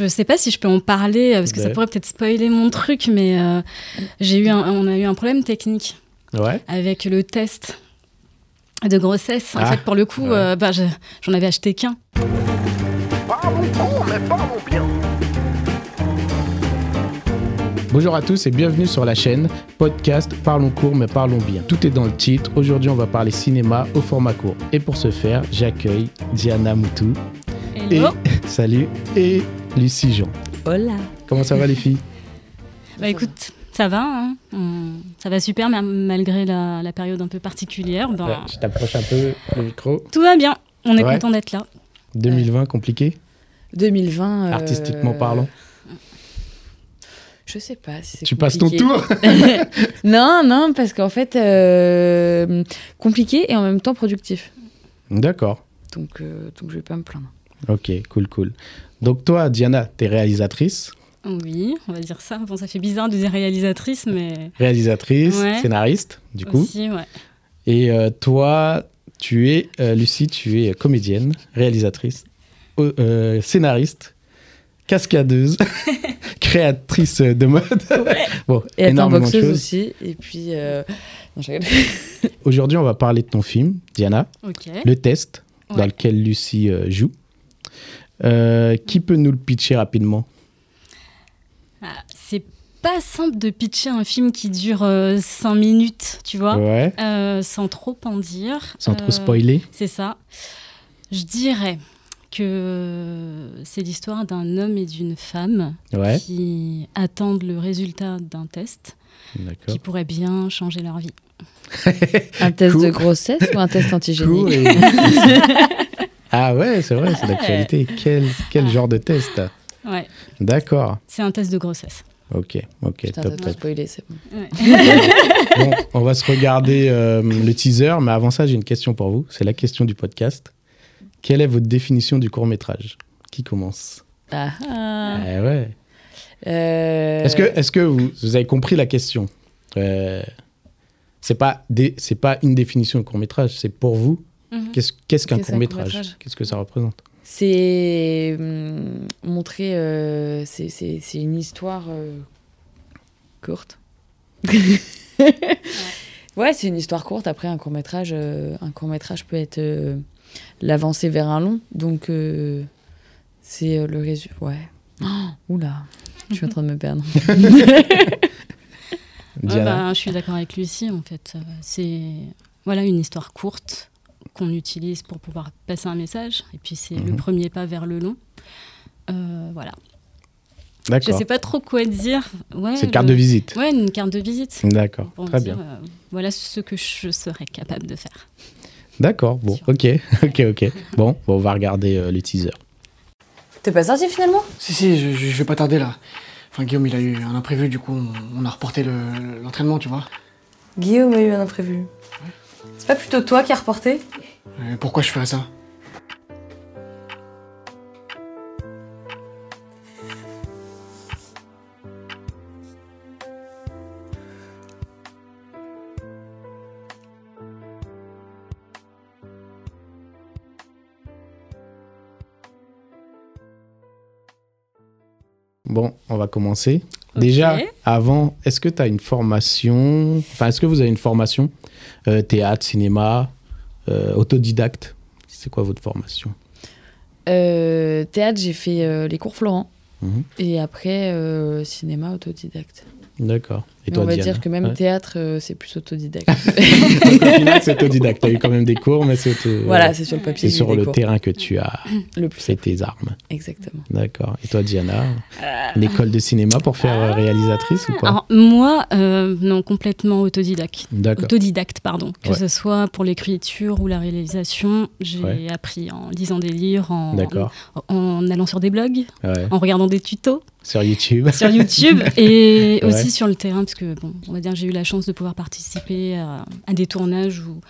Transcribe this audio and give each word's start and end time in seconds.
Je 0.00 0.08
sais 0.08 0.24
pas 0.24 0.36
si 0.36 0.50
je 0.50 0.58
peux 0.58 0.66
en 0.66 0.80
parler 0.80 1.34
euh, 1.34 1.38
parce 1.38 1.52
que 1.52 1.60
ça 1.60 1.68
Ouais. 1.68 1.72
pourrait 1.72 1.86
peut-être 1.86 2.06
spoiler 2.06 2.48
mon 2.48 2.68
truc, 2.68 3.08
mais 3.12 3.38
euh, 3.38 3.60
j'ai 4.20 4.38
eu 4.38 4.48
un- 4.48 4.68
on 4.68 4.88
a 4.88 4.98
eu 4.98 5.04
un 5.04 5.14
problème 5.14 5.44
technique 5.44 5.96
Ouais. 6.36 6.60
avec 6.66 7.04
le 7.04 7.22
test 7.22 7.78
de 8.84 8.98
grossesse. 8.98 9.54
En 9.54 9.60
Ah, 9.60 9.66
fait, 9.66 9.82
pour 9.82 9.94
le 9.94 10.04
coup, 10.04 10.22
ouais. 10.22 10.30
euh, 10.32 10.56
bah, 10.56 10.72
je- 10.72 10.82
j'en 11.22 11.32
avais 11.32 11.46
acheté 11.46 11.74
qu'un. 11.74 11.94
Mais 12.16 12.22
parlons 14.28 14.56
bien. 14.68 14.82
Bonjour 17.92 18.16
à 18.16 18.22
tous 18.22 18.48
et 18.48 18.50
bienvenue 18.50 18.88
sur 18.88 19.04
la 19.04 19.14
chaîne 19.14 19.46
podcast 19.78 20.32
Parlons 20.42 20.70
court 20.70 20.96
mais 20.96 21.06
parlons 21.06 21.38
bien. 21.38 21.62
Tout 21.68 21.86
est 21.86 21.90
dans 21.90 22.06
le 22.06 22.16
titre. 22.16 22.50
Aujourd'hui, 22.56 22.90
on 22.90 22.96
va 22.96 23.06
parler 23.06 23.30
cinéma 23.30 23.86
au 23.94 24.00
format 24.00 24.32
court. 24.32 24.56
Et 24.72 24.80
pour 24.80 24.96
ce 24.96 25.12
faire, 25.12 25.42
j'accueille 25.52 26.08
Diana 26.32 26.74
Moutou. 26.74 27.12
Et 27.92 27.98
Hello. 27.98 28.08
salut 28.48 28.88
et 29.16 29.40
Lucie 29.76 30.12
Jean. 30.12 30.28
Hola. 30.66 30.96
Comment 31.26 31.44
ça 31.44 31.56
va 31.56 31.66
les 31.66 31.74
filles? 31.74 31.98
Bah 32.98 33.08
écoute, 33.08 33.50
ça 33.72 33.88
va, 33.88 34.02
hein. 34.04 34.36
Ça 35.18 35.28
va 35.30 35.40
super, 35.40 35.68
mais 35.68 35.82
malgré 35.82 36.44
la, 36.44 36.82
la 36.82 36.92
période 36.92 37.20
un 37.20 37.28
peu 37.28 37.40
particulière, 37.40 38.08
ben, 38.10 38.26
Ouais, 38.26 38.34
Je 38.52 38.58
t'approche 38.58 38.94
un 38.96 39.02
peu 39.02 39.32
le 39.56 39.62
micro. 39.62 40.04
tout 40.12 40.22
va 40.22 40.36
bien. 40.36 40.54
On 40.84 40.96
est 40.96 41.04
Ouais. 41.04 41.14
content 41.14 41.30
d'être 41.30 41.52
là. 41.52 41.66
2020 42.14 42.66
compliqué, 42.66 43.16
2020. 43.74 44.46
euh, 44.48 44.52
artistiquement 44.52 45.12
parlant. 45.14 45.48
Je 47.46 47.58
sais 47.58 47.76
pas 47.76 48.02
si 48.02 48.24
Tu 48.24 48.36
passes 48.36 48.58
ton 48.58 48.70
tour? 48.70 49.04
Non, 50.04 50.42
non, 50.44 50.72
parce 50.74 50.92
qu'en 50.92 51.08
fait, 51.08 51.36
euh, 51.36 52.64
compliqué 52.98 53.50
et 53.50 53.56
en 53.56 53.62
même 53.62 53.80
temps 53.80 53.94
productif. 53.94 54.52
D'accord. 55.10 55.64
Donc, 55.94 56.20
euh, 56.20 56.50
donc 56.60 56.70
je 56.70 56.76
vais 56.76 56.82
pas 56.82 56.96
me 56.96 57.02
plaindre. 57.02 57.26
Ok, 57.68 57.90
cool, 58.08 58.28
cool. 58.28 58.52
Donc 59.02 59.24
toi, 59.24 59.48
Diana, 59.50 59.88
t'es 59.96 60.06
réalisatrice, 60.06 60.90
Oui, 61.26 61.74
on 61.88 61.92
va 61.92 62.00
dire 62.00 62.20
ça. 62.20 62.38
Bon, 62.38 62.56
ça 62.56 62.66
fait 62.66 62.78
bizarre 62.78 63.08
de 63.08 63.16
dire 63.16 63.30
réalisatrice, 63.30 64.06
mais 64.06 64.50
réalisatrice, 64.58 65.36
Ouais. 65.36 65.58
scénariste, 65.60 66.20
du 66.34 66.44
coup. 66.46 66.62
aussi, 66.62 66.90
ouais. 66.90 67.04
Et 67.66 67.90
euh, 67.90 68.10
toi, 68.10 68.84
tu 69.18 69.50
es, 69.50 69.68
euh, 69.80 69.94
Lucie, 69.94 70.26
tu 70.26 70.64
es 70.64 70.74
comédienne, 70.74 71.32
réalisatrice, 71.54 72.24
euh, 72.78 72.92
euh, 72.98 73.40
scénariste, 73.40 74.14
cascadeuse, 74.86 75.56
créatrice 76.40 77.20
de 77.22 77.46
mode. 77.46 77.64
bon, 78.48 78.62
Et 78.76 78.88
énormément 78.88 79.26
de 79.26 79.32
choses. 79.32 79.44
aussi. 79.50 79.94
Et 80.04 80.14
puis. 80.14 80.48
euh. 80.54 80.82
Aujourd'hui, 82.44 82.76
on 82.78 82.82
va 82.82 82.94
parler 82.94 83.22
de 83.22 83.28
ton 83.28 83.42
film, 83.42 83.74
Diana, 83.94 84.26
Ok. 84.46 84.68
Le 84.84 84.94
Test, 84.96 85.42
dans 85.70 85.76
Ouais. 85.76 85.86
lequel 85.86 86.22
Lucie 86.22 86.70
euh, 86.70 86.88
joue. 86.90 87.10
Euh, 88.22 88.76
qui 88.76 89.00
peut 89.00 89.16
nous 89.16 89.32
le 89.32 89.36
pitcher 89.36 89.74
rapidement? 89.76 90.26
Ah, 91.82 91.88
c'est 92.14 92.44
pas 92.80 93.00
simple 93.00 93.38
de 93.38 93.50
pitcher 93.50 93.90
un 93.90 94.04
film 94.04 94.30
qui 94.30 94.50
dure 94.50 94.86
5 95.20 95.54
minutes, 95.54 96.20
tu 96.22 96.38
vois, 96.38 96.56
Ouais, 96.56 96.92
euh, 97.00 97.42
sans 97.42 97.66
trop 97.68 97.98
en 98.04 98.18
dire. 98.18 98.76
sans 98.78 98.94
trop 98.94 99.08
Euh, 99.08 99.10
spoiler. 99.10 99.62
C'est 99.72 99.86
ça. 99.88 100.16
Je 101.10 101.22
dirais 101.24 101.78
que 102.30 103.48
c'est 103.64 103.80
l'histoire 103.82 104.24
d'un 104.24 104.58
homme 104.58 104.76
et 104.76 104.86
d'une 104.86 105.16
femme 105.16 105.74
Ouais, 105.92 106.18
qui 106.18 106.88
attendent 106.94 107.42
le 107.44 107.58
résultat 107.58 108.18
d'un 108.20 108.46
test 108.46 108.96
qui 109.66 109.78
pourrait 109.78 110.04
bien 110.04 110.48
changer 110.50 110.80
leur 110.80 110.98
vie. 110.98 111.10
Un 112.40 112.52
test 112.52 112.74
Cool. 112.76 112.86
de 112.86 112.90
grossesse 112.90 113.42
ou 113.54 113.58
un 113.58 113.66
test 113.68 113.92
antigénique? 113.92 114.44
Cool 114.44 114.52
et- 114.52 114.64
ah 116.36 116.54
ouais, 116.54 116.82
c'est 116.82 116.94
vrai, 116.94 117.12
c'est 117.18 117.26
d'actualité. 117.26 117.86
Quel, 118.02 118.24
quel 118.50 118.68
genre 118.68 118.88
de 118.88 118.96
test 118.98 119.40
Ouais, 119.84 120.06
D'accord. 120.40 120.98
c'est 121.06 121.22
un 121.22 121.30
test 121.30 121.52
de 121.52 121.58
grossesse. 121.58 122.04
Ok, 122.34 122.56
ok, 122.82 122.96
Putain, 122.96 123.22
top, 123.22 123.40
top. 123.40 123.52
spoilé, 123.52 123.86
c'est 123.86 124.02
bon. 124.08 124.16
Bon, 125.58 125.70
on 125.92 126.00
va 126.00 126.14
se 126.14 126.24
regarder 126.24 126.88
euh, 126.88 127.22
le 127.22 127.54
teaser, 127.54 127.94
mais 128.00 128.10
avant 128.10 128.30
ça, 128.30 128.46
j'ai 128.46 128.54
une 128.54 128.64
question 128.64 128.94
pour 128.94 129.10
vous. 129.10 129.26
C'est 129.28 129.44
la 129.44 129.52
question 129.52 129.84
du 129.84 129.94
podcast. 129.94 130.52
Quelle 131.22 131.40
est 131.40 131.46
votre 131.46 131.66
définition 131.66 132.18
du 132.18 132.30
court 132.30 132.46
métrage 132.46 132.96
Qui 133.30 133.44
commence? 133.44 134.04
Ah, 134.32 134.50
ah. 134.68 135.18
Eh 135.26 135.40
ouais. 135.40 135.68
Euh, 136.46 137.24
Est-ce 137.24 137.36
que, 137.36 137.42
est 137.42 137.70
que 137.70 137.80
vous, 137.80 138.10
vous 138.22 138.36
avez 138.36 138.46
compris 138.46 138.74
la 138.74 138.86
question? 138.86 139.26
Euh, 139.76 140.22
C'est 141.20 141.36
pas, 141.36 141.64
pas 142.20 142.38
une 142.42 142.54
définition 142.54 142.98
de 142.98 143.04
court 143.04 143.18
métrage, 143.18 143.58
c'est 143.58 143.68
pour 143.68 143.94
vous. 143.96 144.22
Mhm. 144.54 144.72
Qu'est-ce 144.72 144.92
qu'est-ce 145.08 145.26
qu'un 145.26 145.38
court 145.38 145.56
métrage 145.56 146.16
Qu'est-ce 146.18 146.36
que 146.36 146.44
ça 146.44 146.56
représente? 146.56 147.02
C'est 147.22 148.36
hum, 148.38 149.06
montrer. 149.22 149.74
euh, 149.76 150.44
c'est- 150.44 150.68
c'est 150.68 151.00
c'est 151.00 151.20
une 151.20 151.36
histoire 151.38 151.84
euh, 151.88 152.18
courte. 153.42 153.78
ouais, 156.36 156.52
c'est 156.52 156.68
une 156.68 156.76
histoire 156.76 157.04
courte. 157.04 157.26
Après, 157.26 157.48
un 157.48 157.56
court 157.56 157.72
métrage, 157.72 158.12
un 158.12 158.70
court 158.72 158.88
métrage 158.88 159.24
peut 159.24 159.36
être 159.36 159.58
euh, 159.58 159.96
l'avancée 160.60 161.08
vers 161.08 161.28
un 161.28 161.40
long. 161.40 161.60
Donc, 161.74 162.10
euh, 162.10 162.62
c'est 163.42 163.78
euh, 163.78 163.86
le 163.86 163.98
résumé. 164.00 164.34
Ouais. 164.40 164.68
Oh, 165.02 165.06
oula, 165.54 165.82
je 166.30 166.34
suis 166.36 166.46
en 166.46 166.48
train 166.50 166.62
de 166.62 166.68
me 166.68 166.76
perdre. 166.76 167.02
Ouais, 167.28 168.20
Diana 169.42 169.76
bah, 169.88 169.94
je 169.94 169.98
suis 169.98 170.12
d'accord 170.12 170.34
avec 170.36 170.56
Lucie, 170.56 170.90
en 170.90 171.02
fait. 171.02 171.32
Euh, 171.36 171.40
C'est 171.60 172.00
voilà, 172.64 172.84
une 172.84 172.98
histoire 173.00 173.32
courte 173.32 173.90
qu'on 174.34 174.50
utilise 174.50 175.02
pour 175.02 175.18
pouvoir 175.20 175.50
passer 175.66 175.88
un 175.88 175.94
message. 175.94 176.44
Et 176.52 176.58
puis, 176.58 176.76
c'est 176.76 176.96
le 176.96 177.12
Mhm. 177.12 177.16
premier 177.16 177.48
pas 177.50 177.64
vers 177.66 177.86
le 177.86 177.98
long. 178.00 178.16
Euh, 179.10 179.50
voilà. 179.54 179.72
Je 180.86 180.90
D'accord. 180.90 181.16
sais 181.18 181.24
pas 181.24 181.38
trop 181.38 181.60
quoi 181.60 181.84
dire. 181.86 182.22
Ouais, 182.54 182.76
C'est 182.76 182.84
une 182.86 182.90
carte 182.90 183.06
le- 183.06 183.12
de 183.12 183.16
visite. 183.16 183.54
Ouais, 183.56 183.70
une 183.70 183.90
carte 183.90 184.10
de 184.10 184.18
visite. 184.18 184.60
D'accord, 184.64 185.10
très 185.26 185.40
dire, 185.40 185.56
bien. 185.56 185.64
euh, 185.64 185.76
voilà 186.12 186.30
ce 186.30 186.60
que 186.60 186.76
je 186.76 187.10
serais 187.10 187.46
capable 187.46 187.86
de 187.86 187.96
faire. 187.96 188.28
D'accord, 189.00 189.36
bon, 189.36 189.58
ok, 189.66 189.86
ok, 190.22 190.42
ok. 190.50 190.72
Bon, 190.96 191.16
bon, 191.26 191.34
on 191.36 191.38
va 191.38 191.52
regarder 191.54 191.96
euh, 191.96 192.10
le 192.12 192.20
teaser. 192.20 192.50
T'es 193.62 193.72
pas 193.72 193.84
sorti 193.84 194.08
finalement? 194.08 194.42
Si, 194.58 194.74
si, 194.74 194.98
je, 194.98 195.16
je- 195.16 195.36
vais 195.36 195.44
pas 195.44 195.56
tarder 195.56 195.78
là. 195.78 195.96
Enfin, 196.52 196.64
Guillaume, 196.64 196.86
il 196.86 196.94
a 196.94 197.00
eu 197.00 197.16
un 197.16 197.34
imprévu, 197.34 197.68
du 197.70 197.78
coup, 197.78 197.92
on, 197.94 198.12
on 198.38 198.44
a 198.44 198.50
reporté 198.50 198.84
le- 198.84 199.40
l'entraînement, 199.42 199.78
tu 199.78 199.88
vois. 199.88 200.04
Guillaume 200.78 201.14
a 201.14 201.20
eu 201.20 201.30
un 201.30 201.40
imprévu. 201.40 201.84
C'est 202.78 202.86
pas 202.86 202.94
plutôt 202.96 203.20
toi 203.20 203.42
qui 203.42 203.52
as 203.52 203.56
reporté 203.56 204.00
Euh, 204.60 204.76
pourquoi 204.78 205.02
je 205.02 205.10
ferais 205.10 205.26
ça 205.26 205.46
Bon, 225.66 225.94
on 226.10 226.16
va 226.16 226.26
commencer. 226.26 226.82
Déjà, 227.16 227.58
avant, 227.84 228.36
est-ce 228.44 228.60
que 228.60 228.68
tu 228.68 228.82
as 228.82 228.86
une 228.86 229.00
formation? 229.00 230.18
Enfin, 230.18 230.48
est-ce 230.48 230.60
que 230.60 230.66
vous 230.66 230.80
avez 230.80 230.90
une 230.90 230.96
formation? 230.96 231.50
Euh, 232.08 232.22
Théâtre, 232.22 232.64
cinéma, 232.64 233.30
euh, 233.88 234.14
autodidacte 234.14 234.94
C'est 235.28 235.50
quoi 235.50 235.62
votre 235.62 235.82
formation? 235.82 236.32
Euh, 237.28 238.04
Théâtre, 238.04 238.40
j'ai 238.40 238.52
fait 238.52 239.08
les 239.08 239.18
cours 239.18 239.36
Florent. 239.36 239.70
Mhm. 240.02 240.22
Et 240.38 240.60
après, 240.60 241.14
cinéma 241.64 242.12
autodidacte. 242.12 242.84
D'accord. 243.18 243.62
Et 243.86 243.90
toi, 243.90 244.02
on 244.02 244.06
va 244.06 244.16
dire 244.16 244.40
que 244.40 244.48
même 244.48 244.64
Ouais. 244.64 244.72
théâtre, 244.74 245.12
euh, 245.16 245.38
c'est 245.40 245.54
plus 245.54 245.76
autodidacte. 245.76 246.26
Donc, 246.26 247.22
au 247.22 247.26
final, 247.34 247.60
c'est 247.62 247.72
autodidacte. 247.72 248.22
Tu 248.22 248.26
as 248.28 248.30
eu 248.30 248.38
quand 248.38 248.48
même 248.48 248.64
des 248.64 248.74
cours, 248.74 249.04
mais 249.04 249.14
c'est 249.14 249.32
auto- 249.32 249.64
voilà, 249.66 249.92
c'est 249.92 250.06
sur 250.06 250.16
le 250.16 250.22
papier. 250.22 250.48
c'est 250.48 250.56
sur 250.56 250.74
le 250.74 250.84
cours. 250.84 250.94
terrain 250.94 251.18
que 251.18 251.30
tu 251.30 251.58
as 251.58 251.80
Le 252.16 252.28
plus 252.30 252.40
fait 252.40 252.56
tes 252.56 252.80
armes. 252.82 253.14
Exactement. 253.28 253.82
D'accord. 253.90 254.36
Et 254.42 254.48
toi, 254.48 254.62
Diana 254.62 255.04
Une 255.76 255.82
école 255.82 256.10
de 256.10 256.18
cinéma 256.18 256.58
pour 256.60 256.76
faire 256.78 256.98
euh, 256.98 257.12
réalisatrice 257.12 257.86
ou 257.90 257.92
quoi 257.92 258.08
Alors, 258.08 258.26
moi, 258.30 258.86
euh, 258.94 259.36
non, 259.40 259.62
complètement 259.62 260.22
autodidacte. 260.22 260.86
D'accord. 260.90 261.24
Autodidacte, 261.26 261.80
pardon. 261.80 262.12
Que 262.22 262.30
Ouais. 262.30 262.34
ce 262.36 262.48
soit 262.48 262.88
pour 262.88 263.04
l'écriture 263.04 263.80
ou 263.80 263.86
la 263.86 263.98
réalisation, 263.98 264.88
j'ai 265.00 265.18
Ouais. 265.22 265.46
appris 265.52 265.90
en 265.90 266.08
lisant 266.10 266.38
des 266.38 266.48
livres, 266.48 266.90
en, 266.90 267.14
en 267.88 268.30
allant 268.30 268.46
sur 268.46 268.60
des 268.60 268.70
blogs, 268.70 269.04
Ouais. 269.22 269.46
en 269.50 269.58
regardant 269.58 269.86
des 269.88 270.00
tutos 270.00 270.42
Sur 270.64 270.82
YouTube. 270.82 271.28
sur 271.30 271.50
YouTube 271.50 272.00
et 272.16 272.80
Ouais. 272.82 272.84
aussi 272.84 273.10
sur 273.12 273.26
le 273.28 273.34
terrain, 273.36 273.60
parce 273.64 273.74
que, 273.74 273.94
bon, 273.94 274.12
on 274.28 274.32
va 274.32 274.40
dire, 274.40 274.54
j'ai 274.56 274.66
eu 274.66 274.70
la 274.72 274.82
chance 274.84 275.06
de 275.06 275.12
pouvoir 275.12 275.34
participer 275.34 276.16
à, 276.16 276.44
à 276.66 276.72
des 276.72 276.86
tournages 276.86 277.40
où, 277.40 277.60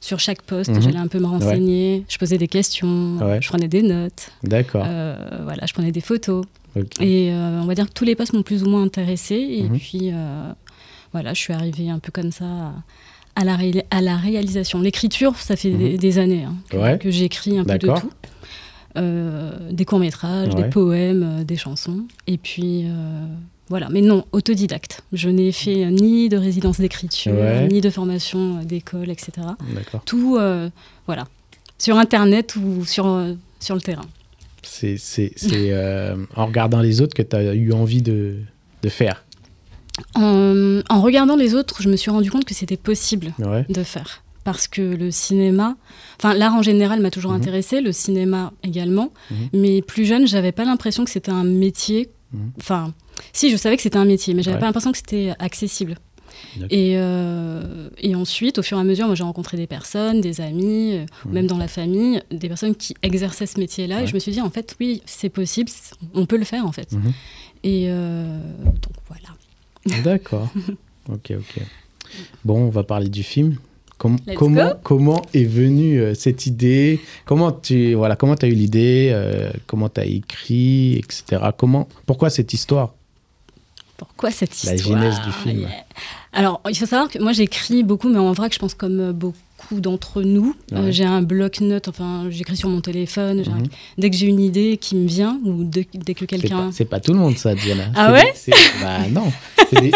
sur 0.00 0.20
chaque 0.20 0.42
poste, 0.42 0.70
Mhm. 0.70 0.80
j'allais 0.82 0.98
un 0.98 1.06
peu 1.08 1.18
me 1.18 1.26
renseigner, 1.26 2.04
je 2.08 2.16
posais 2.18 2.38
des 2.38 2.48
questions, 2.48 3.16
Ouais. 3.18 3.38
je 3.42 3.48
prenais 3.48 3.68
des 3.68 3.82
notes, 3.82 4.30
D'accord. 4.42 4.84
euh, 4.86 5.16
voilà, 5.42 5.66
je 5.66 5.72
prenais 5.74 5.92
des 5.92 6.00
photos. 6.00 6.44
Et 7.00 7.30
euh, 7.32 7.60
on 7.62 7.66
va 7.66 7.74
dire 7.74 7.86
que 7.88 7.92
tous 7.92 8.04
les 8.04 8.14
postes 8.16 8.32
m'ont 8.32 8.42
plus 8.42 8.64
ou 8.64 8.68
moins 8.68 8.82
intéressée. 8.82 9.36
Et 9.36 9.62
Mhm. 9.62 9.78
puis, 9.78 10.10
euh, 10.12 10.52
voilà, 11.12 11.32
je 11.34 11.38
suis 11.40 11.52
arrivée 11.52 11.88
un 11.88 11.98
peu 12.00 12.10
comme 12.12 12.32
ça 12.32 12.44
à, 12.44 12.72
à 13.36 13.44
la, 13.44 13.54
ré- 13.56 13.84
à 13.90 14.00
la 14.00 14.16
réalisation. 14.16 14.80
L'écriture, 14.80 15.36
ça 15.36 15.54
fait 15.56 15.70
des, 15.70 15.92
Mhm. 15.92 15.96
des 15.98 16.18
années 16.18 16.44
hein, 16.44 16.54
que, 16.70 16.76
Ouais. 16.76 16.98
que 16.98 17.10
j'écris 17.10 17.58
un 17.58 17.64
peu 17.64 17.78
de 17.78 17.86
tout. 17.86 18.10
Euh, 18.96 19.50
des 19.72 19.84
courts-métrages, 19.84 20.54
Ouais. 20.54 20.62
des 20.62 20.68
poèmes, 20.68 21.22
euh, 21.40 21.44
des 21.44 21.56
chansons. 21.56 22.04
Et 22.26 22.38
puis, 22.38 22.84
euh, 22.86 23.26
voilà. 23.68 23.88
Mais 23.90 24.00
non, 24.00 24.24
autodidacte. 24.32 25.02
Je 25.12 25.28
n'ai 25.30 25.50
fait 25.52 25.90
ni 25.90 26.28
de 26.28 26.36
résidence 26.36 26.78
d'écriture, 26.80 27.34
Ouais. 27.34 27.66
ni 27.68 27.80
de 27.80 27.90
formation 27.90 28.62
d'école, 28.62 29.10
etc. 29.10 29.32
Tout, 30.04 30.36
euh, 30.38 30.68
voilà. 31.06 31.26
Sur 31.78 31.98
Internet 31.98 32.56
ou 32.56 32.84
sur, 32.84 33.06
euh, 33.06 33.32
sur 33.60 33.74
le 33.74 33.80
terrain. 33.80 34.06
C'est 34.62 34.96
euh, 35.52 36.16
en 36.36 36.46
regardant 36.46 36.80
les 36.80 37.00
autres 37.02 37.14
que 37.14 37.22
tu 37.22 37.36
as 37.36 37.54
eu 37.54 37.72
envie 37.72 38.00
de, 38.00 38.36
de 38.82 38.88
faire. 38.88 39.24
En, 40.14 40.80
en 40.88 41.00
regardant 41.02 41.36
les 41.36 41.54
autres, 41.54 41.82
je 41.82 41.88
me 41.88 41.96
suis 41.96 42.10
rendu 42.10 42.30
compte 42.30 42.44
que 42.44 42.54
c'était 42.54 42.76
possible 42.76 43.32
Ouais. 43.38 43.64
de 43.68 43.82
faire. 43.82 44.23
Parce 44.44 44.68
que 44.68 44.82
le 44.82 45.10
cinéma, 45.10 45.76
enfin 46.18 46.34
l'art 46.34 46.54
en 46.54 46.62
général 46.62 47.00
m'a 47.00 47.10
toujours 47.10 47.32
Mhm. 47.32 47.38
intéressé, 47.40 47.80
le 47.80 47.92
cinéma 47.92 48.52
également. 48.62 49.10
Mhm. 49.30 49.36
Mais 49.54 49.82
plus 49.82 50.04
jeune, 50.04 50.26
j'avais 50.26 50.52
pas 50.52 50.64
l'impression 50.64 51.04
que 51.04 51.10
c'était 51.10 51.32
un 51.32 51.44
métier. 51.44 52.10
Mhm. 52.32 52.52
Enfin, 52.58 52.92
si, 53.32 53.50
je 53.50 53.56
savais 53.56 53.76
que 53.76 53.82
c'était 53.82 53.96
un 53.96 54.04
métier, 54.04 54.34
mais 54.34 54.42
j'avais 54.42 54.56
Ouais. 54.56 54.60
pas 54.60 54.66
l'impression 54.66 54.92
que 54.92 54.98
c'était 54.98 55.32
accessible. 55.38 55.96
Et, 56.70 56.94
euh, 56.96 57.88
et 57.98 58.14
ensuite, 58.16 58.58
au 58.58 58.62
fur 58.62 58.76
et 58.76 58.80
à 58.80 58.84
mesure, 58.84 59.06
moi 59.06 59.14
j'ai 59.14 59.22
rencontré 59.24 59.56
des 59.56 59.66
personnes, 59.68 60.20
des 60.20 60.40
amis, 60.40 60.98
Mhm. 61.24 61.32
même 61.32 61.46
dans 61.46 61.56
la 61.58 61.68
famille, 61.68 62.20
des 62.30 62.48
personnes 62.48 62.74
qui 62.74 62.94
exerçaient 63.02 63.46
ce 63.46 63.58
métier-là. 63.58 63.96
Ouais. 63.98 64.02
Et 64.04 64.06
je 64.08 64.14
me 64.14 64.18
suis 64.18 64.32
dit, 64.32 64.40
en 64.40 64.50
fait, 64.50 64.76
oui, 64.80 65.00
c'est 65.06 65.28
possible, 65.30 65.70
on 66.12 66.26
peut 66.26 66.36
le 66.36 66.44
faire 66.44 66.66
en 66.66 66.72
fait. 66.72 66.92
Mhm. 66.92 67.12
Et 67.62 67.86
euh, 67.88 68.38
donc 68.64 68.92
voilà. 69.08 70.02
D'accord. 70.02 70.48
ok, 71.08 71.32
ok. 71.38 71.62
Bon, 72.44 72.58
on 72.66 72.68
va 72.70 72.82
parler 72.84 73.08
du 73.08 73.22
film. 73.22 73.56
Com- 74.04 74.18
Let's 74.26 74.36
comment, 74.36 74.68
go. 74.68 74.74
comment 74.82 75.22
est 75.32 75.44
venue 75.44 75.98
euh, 75.98 76.12
cette 76.14 76.44
idée? 76.46 77.00
Comment 77.24 77.52
tu 77.52 77.94
voilà, 77.94 78.16
comment 78.16 78.34
as 78.34 78.46
eu 78.46 78.52
l'idée 78.52 79.08
euh, 79.14 79.50
Comment 79.66 79.88
tu 79.88 79.98
as 80.00 80.04
écrit, 80.04 80.96
etc. 80.98 81.42
Comment, 81.56 81.88
pourquoi 82.04 82.28
cette 82.28 82.52
histoire? 82.52 82.92
Pourquoi 83.96 84.30
cette 84.30 84.62
La 84.64 84.74
histoire? 84.74 84.98
genèse 85.00 85.20
du 85.22 85.32
film. 85.32 85.60
Yeah. 85.60 85.70
Alors, 86.34 86.60
il 86.68 86.76
faut 86.76 86.84
savoir 86.84 87.08
que 87.08 87.18
moi 87.18 87.32
j'écris 87.32 87.82
beaucoup, 87.82 88.08
mais 88.10 88.18
en 88.18 88.32
vrai, 88.32 88.48
que 88.50 88.54
je 88.54 88.58
pense 88.58 88.74
comme 88.74 89.00
euh, 89.00 89.12
beaucoup 89.70 89.80
d'entre 89.80 90.22
nous. 90.22 90.54
Euh, 90.72 90.90
j'ai 90.90 91.04
un 91.04 91.22
bloc-notes, 91.22 91.88
enfin, 91.88 92.26
j'écris 92.30 92.56
sur 92.56 92.68
mon 92.68 92.80
téléphone. 92.80 93.38
Mhm. 93.38 93.62
Dès 93.98 94.10
que 94.10 94.16
j'ai 94.16 94.26
une 94.26 94.40
idée 94.40 94.78
qui 94.80 94.96
me 94.96 95.06
vient, 95.06 95.38
ou 95.44 95.64
dès, 95.64 95.86
dès 95.94 96.14
que 96.14 96.24
quelqu'un. 96.24 96.70
c'est 96.72 96.84
pas 96.84 97.00
tout 97.00 97.12
le 97.12 97.18
monde, 97.18 97.36
ça, 97.36 97.54
Diana. 97.54 97.84
Ah 97.94 98.12
ouais 98.12 98.32
des- 98.46 98.52
Bah 98.82 98.98
non. 99.10 99.32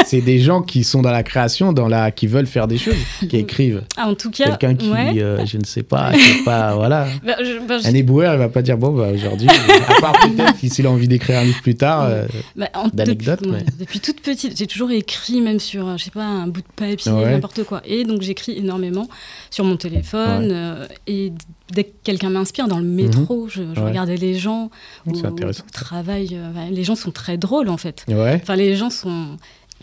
C'est 0.07 0.21
des, 0.23 0.39
gens 0.41 0.63
qui 0.63 0.83
sont 0.83 1.03
dans 1.03 1.11
la 1.11 1.23
création, 1.23 1.73
dans 1.73 1.89
la, 1.89 2.11
qui 2.11 2.27
veulent 2.27 2.47
faire 2.47 2.67
des 2.67 2.79
choses, 2.79 2.95
qui 3.29 3.37
écrivent. 3.37 3.83
Ah, 3.97 4.09
en 4.09 4.15
tout 4.15 4.31
cas. 4.31 4.45
Quelqu'un 4.57 4.75
qui, 4.75 4.91
ouais. 4.91 5.21
euh, 5.23 5.45
je 5.47 5.59
ne 5.59 5.65
sais 5.65 5.83
pas, 5.83 6.13
qui 6.13 6.43
pas, 6.45 6.75
voilà. 6.75 7.07
Bah, 7.25 7.35
je- 7.41 7.67
bah, 7.67 7.79
je- 7.79 7.89
Un 7.89 7.95
éboueur, 7.95 8.35
il 8.35 8.39
va 8.39 8.49
pas 8.49 8.63
dire 8.63 8.79
bon, 8.79 8.91
bah, 8.91 9.09
aujourd'hui, 9.15 9.49
à 9.49 10.01
part 10.01 10.19
peut-être 10.21 10.57
s'il 10.59 10.87
a 10.87 10.91
envie 10.91 11.09
d'écrire 11.09 11.39
un 11.41 11.45
livre 11.45 11.61
plus 11.63 11.75
tard. 11.77 12.05
euh, 12.05 12.27
bah, 12.57 12.69
d'anecdotes, 12.93 13.41
depuis, 13.43 13.53
mais- 13.53 13.65
depuis 13.79 14.01
toute 14.01 14.21
petite, 14.21 14.57
j'ai 14.59 14.67
toujours 14.67 14.91
écrit, 14.91 15.41
même 15.41 15.61
sur, 15.61 15.87
euh, 15.87 15.97
je 15.97 16.05
sais 16.05 16.11
pas, 16.11 16.25
un 16.25 16.47
bout 16.47 16.61
de 16.63 16.67
papier, 16.75 17.13
Ouais. 17.13 17.31
n'importe 17.33 17.65
quoi. 17.65 17.83
Et 17.85 18.05
donc 18.05 18.23
j'écris 18.23 18.53
énormément 18.57 19.09
sur 19.51 19.58
mon 19.65 19.77
téléphone. 19.77 20.47
Ouais. 20.49 20.53
euh, 20.53 20.87
et 21.07 21.33
dès 21.73 21.85
que 21.85 21.93
quelqu'un 22.05 22.31
m'inspire 22.31 22.69
dans 22.69 22.79
le 22.79 22.85
métro, 22.87 23.49
je, 23.49 23.55
je 23.55 23.63
Mhm. 23.63 23.79
Ouais. 23.79 23.85
regardais 23.91 24.17
les 24.17 24.35
gens 24.35 24.71
C'est 25.15 25.25
intéressant. 25.27 25.65
au 25.67 25.71
travail. 25.71 26.29
euh, 26.33 26.69
les 26.71 26.85
gens 26.85 26.95
sont 26.97 27.11
très 27.11 27.37
drôles 27.39 27.69
en 27.69 27.77
fait. 27.77 28.05
Ouais. 28.09 28.39
Enfin, 28.43 28.57
les 28.57 28.75
gens 28.77 28.91
sont 28.91 29.37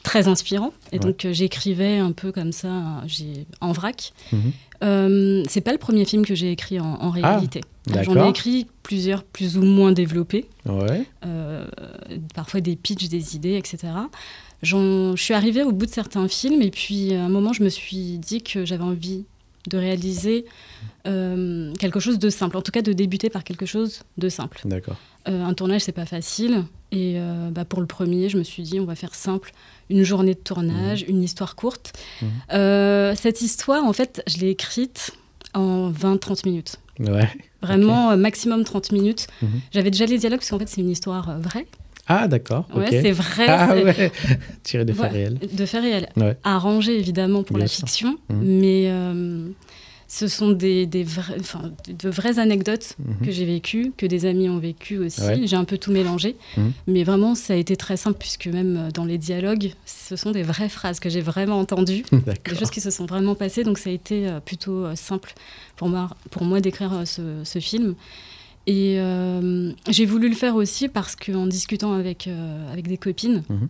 très 0.04 0.27
inspirants. 0.27 0.72
Et 0.92 1.00
donc, 1.00 1.25
euh, 1.25 1.33
j'écrivais 1.33 1.98
un 1.98 2.12
peu 2.12 2.31
comme 2.31 2.51
ça, 2.51 2.69
en 3.62 3.72
vrac. 3.72 4.13
Mhm. 4.31 5.44
C'est 5.50 5.62
pas 5.62 5.72
le 5.72 5.78
premier 5.80 6.06
film 6.06 6.25
que 6.25 6.36
j'ai 6.36 6.51
écrit 6.51 6.80
en, 6.80 6.86
en 7.01 7.10
réalité. 7.10 7.62
J'en 8.04 8.25
ai 8.25 8.30
écrit 8.30 8.68
plusieurs 8.83 9.24
plus 9.24 9.57
ou 9.57 9.63
moins 9.63 9.92
développés, 9.92 10.45
parfois 12.33 12.62
des 12.62 12.75
pitchs, 12.75 13.07
des 13.10 13.36
idées, 13.36 13.56
etc. 13.56 13.80
J'en- 14.62 15.16
je 15.16 15.21
suis 15.24 15.33
arrivée 15.33 15.63
au 15.63 15.71
bout 15.71 15.86
de 15.86 15.92
certains 15.92 16.28
films 16.28 16.62
et 16.62 16.71
puis 16.71 17.13
à 17.13 17.24
un 17.24 17.30
moment, 17.30 17.54
je 17.54 17.63
me 17.63 17.69
suis 17.69 18.18
dit 18.18 18.42
que 18.42 18.66
j'avais 18.66 18.83
envie 18.83 19.25
de 19.68 19.78
réaliser 19.78 20.46
euh, 21.08 21.74
quelque 21.76 22.00
chose 22.00 22.20
de 22.20 22.30
simple, 22.30 22.58
en 22.58 22.62
tout 22.62 22.72
cas 22.72 22.82
de 22.82 22.94
débuter 22.94 23.30
par 23.30 23.44
quelque 23.44 23.66
chose 23.66 24.02
de 24.18 24.30
simple. 24.30 24.62
D'accord. 24.66 24.98
Euh, 25.28 25.44
un 25.44 25.54
tournage, 25.54 25.82
c'est 25.82 25.92
pas 25.92 26.06
facile. 26.06 26.64
Et 26.92 27.16
euh, 27.18 27.50
bah, 27.50 27.66
pour 27.66 27.82
le 27.82 27.88
premier, 27.88 28.30
je 28.30 28.38
me 28.38 28.44
suis 28.44 28.64
dit, 28.64 28.80
on 28.80 28.86
va 28.86 28.96
faire 28.96 29.16
simple. 29.16 29.52
Une 29.90 30.04
journée 30.04 30.34
de 30.34 30.40
tournage, 30.40 31.06
une 31.08 31.22
histoire 31.24 31.56
courte. 31.56 31.94
Euh, 32.54 33.14
cette 33.16 33.42
histoire, 33.42 33.84
en 33.84 33.94
fait, 33.94 34.24
je 34.28 34.38
l'ai 34.38 34.50
écrite 34.50 35.12
en 35.54 35.92
20-30 35.92 36.48
minutes. 36.48 36.78
Ouais. 37.00 37.30
Vraiment, 37.62 38.16
maximum 38.18 38.64
30 38.64 38.92
minutes. 38.92 39.28
Mhm. 39.42 39.62
J'avais 39.72 39.92
déjà 39.92 40.06
les 40.06 40.18
dialogues, 40.18 40.40
parce 40.40 40.50
qu'en 40.50 40.60
fait, 40.60 40.70
c'est 40.70 40.82
une 40.82 40.92
histoire 40.92 41.40
vraie. 41.40 41.68
Ah, 42.07 42.28
d'accord. 42.28 42.68
Ouais, 42.75 42.88
c'est 42.90 43.12
vrai. 43.12 43.46
Ah 43.50 43.74
ouais. 43.75 44.12
Tiré 44.63 44.86
de 44.86 44.94
faits 44.94 45.02
Ouais, 45.04 45.10
réels. 45.10 45.40
De 45.54 45.66
faits 45.66 45.81
réels. 45.81 46.10
Ouais. 46.18 46.38
Arrangé, 46.44 46.98
évidemment, 47.00 47.44
pour 47.44 47.56
Bien 47.56 47.66
la 47.66 47.68
sûr. 47.68 47.88
fiction. 47.88 48.18
Mhm. 48.30 48.42
Mais 48.44 48.86
euh, 48.90 49.48
ce 50.07 50.28
sont 50.28 50.52
des, 50.52 50.86
des 50.86 51.04
vrais- 51.04 51.40
enfin, 51.40 51.72
de 51.88 52.10
vraies 52.10 52.38
anecdotes 52.38 52.96
Mhm. 53.00 53.25
que 53.25 53.31
j'ai 53.31 53.46
vécues, 53.46 53.92
que 53.98 54.06
des 54.06 54.25
amis 54.28 54.48
ont 54.50 54.60
vécues 54.60 55.00
aussi. 55.00 55.48
J'ai 55.48 55.56
un 55.56 55.63
peu 55.66 55.80
tout 55.80 55.92
mélangé. 55.92 56.36
Mhm. 56.57 56.72
Mais 56.88 57.04
vraiment, 57.04 57.34
ça 57.34 57.54
a 57.54 57.56
été 57.56 57.75
très 57.75 57.98
simple, 57.98 58.18
puisque 58.19 58.46
même 58.48 58.78
euh, 58.78 58.92
dans 58.92 59.06
les 59.06 59.18
dialogues, 59.18 59.72
ce 59.88 60.16
sont 60.16 60.30
des 60.31 60.44
vraies 60.44 60.69
phrases 60.69 61.00
que 61.00 61.10
j'ai 61.10 61.22
vraiment 61.22 61.57
entendues, 61.60 62.04
des 62.12 62.56
choses 62.56 62.69
qui 62.69 62.81
se 62.81 62.92
sont 62.92 63.07
vraiment 63.07 63.34
passées. 63.34 63.63
Donc 63.63 63.80
ça 63.80 63.90
a 63.90 63.94
été 63.94 64.28
euh, 64.28 64.40
plutôt 64.40 64.94
simple 64.96 65.34
pour 65.75 65.90
moi, 65.90 66.10
pour 66.30 66.44
moi 66.44 66.62
d'écrire 66.62 67.02
ce, 67.06 67.42
ce 67.44 67.57
film. 67.60 67.96
Et 68.68 68.96
euh, 69.00 69.72
j'ai 69.90 70.06
voulu 70.06 70.28
le 70.30 70.36
faire 70.36 70.56
aussi 70.56 70.88
parce 70.88 71.16
qu'en 71.16 71.46
discutant 71.48 71.94
avec, 71.94 72.28
euh, 72.28 72.72
avec 72.72 72.88
des 72.88 72.98
copines, 72.98 73.44
Mhm. 73.50 73.68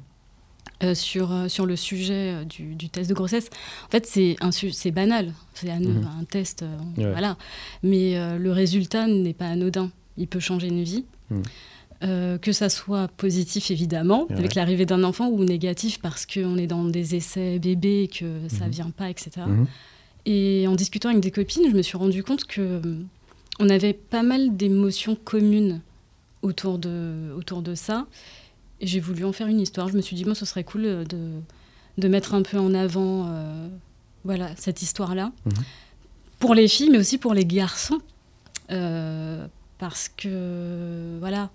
euh, 0.84 0.96
sur, 0.96 1.34
sur 1.50 1.66
le 1.66 1.76
sujet 1.76 2.46
du, 2.46 2.76
du 2.76 2.90
test 2.90 3.10
de 3.10 3.14
grossesse. 3.16 3.50
En 3.88 3.90
fait, 3.90 4.06
c'est 4.06 4.36
un 4.42 4.52
su- 4.52 4.72
c'est 4.72 4.92
banal, 4.92 5.34
c'est 5.54 5.70
un, 5.70 5.80
Mhm. 5.80 6.08
un 6.22 6.24
test, 6.26 6.64
Ouais. 6.98 7.12
voilà. 7.12 7.38
Mais 7.84 8.16
le 8.38 8.52
résultat 8.52 9.08
n'est 9.08 9.34
pas 9.34 9.48
anodin. 9.48 9.92
Il 10.18 10.28
peut 10.28 10.40
changer 10.40 10.68
une 10.68 10.84
vie. 10.84 11.06
Mhm. 11.30 11.44
Euh, 12.04 12.38
que 12.38 12.52
ça 12.52 12.68
soit 12.68 13.08
positif 13.08 13.72
évidemment 13.72 14.26
Ouais. 14.30 14.36
avec 14.38 14.54
l'arrivée 14.56 14.86
d'un 14.86 15.02
enfant 15.06 15.30
ou 15.30 15.46
négatif 15.46 16.00
parce 16.02 16.26
qu'on 16.26 16.58
est 16.58 16.68
dans 16.68 16.84
des 16.84 17.16
essais 17.16 17.58
bébés 17.58 18.04
et 18.04 18.08
que 18.10 18.26
ça 18.50 18.66
Mhm. 18.66 18.72
vient 18.72 18.90
pas 18.90 19.10
etc 19.10 19.32
et 20.26 20.66
en 20.68 20.76
discutant 20.76 21.08
avec 21.10 21.22
des 21.22 21.32
copines 21.32 21.64
je 21.70 21.76
me 21.76 21.82
suis 21.82 21.98
rendu 21.98 22.22
compte 22.22 22.44
que 22.44 22.82
on 23.60 23.70
avait 23.70 23.94
pas 23.94 24.24
mal 24.24 24.56
d'émotions 24.56 25.16
communes 25.16 25.82
autour 26.42 26.78
de, 26.78 27.34
autour 27.38 27.62
de 27.62 27.76
ça 27.76 28.06
et 28.82 28.88
j'ai 28.88 29.00
voulu 29.00 29.24
en 29.26 29.32
faire 29.32 29.48
une 29.48 29.62
histoire. 29.62 29.88
Je 29.88 29.96
me 29.96 30.02
suis 30.02 30.16
dit, 30.16 30.26
moi, 30.26 30.36
ce 30.36 30.46
serait 30.46 30.64
cool 30.64 30.86
euh, 30.86 31.04
de, 31.06 31.30
de 31.98 32.08
mettre 32.08 32.34
un 32.34 32.42
peu 32.42 32.58
en 32.60 32.74
avant 32.74 33.28
euh, 33.30 33.68
voilà, 34.24 34.50
cette 34.58 34.82
histoire-là. 34.82 35.32
Mhm. 35.46 35.54
Pour 36.40 36.54
les 36.54 36.68
filles, 36.68 36.90
mais 36.90 36.98
aussi 36.98 37.18
pour 37.18 37.34
les 37.34 37.46
garçons. 37.46 38.00
Euh, 38.72 39.46
parce 39.78 40.10
que, 40.10 41.18
voilà, 41.20 41.50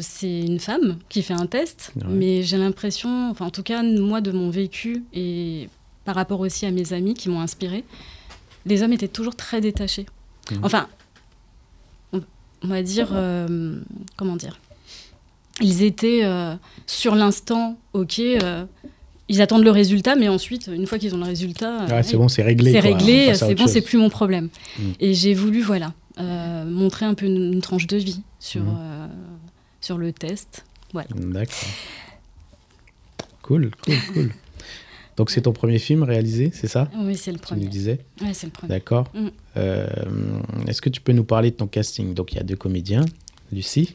c'est 0.00 0.40
une 0.40 0.58
femme 0.58 0.98
qui 1.08 1.22
fait 1.22 1.34
un 1.34 1.46
test, 1.46 1.92
Ouais. 1.96 2.02
mais 2.08 2.42
j'ai 2.42 2.56
l'impression, 2.56 3.30
enfin, 3.30 3.46
en 3.46 3.50
tout 3.50 3.62
cas, 3.62 3.82
moi, 3.82 4.20
de 4.20 4.30
mon 4.32 4.50
vécu 4.50 5.04
et 5.12 5.68
par 6.04 6.14
rapport 6.14 6.40
aussi 6.40 6.64
à 6.66 6.70
mes 6.70 6.92
amis 6.92 7.14
qui 7.14 7.28
m'ont 7.28 7.40
inspiré, 7.40 7.84
les 8.66 8.82
hommes 8.82 8.92
étaient 8.92 9.08
toujours 9.08 9.34
très 9.36 9.60
détachés. 9.60 10.06
Mhm. 10.50 10.58
Enfin, 10.62 10.88
on, 12.12 12.20
on 12.62 12.68
va 12.68 12.82
dire, 12.82 13.08
euh, 13.12 13.80
comment 14.16 14.36
dire 14.36 14.58
Ils 15.60 15.82
étaient 15.82 16.20
euh, 16.24 16.54
sur 16.86 17.14
l'instant, 17.14 17.78
ok, 17.94 18.18
euh, 18.18 18.64
ils 19.28 19.40
attendent 19.40 19.64
le 19.64 19.70
résultat, 19.70 20.14
mais 20.16 20.28
ensuite, 20.28 20.68
une 20.72 20.86
fois 20.86 20.98
qu'ils 20.98 21.14
ont 21.14 21.18
le 21.18 21.24
résultat, 21.24 21.86
Ouais, 21.86 22.02
c'est 22.02 22.16
bon, 22.16 22.28
c'est 22.28 22.42
réglé. 22.42 22.72
c'est 22.72 22.80
réglé, 22.80 23.34
c'est 23.34 23.54
bon, 23.54 23.66
c'est 23.66 23.80
plus 23.80 23.98
mon 23.98 24.10
problème. 24.10 24.50
Mm. 24.78 24.82
Et 25.00 25.14
j'ai 25.14 25.34
voulu, 25.34 25.62
voilà, 25.62 25.94
montrer 26.66 27.06
un 27.06 27.14
peu 27.14 27.26
une, 27.26 27.52
une 27.54 27.60
tranche 27.60 27.86
de 27.86 27.96
vie 27.96 28.22
sur, 28.38 28.62
euh, 28.62 29.06
sur 29.80 29.98
le 29.98 30.12
test. 30.12 30.64
D'accord. 30.94 31.54
Cool, 33.42 33.70
cool, 33.84 33.94
cool. 34.12 34.32
Donc 35.16 35.30
c'est 35.30 35.42
ton 35.42 35.52
premier 35.52 35.78
film 35.78 36.02
réalisé, 36.02 36.50
c'est 36.52 36.66
ça 36.66 36.88
Oui, 36.98 37.16
c'est 37.16 37.32
le 37.32 37.38
Tu 37.38 37.42
nous 37.42 37.48
premier. 37.60 37.66
disais 37.68 37.98
Ouais, 38.20 38.34
c'est 38.34 38.46
le 38.46 38.52
premier. 38.52 38.68
D'accord. 38.68 39.06
Mm. 39.14 39.28
Euh, 39.56 39.86
Est-ce 40.66 40.82
que 40.82 40.90
tu 40.90 41.00
peux 41.00 41.12
nous 41.12 41.24
parler 41.24 41.50
de 41.50 41.56
ton 41.56 41.66
casting? 41.66 42.12
Donc 42.14 42.32
il 42.32 42.36
y 42.36 42.38
a 42.38 42.42
deux 42.42 42.56
comédiens, 42.56 43.04
Lucie 43.52 43.94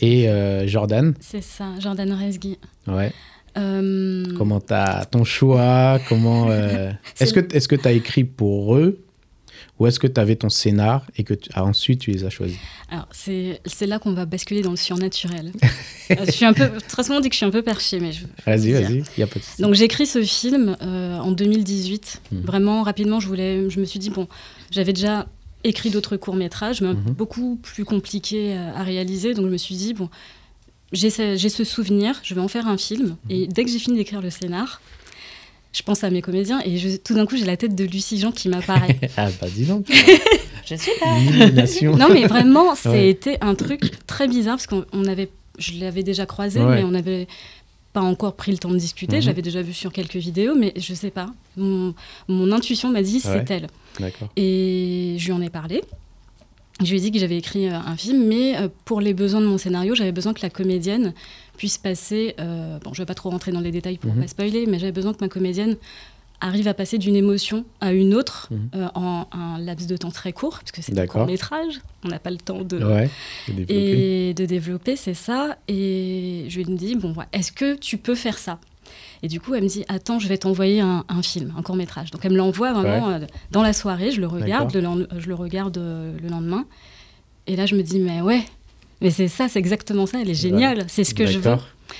et 0.00 0.28
euh, 0.28 0.68
Jordan. 0.68 1.14
c'est 1.20 1.42
ça, 1.42 1.72
Jordan 1.80 2.12
Resgui. 2.12 2.58
Ouais. 2.86 3.12
Euh, 3.58 4.24
Comment 4.38 4.60
t'as 4.60 5.04
ton 5.06 5.24
choix? 5.24 5.98
Comment 6.08 6.48
euh, 6.50 6.92
Est-ce 7.20 7.34
que 7.34 7.40
est-ce 7.54 7.66
que 7.68 7.74
t'as 7.76 7.92
écrit 7.92 8.24
pour 8.24 8.76
eux? 8.76 9.00
Ou 9.78 9.86
est-ce 9.86 9.98
que 9.98 10.06
tu 10.06 10.20
avais 10.20 10.36
ton 10.36 10.48
scénar 10.48 11.04
et 11.16 11.24
que 11.24 11.34
tu- 11.34 11.50
ah, 11.54 11.64
ensuite 11.64 12.00
tu 12.00 12.10
les 12.12 12.24
as 12.24 12.30
choisis 12.30 12.58
Alors, 12.90 13.08
c'est 13.12 13.60
là 13.86 13.98
qu'on 13.98 14.12
va 14.12 14.26
basculer 14.26 14.62
dans 14.62 14.70
le 14.70 14.76
surnaturel. 14.76 15.52
Euh, 16.10 16.26
je 16.26 16.30
suis 16.32 16.44
un 16.44 16.52
peu, 16.52 16.68
très 16.88 17.04
souvent 17.04 17.18
on 17.18 17.20
dit 17.20 17.28
que 17.30 17.34
je 17.34 17.38
suis 17.38 17.46
un 17.46 17.50
peu 17.50 17.62
perchée, 17.62 17.98
mais 17.98 18.12
je, 18.12 18.26
Vas-y, 18.44 18.72
vas-y. 18.72 19.02
Il 19.16 19.20
y 19.20 19.22
a 19.22 19.26
pas 19.26 19.38
de. 19.38 19.62
Donc 19.62 19.72
j'écris 19.74 20.04
ce 20.04 20.20
film 20.22 20.76
euh, 20.82 21.16
en 21.18 21.30
2018. 21.32 22.20
Mhm. 22.32 22.40
Vraiment 22.42 22.82
rapidement, 22.82 23.18
je 23.18 23.28
voulais, 23.28 23.70
je 23.70 23.80
me 23.80 23.86
suis 23.86 23.98
dit 23.98 24.10
bon, 24.10 24.28
j'avais 24.70 24.92
déjà 24.92 25.26
écrit 25.64 25.88
d'autres 25.88 26.18
courts-métrages, 26.18 26.82
mais 26.82 26.92
Mhm. 26.92 27.14
beaucoup 27.14 27.56
plus 27.62 27.86
compliqués 27.86 28.54
à, 28.54 28.76
à 28.80 28.82
réaliser. 28.82 29.32
Donc 29.32 29.46
je 29.46 29.50
me 29.52 29.56
suis 29.56 29.74
dit, 29.76 29.94
bon, 29.94 30.10
j'ai 30.92 31.08
ce, 31.08 31.36
j'ai 31.36 31.48
ce 31.48 31.64
souvenir, 31.64 32.20
je 32.22 32.34
vais 32.34 32.42
en 32.42 32.48
faire 32.48 32.66
un 32.66 32.76
film. 32.76 33.16
Et 33.30 33.46
dès 33.46 33.64
que 33.64 33.70
j'ai 33.70 33.78
fini 33.78 33.96
d'écrire 33.96 34.20
le 34.20 34.28
scénar, 34.28 34.82
je 35.72 35.82
pense 35.82 36.04
à 36.04 36.10
mes 36.10 36.20
comédiens 36.22 36.60
et 36.64 36.76
je- 36.78 36.96
tout 36.96 37.14
d'un 37.14 37.26
coup, 37.26 37.36
j'ai 37.36 37.44
la 37.46 37.56
tête 37.56 37.74
de 37.74 37.84
Lucie 37.84 38.18
Jean 38.18 38.32
qui 38.32 38.48
m'apparaît. 38.48 38.98
Ah 39.16 39.28
bah 39.40 39.46
dis 39.54 39.64
donc. 39.64 39.86
Je 40.64 40.76
suis 40.76 41.86
là. 41.86 41.96
Non, 41.96 42.08
mais 42.12 42.26
vraiment, 42.26 42.72
Ouais. 42.84 43.08
été 43.08 43.36
un 43.40 43.54
truc 43.56 44.06
très 44.06 44.28
bizarre 44.28 44.54
parce 44.56 44.68
qu'on 44.68 44.84
on 44.92 45.06
avait, 45.06 45.28
je 45.58 45.72
l'avais 45.80 46.02
déjà 46.04 46.24
croisé, 46.24 46.60
Ouais. 46.60 46.76
mais 46.76 46.84
on 46.84 46.92
n'avait 46.92 47.26
pas 47.92 48.00
encore 48.00 48.36
pris 48.36 48.52
le 48.52 48.58
temps 48.58 48.70
de 48.70 48.76
discuter. 48.78 49.16
Mhm. 49.16 49.22
J'avais 49.22 49.42
déjà 49.42 49.60
vu 49.60 49.72
sur 49.74 49.92
quelques 49.92 50.16
vidéos, 50.16 50.54
mais 50.54 50.72
je 50.76 50.94
sais 50.94 51.10
pas. 51.10 51.26
Mon, 51.56 51.94
mon 52.28 52.52
intuition 52.52 52.90
m'a 52.90 53.02
dit 53.02 53.20
Ouais. 53.24 53.42
c'est 53.46 53.50
elle. 53.50 53.66
D'accord. 53.98 54.28
Et 54.36 55.16
je 55.18 55.26
lui 55.26 55.32
en 55.32 55.42
ai 55.42 55.50
parlé. 55.50 55.82
Je 56.84 56.90
lui 56.90 56.98
ai 56.98 57.00
dit 57.00 57.12
que 57.12 57.18
j'avais 57.18 57.36
écrit 57.38 57.68
euh, 57.68 57.74
un 57.74 57.96
film, 57.96 58.26
mais 58.26 58.56
euh, 58.56 58.68
pour 58.84 59.00
les 59.00 59.14
besoins 59.14 59.40
de 59.40 59.46
mon 59.46 59.58
scénario, 59.58 59.94
j'avais 59.94 60.12
besoin 60.12 60.32
que 60.34 60.42
la 60.42 60.50
comédienne 60.50 61.12
puisse 61.56 61.78
passer. 61.78 62.34
euh, 62.40 62.78
bon, 62.82 62.92
je 62.94 63.02
vais 63.02 63.06
pas 63.06 63.14
trop 63.14 63.30
rentrer 63.30 63.52
dans 63.52 63.60
les 63.60 63.70
détails 63.70 63.98
pour 63.98 64.12
Mhm. 64.14 64.22
pas 64.22 64.28
spoiler, 64.28 64.66
mais 64.66 64.78
j'avais 64.78 64.92
besoin 64.92 65.12
que 65.14 65.18
ma 65.22 65.28
comédienne 65.28 65.76
arrive 66.40 66.66
à 66.66 66.74
passer 66.74 66.98
d'une 66.98 67.14
émotion 67.14 67.64
à 67.80 67.92
une 67.92 68.14
autre 68.14 68.48
Mhm. 68.50 68.68
euh, 68.74 68.88
en 68.96 69.26
un 69.32 69.58
laps 69.60 69.86
de 69.86 69.96
temps 69.96 70.10
très 70.10 70.32
court, 70.32 70.58
parce 70.58 70.72
que 70.72 70.82
c'est 70.82 70.98
un 70.98 71.06
court 71.06 71.24
métrage, 71.26 71.80
on 72.04 72.08
n'a 72.08 72.18
pas 72.18 72.30
le 72.32 72.38
temps 72.38 72.62
de, 72.62 72.78
Ouais. 72.84 73.08
de 73.48 73.52
développer. 73.62 74.28
et 74.28 74.34
de 74.34 74.44
développer, 74.44 74.96
c'est 74.96 75.14
ça. 75.14 75.56
Et 75.68 76.46
je 76.48 76.60
lui 76.60 76.62
ai 76.72 76.74
dit, 76.76 76.96
bon, 76.96 77.14
est-ce 77.32 77.52
que 77.52 77.76
tu 77.76 77.96
peux 77.96 78.16
faire 78.16 78.38
ça? 78.38 78.58
Et 79.22 79.28
du 79.28 79.40
coup, 79.40 79.54
elle 79.54 79.62
me 79.62 79.68
dit, 79.68 79.84
attends, 79.88 80.18
je 80.18 80.28
vais 80.28 80.38
t'envoyer 80.38 80.80
un, 80.80 81.04
un 81.08 81.22
film, 81.22 81.52
un 81.56 81.62
court 81.62 81.76
métrage. 81.76 82.10
Donc 82.10 82.24
elle 82.24 82.32
me 82.32 82.36
l'envoie 82.36 82.72
vraiment 82.72 83.10
euh, 83.10 83.18
dans 83.50 83.62
la 83.62 83.72
soirée, 83.72 84.10
je 84.10 84.20
le 84.20 84.26
regarde, 84.26 84.74
le, 84.74 85.08
je 85.18 85.28
le 85.28 85.34
regarde 85.34 85.78
euh, 85.78 86.12
le 86.22 86.28
lendemain. 86.28 86.64
Et 87.46 87.56
là, 87.56 87.66
je 87.66 87.74
me 87.74 87.82
dis, 87.82 87.98
mais 87.98 88.20
ouais, 88.20 88.42
mais 89.00 89.10
c'est 89.10 89.28
ça, 89.28 89.48
c'est 89.48 89.58
exactement 89.58 90.06
ça, 90.06 90.18
elle 90.20 90.30
est 90.30 90.34
géniale, 90.34 90.84
c'est 90.88 91.04
ce 91.04 91.14
que 91.14 91.26
je 91.26 91.38
veux. 91.38 91.56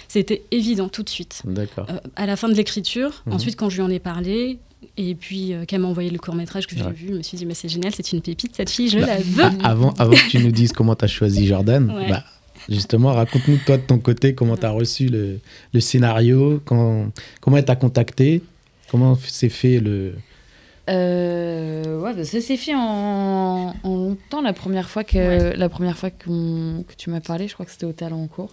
C'était 0.09 0.43
évident 0.51 0.89
tout 0.89 1.03
de 1.03 1.09
suite. 1.11 1.43
D'accord. 1.45 1.87
Euh, 1.91 1.99
à 2.17 2.27
la 2.27 2.37
fin 2.37 2.49
de 2.49 2.55
l'écriture, 2.55 3.23
Mhm. 3.27 3.33
ensuite 3.35 3.57
quand 3.57 3.69
je 3.71 3.77
lui 3.77 3.83
en 3.83 3.91
ai 3.91 3.99
parlé, 3.99 4.59
et 4.97 5.15
puis 5.15 5.53
euh, 5.53 5.65
qu'elle 5.65 5.81
m'a 5.81 5.89
envoyé 5.89 6.11
le 6.11 6.19
court 6.19 6.35
métrage 6.35 6.67
que 6.67 6.75
j'ai 6.77 6.83
Ouais. 6.85 6.93
vu, 6.93 7.09
je 7.09 7.15
me 7.15 7.23
suis 7.23 7.37
dit, 7.37 7.47
mais 7.47 7.55
c'est 7.55 7.69
génial, 7.69 7.93
c'est 7.95 8.13
une 8.13 8.21
pépite, 8.23 8.57
cette 8.57 8.71
fille, 8.71 8.89
je 8.89 8.99
Bah, 8.99 9.07
la 9.07 9.19
veux. 9.19 9.43
Ah, 9.63 9.71
avant, 9.71 9.93
avant 9.99 10.13
que 10.13 10.29
tu 10.29 10.39
nous 10.39 10.51
dises 10.51 10.73
comment 10.73 10.95
tu 10.97 11.05
as 11.05 11.09
choisi 11.09 11.47
Jordan, 11.47 11.91
Ouais. 11.97 12.09
bah, 12.09 12.25
justement, 12.69 13.13
raconte-nous 13.13 13.59
toi 13.67 13.77
de 13.77 13.83
ton 13.83 13.99
côté 13.99 14.35
comment 14.35 14.57
tu 14.57 14.67
as 14.67 14.71
reçu 14.71 15.07
le, 15.07 15.39
le 15.73 15.81
scénario, 15.81 16.61
quand, 16.65 17.07
comment 17.41 17.57
elle 17.57 17.65
t'a 17.65 17.77
contacté, 17.77 18.43
comment 18.91 19.15
s'est 19.17 19.49
fait 19.49 19.79
le. 19.81 20.15
Euh, 20.91 22.01
ouais, 22.01 22.13
bah, 22.15 22.25
ça 22.25 22.41
s'est 22.41 22.57
fait 22.57 22.75
en, 22.75 23.73
en 23.83 23.97
longtemps 23.97 24.43
la 24.43 24.53
première 24.53 24.89
fois 24.91 25.05
que, 25.05 25.17
Ouais. 25.17 25.57
la 25.57 25.69
première 25.69 25.97
fois 25.97 26.11
que 26.11 26.83
tu 26.99 27.11
m'as 27.11 27.21
parlé. 27.21 27.47
Je 27.49 27.55
crois 27.55 27.65
que 27.67 27.73
c'était 27.73 27.87
au 27.87 27.93
talent 27.93 28.21
en 28.23 28.27
cours. 28.27 28.51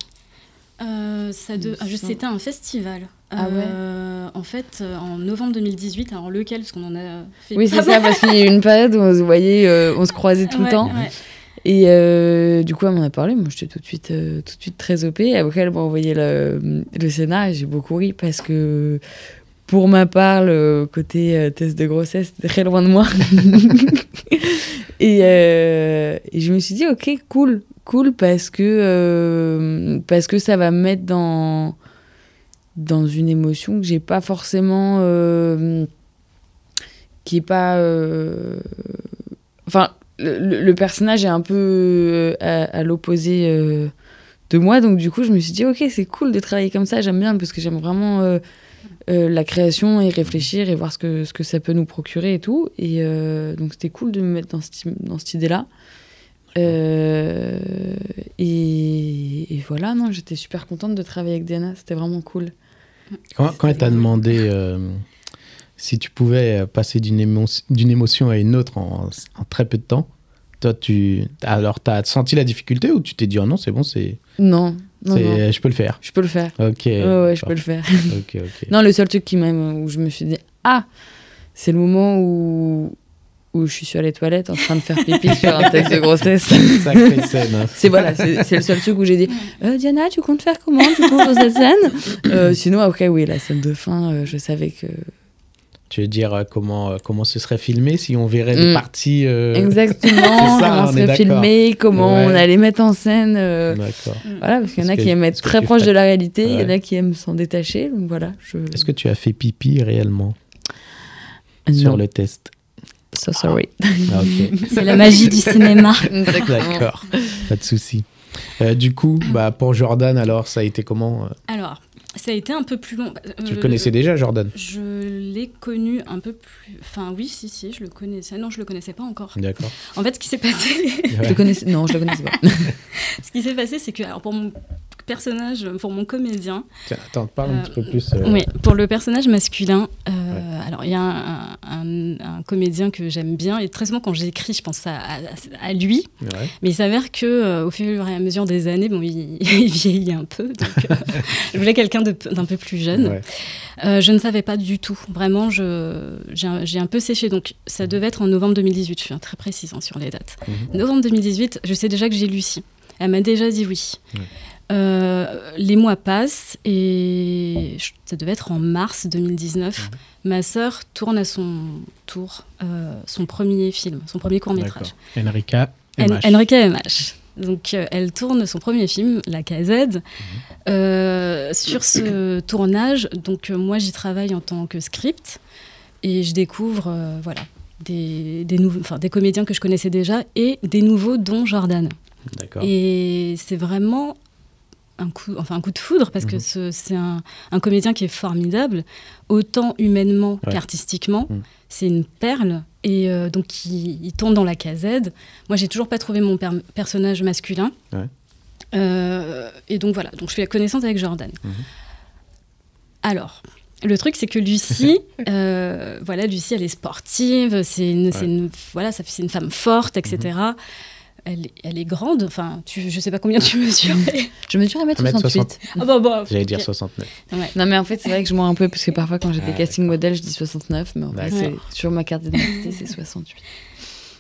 Euh, 0.82 1.32
ça 1.34 1.58
de... 1.58 1.76
ah, 1.80 1.86
C'était 1.98 2.26
un 2.26 2.40
festival. 2.40 3.02
Ah 3.32 3.48
Euh, 3.52 4.30
En 4.34 4.44
fait, 4.44 4.82
en 5.02 5.18
novembre 5.18 5.54
2018, 5.54 6.14
alors 6.14 6.32
lequel? 6.32 6.62
Parce 6.62 6.72
qu'on 6.72 6.84
en 6.86 6.96
a 6.96 7.24
fait 7.48 7.56
Oui, 7.56 7.68
c'est 7.68 7.82
ça, 7.82 8.00
parce 8.00 8.20
qu'il 8.20 8.34
y 8.34 8.42
a 8.42 8.46
eu 8.46 8.48
une 8.48 8.62
période 8.62 8.96
où 8.96 9.00
on 9.00 9.14
se 9.14 9.22
voyait, 9.24 9.68
euh, 9.68 9.94
on 9.98 10.06
se 10.06 10.14
croisait 10.14 10.48
tout 10.48 10.60
le 10.60 10.66
Ouais, 10.66 10.72
temps. 10.72 10.88
ouais. 10.88 11.10
Et 11.66 11.86
euh, 11.88 12.64
du 12.64 12.76
coup, 12.76 12.86
elle 12.88 12.94
m'en 12.94 13.04
a 13.04 13.10
parlé. 13.10 13.36
Moi, 13.36 13.48
j'étais 13.50 13.68
tout 13.68 13.80
de 13.80 13.86
suite, 13.86 14.12
euh, 14.12 14.42
tout 14.42 14.56
de 14.56 14.62
suite 14.62 14.78
très 14.78 15.04
OP. 15.04 15.20
Après, 15.36 15.62
elle 15.62 15.72
m'a 15.72 15.82
envoyé 15.82 16.14
le, 16.14 16.84
le 17.00 17.10
scénar 17.10 17.48
et 17.48 17.54
j'ai 17.54 17.66
beaucoup 17.66 17.96
ri 17.96 18.14
parce 18.14 18.42
que, 18.42 19.00
pour 19.68 19.88
ma 19.88 20.06
part, 20.06 20.44
le 20.44 20.88
côté 20.92 21.38
euh, 21.38 21.50
test 21.50 21.78
de 21.78 21.86
grossesse, 21.86 22.34
c'était 22.36 22.48
très 22.48 22.64
loin 22.64 22.82
de 22.82 22.88
moi. 22.88 23.06
et, 25.00 25.20
et 25.20 26.40
je 26.40 26.54
me 26.54 26.60
suis 26.60 26.76
dit, 26.76 26.88
ok, 26.88 27.10
cool, 27.28 27.62
cool, 27.84 28.14
parce 28.14 28.50
que, 28.50 30.00
parce 30.08 30.28
que 30.28 30.40
ça 30.40 30.56
va 30.56 30.72
me 30.72 30.82
mettre 30.82 31.04
dans, 31.04 31.76
dans 32.78 33.06
une 33.06 33.28
émotion 33.28 33.80
que 33.80 33.86
j'ai 33.86 34.00
pas 34.00 34.22
forcément. 34.22 35.00
qui 37.26 37.38
est 37.38 37.42
pas. 37.42 37.78
Enfin, 39.68 39.90
le, 40.20 40.72
personnage 40.74 41.24
est 41.26 41.30
un 41.30 41.42
peu 41.42 41.54
euh, 41.56 42.34
à, 42.40 42.64
à 42.66 42.84
l'opposé 42.84 43.50
euh, 43.50 43.88
de 44.50 44.58
moi, 44.58 44.82
donc 44.82 44.98
du 44.98 45.10
coup, 45.12 45.24
je 45.24 45.32
me 45.32 45.40
suis 45.40 45.54
dit, 45.54 45.66
ok, 45.66 45.84
c'est 45.90 46.06
cool 46.06 46.32
de 46.32 46.40
travailler 46.40 46.70
comme 46.70 46.86
ça, 46.86 47.02
j'aime 47.02 47.20
bien, 47.20 47.38
parce 47.38 47.52
que 47.54 47.62
j'aime 47.62 47.78
vraiment 47.80 48.22
euh, 48.22 48.40
la 49.08 49.44
création 49.44 50.02
et 50.02 50.10
réfléchir 50.10 50.70
et 50.70 50.76
voir 50.76 50.92
ce 50.94 50.98
que, 50.98 51.24
ce 51.24 51.34
que 51.34 51.44
ça 51.44 51.60
peut 51.60 51.74
nous 51.74 51.86
procurer 51.86 52.34
et 52.36 52.40
tout. 52.40 52.70
Et 52.78 53.04
donc, 53.58 53.74
c'était 53.74 53.90
cool 53.90 54.12
de 54.12 54.22
me 54.22 54.28
mettre 54.28 54.50
dans, 54.50 54.62
cette- 54.62 55.04
dans 55.04 55.18
cette 55.18 55.34
idée-là. 55.34 55.66
Et, 58.38 59.54
et 59.56 59.64
voilà, 59.68 59.94
non, 59.96 60.12
j'étais 60.12 60.36
super 60.36 60.68
contente 60.68 60.96
de 60.96 61.02
travailler 61.04 61.36
avec 61.36 61.46
Diana, 61.46 61.74
c'était 61.76 61.96
vraiment 61.96 62.22
cool. 62.22 62.52
Quand, 63.36 63.52
quand 63.58 63.68
elle 63.68 63.78
t'a 63.78 63.90
demandé 63.90 64.50
si 65.82 65.98
tu 65.98 66.10
pouvais 66.12 66.66
passer 66.72 67.00
d'une 67.00 67.20
émo- 67.20 67.64
d'une 67.70 67.90
émotion 67.90 68.30
à 68.30 68.38
une 68.38 68.56
autre 68.56 68.78
en, 68.78 69.10
en 69.40 69.44
très 69.50 69.66
peu 69.66 69.78
de 69.78 69.84
temps, 69.84 70.08
toi, 70.60 70.74
tu. 70.74 71.24
Alors, 71.42 71.82
tu 71.82 71.90
as 71.90 72.04
senti 72.04 72.36
la 72.36 72.44
difficulté 72.44 72.92
ou 72.92 73.00
tu 73.00 73.16
t'es 73.16 73.28
dit, 73.28 73.40
oh 73.40 73.46
non, 73.46 73.56
c'est 73.58 73.72
bon, 73.72 73.82
c'est, 73.84 74.18
Non, 74.38 74.76
non, 75.06 75.16
je 75.16 75.60
peux 75.62 75.70
le 75.70 75.74
faire? 75.74 75.98
Je 76.02 76.12
peux 76.12 76.20
le 76.22 76.28
faire. 76.28 76.52
Ok. 76.60 76.82
Ouais, 76.86 77.02
ouais, 77.24 77.36
je 77.36 77.46
peux 77.46 77.54
le 77.54 77.62
faire. 77.62 77.84
Ok, 78.18 78.36
ok. 78.36 78.68
Non, 78.72 78.82
le 78.82 78.92
seul 78.92 79.08
truc 79.08 79.24
qui 79.24 79.38
m'a, 79.38 79.52
où 79.52 79.88
je 79.88 80.00
me 80.00 80.10
suis 80.10 80.26
dit, 80.26 80.38
ah, 80.66 80.84
c'est 81.54 81.72
le 81.72 81.78
moment 81.80 82.18
où, 82.20 82.94
où 83.54 83.66
je 83.66 83.72
suis 83.74 83.86
sur 83.86 84.02
les 84.02 84.12
toilettes 84.12 84.50
en 84.50 84.56
train 84.56 84.76
de 84.76 84.82
faire 84.82 84.98
pipi 84.98 85.34
sur 85.36 85.58
un 85.58 85.70
texte 85.70 85.94
de 85.94 86.00
grossesse. 86.00 86.52
Hein. 86.86 87.66
C'est 87.74 87.88
voilà, 87.90 88.14
c'est 88.16 88.52
le 88.58 88.62
seul 88.62 88.80
truc 88.80 88.98
où 88.98 89.06
j'ai 89.06 89.16
dit, 89.18 89.30
Euh, 89.64 89.78
Diana, 89.78 90.10
tu 90.10 90.20
comptes 90.22 90.42
faire 90.42 90.60
comment 90.60 90.84
du 90.86 90.96
coup 91.10 91.18
dans 91.18 91.34
cette 91.34 91.54
scène? 91.54 91.92
Euh, 92.28 92.54
Sinon, 92.54 92.80
après, 92.80 93.08
oui, 93.08 93.26
la 93.26 93.40
scène 93.40 93.62
de 93.62 93.74
fin, 93.74 94.12
euh, 94.12 94.26
je 94.26 94.38
savais 94.38 94.72
que. 94.72 94.88
Tu 95.90 96.02
veux 96.02 96.08
dire 96.08 96.34
euh, 96.36 96.44
comment, 96.50 96.92
euh, 96.92 96.98
comment 97.04 97.24
ce 97.24 97.40
serait 97.40 97.58
filmé 97.58 97.98
si 97.98 98.16
on 98.16 98.28
verrait 98.28 98.56
des 98.56 98.72
Mm. 98.72 98.74
parties. 98.74 99.26
euh, 99.26 99.54
Exactement, 99.66 100.60
ça, 100.60 100.70
comment 100.70 100.84
on 100.84 100.92
serait 100.92 101.16
filmé, 101.16 101.76
comment 101.80 102.14
Ouais. 102.16 102.26
on 102.28 102.36
allait 102.36 102.58
mettre 102.58 102.82
en 102.82 102.94
scène. 102.94 103.36
euh, 103.38 103.76
D'accord. 103.76 104.16
Voilà, 104.40 104.60
parce 104.60 104.72
qu'il 104.74 104.84
y 104.84 104.88
en 104.88 104.90
a 104.92 104.96
qui 104.98 105.10
aiment 105.10 105.24
être 105.24 105.42
très 105.42 105.66
fais- 105.66 105.86
de 105.86 105.92
la 105.92 106.02
réalité, 106.04 106.44
il 106.44 106.60
y 106.60 106.64
en 106.64 106.70
a 106.70 106.78
qui 106.80 106.94
aiment 106.96 107.16
s'en 107.16 107.34
détacher. 107.34 107.90
Donc 107.90 108.08
voilà, 108.08 108.34
je. 108.40 108.58
Est-ce 108.74 108.86
que 108.86 108.92
tu 108.92 109.08
as 109.10 109.16
fait 109.16 109.34
pipi 109.34 109.82
réellement 109.84 110.36
Non, 111.68 111.74
sur 111.74 111.98
le 111.98 112.08
test? 112.08 112.52
So 113.18 113.34
sorry. 113.34 113.68
Ah, 113.84 113.88
Ok. 114.22 114.60
C'est 114.72 114.84
la 114.84 114.96
magie 115.04 115.28
du 115.30 115.38
cinéma. 115.38 115.94
D'accord. 116.12 117.04
Pas 117.50 117.56
de 117.56 117.64
souci. 117.64 118.04
Euh, 118.62 118.76
du 118.76 118.94
coup, 118.94 119.18
bah, 119.32 119.50
pour 119.52 119.74
Jordan, 119.74 120.16
alors, 120.18 120.48
ça 120.48 120.60
a 120.60 120.64
été 120.64 120.84
comment 120.84 121.28
Alors, 121.48 121.82
ça 122.20 122.32
a 122.32 122.34
été 122.34 122.54
un 122.54 122.64
peu 122.64 122.78
plus 122.78 122.98
long. 122.98 123.14
Tu 123.46 123.54
le 123.54 123.58
Euh, 123.58 123.62
connaissais 123.62 123.92
déjà, 123.92 124.16
Jordan? 124.16 124.50
Je 124.56 124.82
l'ai 125.34 125.50
connu 125.60 126.02
un 126.08 126.20
peu 126.20 126.34
plus. 126.34 126.78
Enfin, 126.82 127.14
oui, 127.18 127.28
si, 127.28 127.50
si, 127.50 127.72
je 127.72 127.82
le 127.82 127.90
connaissais. 127.90 128.38
Non, 128.38 128.50
je 128.50 128.58
le 128.60 128.66
connaissais 128.66 128.94
pas 128.94 129.04
encore. 129.04 129.34
D'accord. 129.38 129.70
En 129.96 130.04
fait, 130.04 130.16
ce 130.16 130.20
qui 130.20 130.28
s'est 130.28 130.38
passé, 130.38 130.70
Je 131.06 131.30
le 131.30 131.36
connaissais... 131.36 131.66
Non, 131.66 131.88
je 131.88 131.94
le 131.94 132.00
connaissais 132.00 132.24
pas. 132.24 132.32
ce 133.24 133.32
qui 133.32 133.42
s'est 133.42 133.56
passé, 133.56 133.80
c'est 133.80 133.92
que 133.92 134.04
alors 134.04 134.22
pour 134.22 134.34
mon 134.34 134.52
personnage, 135.14 135.68
pour 135.82 135.92
mon 135.92 136.06
comédien, 136.06 136.64
Tiens, 136.88 136.98
attends, 137.08 137.28
parle 137.28 137.50
un 137.52 137.54
Euh, 137.58 137.64
petit 137.64 137.72
peu 137.72 137.84
plus. 137.90 138.14
euh, 138.14 138.32
oui, 138.32 138.44
pour 138.64 138.76
le 138.76 138.86
personnage 138.88 139.28
masculin, 139.28 139.88
euh, 140.08 140.68
alors 140.68 140.86
il 140.86 140.92
y 140.92 140.96
a 140.96 141.02
un, 141.02 141.58
un- 141.64 142.18
un 142.38 142.44
comédien 142.44 142.92
que 142.92 143.10
j'aime 143.10 143.36
bien 143.36 143.58
et 143.60 143.68
très 143.70 143.86
souvent 143.88 144.00
quand 144.00 144.14
j'écris, 144.14 144.54
je 144.54 144.62
pense 144.62 144.86
à, 144.88 144.96
à- 144.98 145.68
à 145.68 145.74
lui. 145.74 146.06
ouais. 146.22 146.48
Mais 146.62 146.70
il 146.70 146.76
s'avère 146.76 147.12
que 147.12 147.64
au 147.64 147.72
fur 147.72 148.08
et 148.08 148.16
à 148.16 148.20
mesure 148.20 148.46
des 148.46 148.68
années, 148.68 148.88
bon, 148.88 149.02
il, 149.02 149.38
il 149.42 149.72
vieillit 149.72 150.14
un 150.14 150.26
peu. 150.26 150.46
Donc, 150.48 150.88
je 151.54 151.58
voulais 151.58 151.74
quelqu'un 151.74 152.02
d'un 152.04 152.46
peu 152.46 152.58
plus 152.58 152.78
jeune. 152.78 153.08
Ouais. 153.08 153.22
Euh, 153.86 154.02
je 154.02 154.12
ne 154.12 154.18
savais 154.20 154.42
pas 154.44 154.58
du 154.58 154.78
tout. 154.78 155.00
Vraiment, 155.10 155.50
j'ai 155.50 155.66
un, 155.68 156.88
peu 156.88 157.00
séché. 157.00 157.30
Donc, 157.30 157.54
ça 157.66 157.88
devait 157.88 158.08
être 158.08 158.22
en 158.22 158.28
novembre 158.28 158.54
2018. 158.54 159.00
Je 159.00 159.04
suis 159.06 159.20
très 159.20 159.38
précise 159.38 159.74
hein, 159.74 159.82
sur 159.82 159.98
les 160.00 160.10
dates. 160.12 160.36
Mhm. 160.48 160.78
Novembre 160.80 161.02
2018, 161.02 161.62
je 161.64 161.74
sais 161.74 161.90
déjà 161.90 162.10
que 162.10 162.16
j'ai 162.16 162.28
Lucie. 162.28 162.64
Elle 163.02 163.12
m'a 163.12 163.22
déjà 163.22 163.50
dit 163.50 163.66
oui. 163.66 163.94
Euh, 164.72 165.52
les 165.58 165.76
mois 165.76 165.96
passent 165.96 166.58
et 166.64 167.76
je- 167.80 167.92
ça 168.06 168.16
devait 168.16 168.34
être 168.34 168.52
en 168.52 168.60
mars 168.60 169.08
2019. 169.08 169.90
Mhm. 170.26 170.32
Ma 170.32 170.42
sœur 170.44 170.82
tourne 170.94 171.18
à 171.18 171.26
son 171.26 171.58
tour 172.06 172.44
euh, 172.64 172.94
son 173.08 173.26
premier 173.26 173.72
film, 173.72 174.02
son 174.06 174.20
premier 174.20 174.40
court 174.40 174.54
métrage. 174.54 174.94
Enrica 175.18 175.72
En- 176.00 176.04
MH. 176.06 176.26
Enrica 176.36 176.58
MH. 176.70 177.16
Donc, 177.38 177.74
euh, 177.74 177.86
elle 177.92 178.12
tourne 178.12 178.46
son 178.46 178.60
premier 178.60 178.86
film, 178.88 179.22
La 179.26 179.44
KZ. 179.44 180.02
Euh, 180.68 181.52
sur 181.54 181.84
ce 181.84 182.40
tournage, 182.42 183.10
donc 183.14 183.50
moi 183.50 183.80
j'y 183.80 183.92
travaille 183.92 184.36
en 184.36 184.42
tant 184.42 184.68
que 184.68 184.80
script 184.80 185.40
et 186.04 186.22
je 186.24 186.34
découvre 186.34 186.94
voilà 187.24 187.42
des, 187.86 188.44
des, 188.44 188.60
nouveaux, 188.60 188.82
enfin, 188.82 189.00
des 189.00 189.10
comédiens 189.10 189.46
que 189.46 189.54
je 189.54 189.62
connaissais 189.62 189.90
déjà 189.90 190.24
et 190.36 190.60
des 190.64 190.82
nouveaux, 190.82 191.18
dont 191.18 191.46
Jordan. 191.46 191.88
D'accord. 192.38 192.62
Et 192.66 193.36
c'est 193.38 193.56
vraiment 193.56 194.16
un 195.00 195.10
coup, 195.10 195.34
enfin 195.38 195.56
un 195.56 195.62
coup 195.62 195.72
de 195.72 195.80
foudre 195.80 196.12
parce 196.12 196.26
que 196.26 196.36
Mhm. 196.36 196.40
ce- 196.42 196.72
c'est 196.72 196.96
un, 196.96 197.22
un 197.52 197.60
comédien 197.60 197.94
qui 197.94 198.06
est 198.06 198.08
formidable, 198.10 198.84
autant 199.30 199.74
humainement 199.80 200.40
Ouais. 200.46 200.54
qu'artistiquement. 200.54 201.26
Mhm. 201.30 201.42
C'est 201.70 201.88
une 201.88 202.04
perle. 202.06 202.64
Et 202.84 203.10
euh, 203.10 203.30
donc, 203.30 203.66
il, 203.66 204.04
il 204.06 204.14
tourne 204.14 204.34
dans 204.34 204.44
la 204.44 204.56
casette. 204.56 205.14
Moi, 205.50 205.56
j'ai 205.58 205.68
toujours 205.68 205.88
pas 205.90 205.98
trouvé 205.98 206.22
mon 206.22 206.38
per- 206.38 206.62
personnage 206.74 207.22
masculin. 207.24 207.72
Ouais. 207.94 208.06
Euh, 208.76 209.50
et 209.68 209.80
donc, 209.80 209.94
voilà. 209.94 210.12
Donc, 210.12 210.30
je 210.30 210.36
fais 210.36 210.42
la 210.44 210.48
connaissance 210.48 210.84
avec 210.84 210.98
Jordan. 210.98 211.32
Mhm. 211.44 211.52
Alors, 213.04 213.42
le 213.84 213.98
truc, 213.98 214.16
c'est 214.16 214.28
que 214.28 214.40
Lucie, 214.40 215.00
euh, 215.30 216.00
voilà, 216.04 216.26
Lucie, 216.26 216.54
elle 216.54 216.64
est 216.64 216.68
sportive. 216.68 217.64
C'est 217.64 217.90
une, 217.92 218.08
Ouais. 218.10 218.24
une- 218.26 218.50
voilà, 218.74 218.92
c'est 218.92 219.20
une 219.20 219.30
femme 219.30 219.52
forte, 219.52 219.98
etc. 219.98 220.38
Elle, 221.26 221.48
est- 221.48 221.54
elle 221.64 221.78
est 221.78 221.86
grande. 221.86 222.24
Enfin, 222.24 222.62
tu, 222.66 222.90
je 222.90 223.00
sais 223.00 223.12
pas 223.12 223.20
combien 223.20 223.40
tu 223.40 223.58
mesures. 223.58 223.96
mais- 224.06 224.30
Je 224.50 224.58
mesure 224.58 224.82
1m68. 224.86 225.58
Ah 225.80 225.86
bah, 225.86 226.00
bah, 226.00 226.24
J'allais 226.30 226.46
dire 226.46 226.62
69. 226.62 227.08
Ouais. 227.34 227.50
Non, 227.56 227.66
mais 227.66 227.78
en 227.78 227.84
fait, 227.84 228.00
c'est 228.02 228.10
vrai 228.10 228.24
que 228.24 228.30
je 228.30 228.34
mens 228.34 228.48
un 228.48 228.56
peu 228.56 228.68
parce 228.70 228.84
que 228.84 228.92
parfois, 228.92 229.20
quand 229.20 229.34
j'étais 229.34 229.52
Ah, 229.54 229.58
casting 229.58 229.86
modèle, 229.86 230.16
je 230.16 230.22
dis 230.22 230.32
69, 230.34 230.94
mais 230.96 231.06
en 231.06 231.12
fait, 231.12 231.30
D'accord. 231.30 231.62
c'est- 231.72 231.76
sur 231.78 231.92
ma 231.92 232.04
carte 232.04 232.24
d'identité, 232.24 232.72
c'est 232.72 232.88
68. 232.88 233.36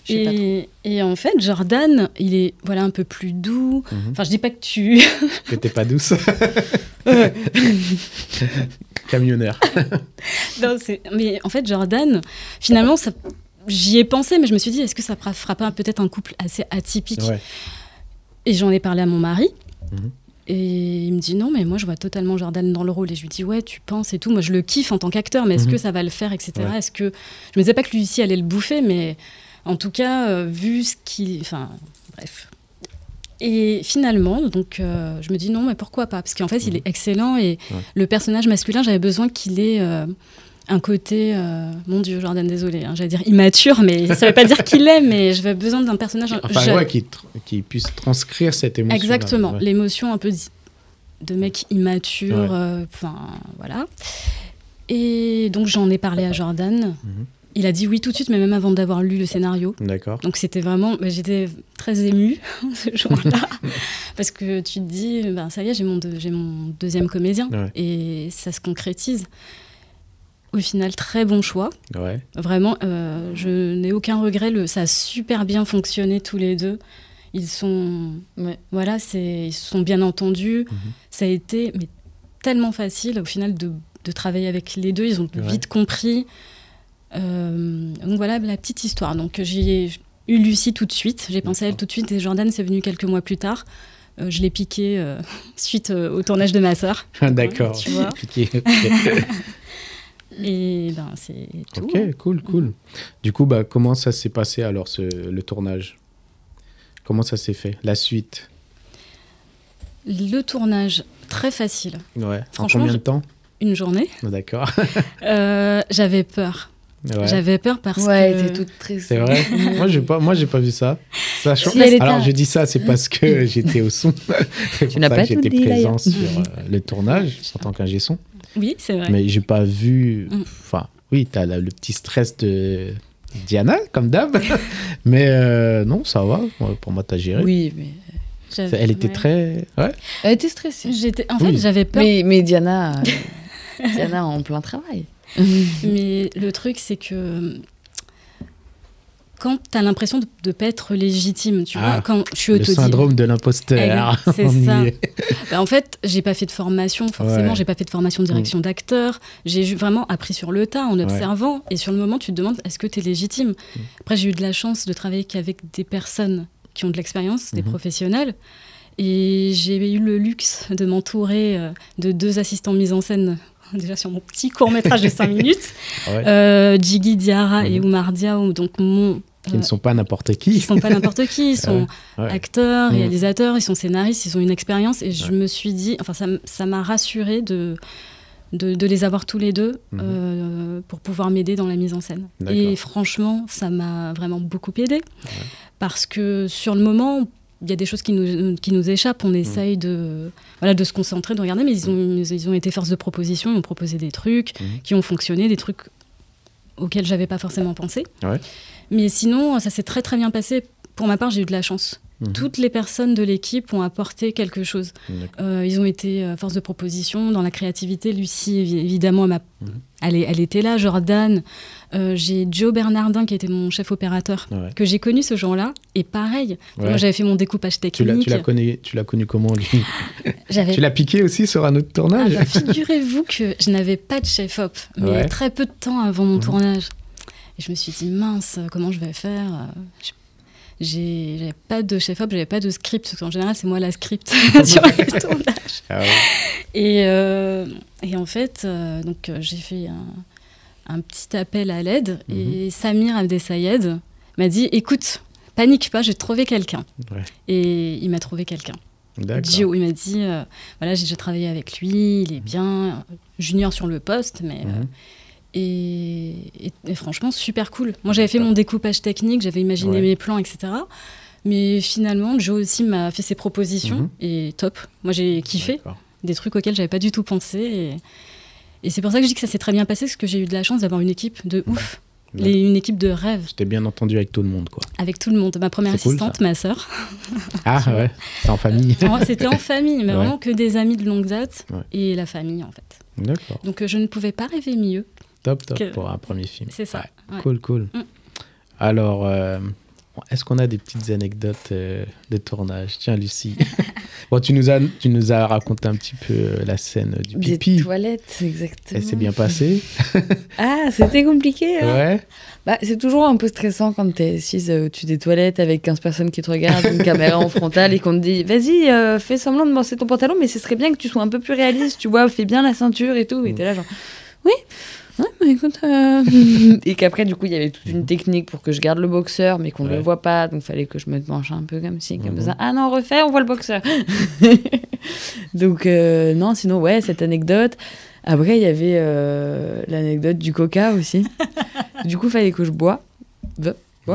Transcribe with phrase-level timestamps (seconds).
[0.05, 0.41] Je sais pas trop.
[0.41, 3.83] Et, et en fait, Jordan, il est voilà un peu plus doux.
[3.91, 3.99] Mhm.
[4.11, 4.99] Enfin, je dis pas que tu.
[5.45, 6.13] Que t'es pas douce.
[9.09, 9.59] Camionneur.
[10.61, 12.21] non, c'est- mais en fait, Jordan,
[12.59, 13.11] finalement, ça...
[13.69, 15.99] j'y ai pensé, mais je me suis dit, est-ce que ça fera fera pas peut-être
[16.01, 17.39] un couple assez atypique Ouais.
[18.45, 19.49] Et j'en ai parlé à mon mari.
[19.91, 20.11] Mhm.
[20.51, 23.11] Et il me dit non, mais moi je vois totalement Jordan dans le rôle.
[23.11, 24.31] Et je lui dis ouais, tu penses et tout.
[24.31, 25.71] Moi je le kiffe en tant qu'acteur, mais est-ce Mhm.
[25.71, 26.53] que ça va le faire, etc.
[26.57, 26.77] Ouais.
[26.79, 27.11] Est-ce que
[27.53, 29.15] je me disais pas que Lucie allait le bouffer, mais
[29.65, 31.69] en tout cas euh, vu ce qu'il, enfin
[32.17, 32.49] bref.
[33.41, 36.21] Et finalement, donc euh, je me dis non, mais pourquoi pas?
[36.23, 37.77] Parce qu'en fait il est excellent et Mhm.
[37.77, 37.83] Ouais.
[37.93, 40.07] le personnage masculin, j'avais besoin qu'il ait euh,
[40.69, 44.45] un côté, euh, mon Dieu, Jordan, désolé, hein, j'allais dire immature, mais ça veut pas
[44.45, 46.75] dire qu'il est, mais j'avais besoin d'un personnage Enfin, jeune.
[46.77, 46.85] ouais,
[47.45, 48.95] qui, puisse transcrire cette émotion.
[48.95, 49.59] Exactement, Ouais.
[49.61, 50.31] l'émotion un peu
[51.21, 52.47] de mec immature, Ouais.
[52.51, 53.15] euh, enfin
[53.57, 53.87] voilà.
[54.89, 56.95] Et donc j'en ai parlé à Jordan.
[57.03, 57.25] Mhm.
[57.55, 59.75] Il a dit oui tout de suite, mais même avant d'avoir lu le scénario.
[59.81, 60.19] D'accord.
[60.19, 62.37] Donc c'était vraiment, bah, j'étais très émue
[62.75, 63.39] ce jour-là,
[64.15, 65.99] parce que tu te dis, ben, ça y est, j'ai mon,
[66.31, 69.25] mon deuxième comédien, et ça se concrétise.
[70.51, 71.69] Au final, très bon choix.
[71.95, 72.19] Ouais.
[72.35, 74.49] Vraiment, euh, je n'ai aucun regret.
[74.49, 76.79] Le, ça a super bien fonctionné tous les deux.
[77.33, 78.57] Ils sont, Ouais.
[78.71, 80.65] voilà, c'est, ils se sont bien entendus.
[80.71, 80.77] Mhm.
[81.11, 81.87] Ça a été mais,
[82.41, 83.71] tellement facile au final de,
[84.05, 85.05] de travailler avec les deux.
[85.05, 85.47] Ils ont Ouais.
[85.47, 86.25] vite compris.
[87.15, 89.15] Euh, donc voilà la petite histoire.
[89.15, 89.91] Donc j'ai
[90.27, 91.27] eu Lucie tout de suite.
[91.29, 93.65] J'ai pensé à elle tout de suite et Jordan c'est venu quelques mois plus tard.
[94.19, 95.03] Euh, je l'ai piqué
[95.55, 97.05] suite au tournage de ma sœur.
[97.21, 97.77] D'accord.
[97.77, 98.09] tu vois.
[100.43, 101.83] Et ben c'est tout.
[101.85, 102.73] Ok, cool, cool.
[103.23, 105.97] Du coup, bah, comment ça s'est passé alors ce, le tournage?
[107.03, 107.77] Comment ça s'est fait?
[107.83, 108.49] La suite?
[110.05, 111.97] Le tournage très facile.
[112.15, 112.39] Ouais.
[112.39, 113.21] En Franchement, combien je- de temps?
[113.61, 114.09] Une journée.
[114.23, 114.71] D'accord.
[115.23, 116.69] Euh, j'avais peur.
[117.05, 117.27] Ouais.
[117.27, 118.47] J'avais peur parce Ouais, que.
[118.47, 119.07] t'es toute triste.
[119.09, 119.41] C'est vrai?
[119.77, 120.97] Moi, j'ai pas, moi, j'ai pas vu ça.
[121.43, 121.71] Sachant...
[121.71, 124.11] Si, Alors, à- je dis ça, c'est parce que j'étais au son.
[124.13, 128.17] Pour n'as pas j'étais présent sur euh, le tournage en tant qu'ingé son.
[128.55, 129.09] Oui, c'est vrai.
[129.09, 130.27] Mais j'ai pas vu.
[130.31, 130.41] Mm.
[130.41, 132.93] Enfin, oui, t'as la- le petit stress de
[133.47, 134.37] Diana, comme d'hab.
[135.05, 136.41] Mais euh, non, ça va.
[136.81, 137.43] Pour moi, t'as géré.
[137.43, 137.87] Oui, mais
[138.55, 139.13] J'avais- Elle était ouais.
[139.13, 139.65] très.
[139.77, 139.91] Ouais.
[140.23, 140.91] elle était stressée.
[140.91, 141.25] J'étais.
[141.31, 141.57] En fait, Oui.
[141.57, 142.01] j'avais peur.
[142.03, 145.05] Mais, mais Diana, euh, Diana en plein travail.
[145.83, 147.57] Mais le truc, c'est que
[149.39, 152.57] quand t'as l'impression de ne pas être légitime, tu Ah, vois, quand je suis Le
[152.59, 152.81] autodidacte.
[152.81, 153.79] syndrome de l'imposteur.
[153.79, 154.83] Exact, c'est ça.
[155.51, 157.51] Bah, en fait, j'ai pas fait de formation, forcément, Ouais.
[157.51, 157.55] Mm.
[157.55, 159.19] j'ai pas fait de formation de direction d'acteur.
[159.45, 161.63] J'ai vraiment appris sur le tas, en observant.
[161.71, 163.49] Et sur le moment, tu te demandes est-ce que tu es légitime?
[163.49, 163.79] Mm.
[164.01, 167.53] Après, j'ai eu de la chance de travailler qu'avec des personnes qui ont de l'expérience,
[167.53, 167.69] des Mhm.
[167.69, 168.35] professionnels.
[168.97, 173.37] Et j'ai eu le luxe de m'entourer euh, de deux assistants mise en scène,
[173.73, 175.73] déjà sur mon petit court-métrage de 5 minutes,
[176.07, 176.27] Ouais.
[176.27, 177.85] euh, Jiggy Diarra et Mhm.
[177.85, 179.21] Oumar Diaw, donc mon.
[179.51, 180.51] Qui ne sont pas n'importe qui.
[180.51, 182.29] ils sont pas n'importe qui, ils sont Ouais.
[182.31, 182.97] Acteurs, Mhm.
[182.97, 185.01] réalisateurs, ils sont scénaristes, ils ont une expérience.
[185.01, 187.75] Et je me suis dit, enfin, ça m'a rassuré de,
[188.53, 189.99] de, de les avoir tous les deux Mhm.
[190.01, 192.27] euh, pour pouvoir m'aider dans la mise en scène.
[192.49, 195.01] Et franchement, ça m'a vraiment beaucoup aidé.
[195.79, 197.27] Parce que sur le moment,
[197.61, 199.23] il y a des choses qui nous, qui nous échappent.
[199.25, 201.63] On essaye de, voilà, de se concentrer, de regarder.
[201.63, 204.67] Mais ils ont, ils ont été force de proposition, ils ont proposé des trucs Mhm.
[204.83, 205.81] qui ont fonctionné, des trucs
[206.77, 208.03] auxquels j'avais pas forcément pensé.
[208.23, 208.39] Ouais.
[208.91, 210.63] Mais sinon, ça s'est très très bien passé.
[210.95, 212.01] Pour ma part, j'ai eu de la chance.
[212.21, 212.33] Mhm.
[212.33, 214.91] Toutes les personnes de l'équipe ont apporté quelque chose.
[215.39, 218.11] Euh, ils ont été euh, force de proposition dans la créativité.
[218.11, 219.69] Lucie, évi- évidemment, elle, Mhm.
[220.01, 220.77] elle, est- elle était là.
[220.77, 221.41] Jordan,
[221.95, 224.69] Euh, j'ai Joe Bernardin qui était mon chef opérateur, Ouais.
[224.75, 225.73] que j'ai connu ce jour-là.
[225.95, 226.89] Et pareil, Ouais.
[226.89, 228.19] moi j'avais fait mon découpage technique.
[228.25, 229.65] tu l'as connu, tu connu comment lui?
[230.75, 234.19] Tu l'as piqué aussi sur un autre Ah tournage bah, Figurez-vous que je n'avais pas
[234.19, 235.25] de chef-op, mais Ouais.
[235.25, 236.41] très peu de temps avant mon Mhm.
[236.43, 236.89] tournage.
[237.59, 239.67] Et je me suis dit, mince, comment je vais faire?
[240.01, 240.11] Je-
[240.79, 243.91] j'ai- J'avais pas de chef-op, j'avais pas de script, parce qu'en général, c'est moi la
[243.91, 244.29] script
[244.65, 245.83] sur les tournages.
[245.89, 246.07] Ah ouais.
[246.73, 247.65] Et, euh,
[248.01, 250.05] et en fait, euh, donc euh, j'ai fait un,
[250.95, 253.99] un petit appel à l'aide, et Samir Abdessayed
[254.37, 255.21] m'a dit, écoute,
[255.55, 256.85] panique pas, te trouver quelqu'un.
[257.11, 257.23] Ouais.
[257.49, 258.75] Et il m'a trouvé quelqu'un.
[259.17, 259.51] D'accord.
[259.51, 260.43] Gio, il m'a dit, euh,
[260.79, 262.91] voilà, j'ai déjà travaillé avec lui, il est bien euh,
[263.37, 264.87] junior sur le poste, mais Mhm.
[265.53, 267.93] Et, et- et franchement super cool.
[268.03, 270.01] Moi j'avais fait mon découpage technique, j'avais imaginé Ouais.
[270.01, 270.57] mes plans, etc.
[271.45, 274.09] Mais finalement, Joe aussi m'a fait ses propositions Mhm.
[274.21, 274.77] et top.
[275.03, 275.79] Moi j'ai kiffé
[276.23, 277.95] des trucs auxquels j'avais pas du tout pensé et,
[278.83, 280.27] et c'est pour ça que je dis que ça s'est très bien passé parce que
[280.27, 282.01] j'ai eu de la chance d'avoir une équipe de ouf,
[282.35, 282.41] Ouais.
[282.43, 284.83] Les- une équipe de rêve J'étais bien entendu avec tout le monde, quoi.
[284.99, 285.57] avec tout le monde.
[285.59, 286.87] Ma première cool, assistante, ma sœur.
[287.65, 288.11] Ah ouais,
[288.43, 288.95] c'est en famille.
[289.01, 290.13] En- C'était en famille, mais Ouais.
[290.13, 292.99] vraiment que des amis de longue date et la famille en fait.
[293.17, 293.59] D'accord.
[293.63, 295.07] Donc euh, je ne pouvais pas rêver mieux.
[295.43, 296.69] Top, top Que- pour un premier film.
[296.71, 296.99] C'est ça.
[297.29, 297.35] Ouais.
[297.35, 297.41] ouais.
[297.41, 297.87] Cool, cool.
[297.93, 298.01] Mm.
[298.79, 299.59] Alors, euh,
[300.31, 302.97] est-ce qu'on a des petites anecdotes euh, de tournage?
[302.99, 303.55] Tiens, Lucie.
[304.31, 307.35] bon, tu nous, as, tu nous as raconté un petit peu euh, la scène du
[307.35, 307.81] Des pipi.
[307.81, 308.99] toilettes, exactement.
[308.99, 309.81] Elle s'est bien passée?
[310.57, 311.79] Ah, c'était compliqué.
[311.81, 311.93] hein.
[311.93, 312.19] Ouais.
[312.65, 316.01] Bah, c'est toujours un peu stressant quand t'es assise euh, au-dessus des toilettes avec 15
[316.01, 319.37] personnes qui te regardent, une caméra en frontale et qu'on te dit vas-y, euh, fais
[319.37, 321.53] semblant de baisser ton pantalon, mais ce serait bien que tu sois un peu plus
[321.53, 323.45] réaliste, tu vois, fais bien la ceinture et tout.
[323.45, 323.85] Et t'es là, genre,
[324.43, 324.51] oui,
[325.19, 325.79] ouais, bah, écoute.
[325.83, 326.23] euh,
[326.85, 329.07] et qu'après, du coup, il y avait toute une technique pour que je garde le
[329.07, 329.95] boxeur, mais qu'on ne Ouais.
[329.97, 332.41] le voit pas, donc fallait que je me penche un peu comme ci, comme Mhm.
[332.41, 332.55] ça.
[332.59, 333.81] Ah non, refais, on voit le boxeur.
[335.53, 337.77] donc, euh, non, sinon, ouais, cette anecdote.
[338.23, 341.25] Après, il y avait euh, l'anecdote du coca aussi.
[342.05, 343.01] du coup, fallait que je bois.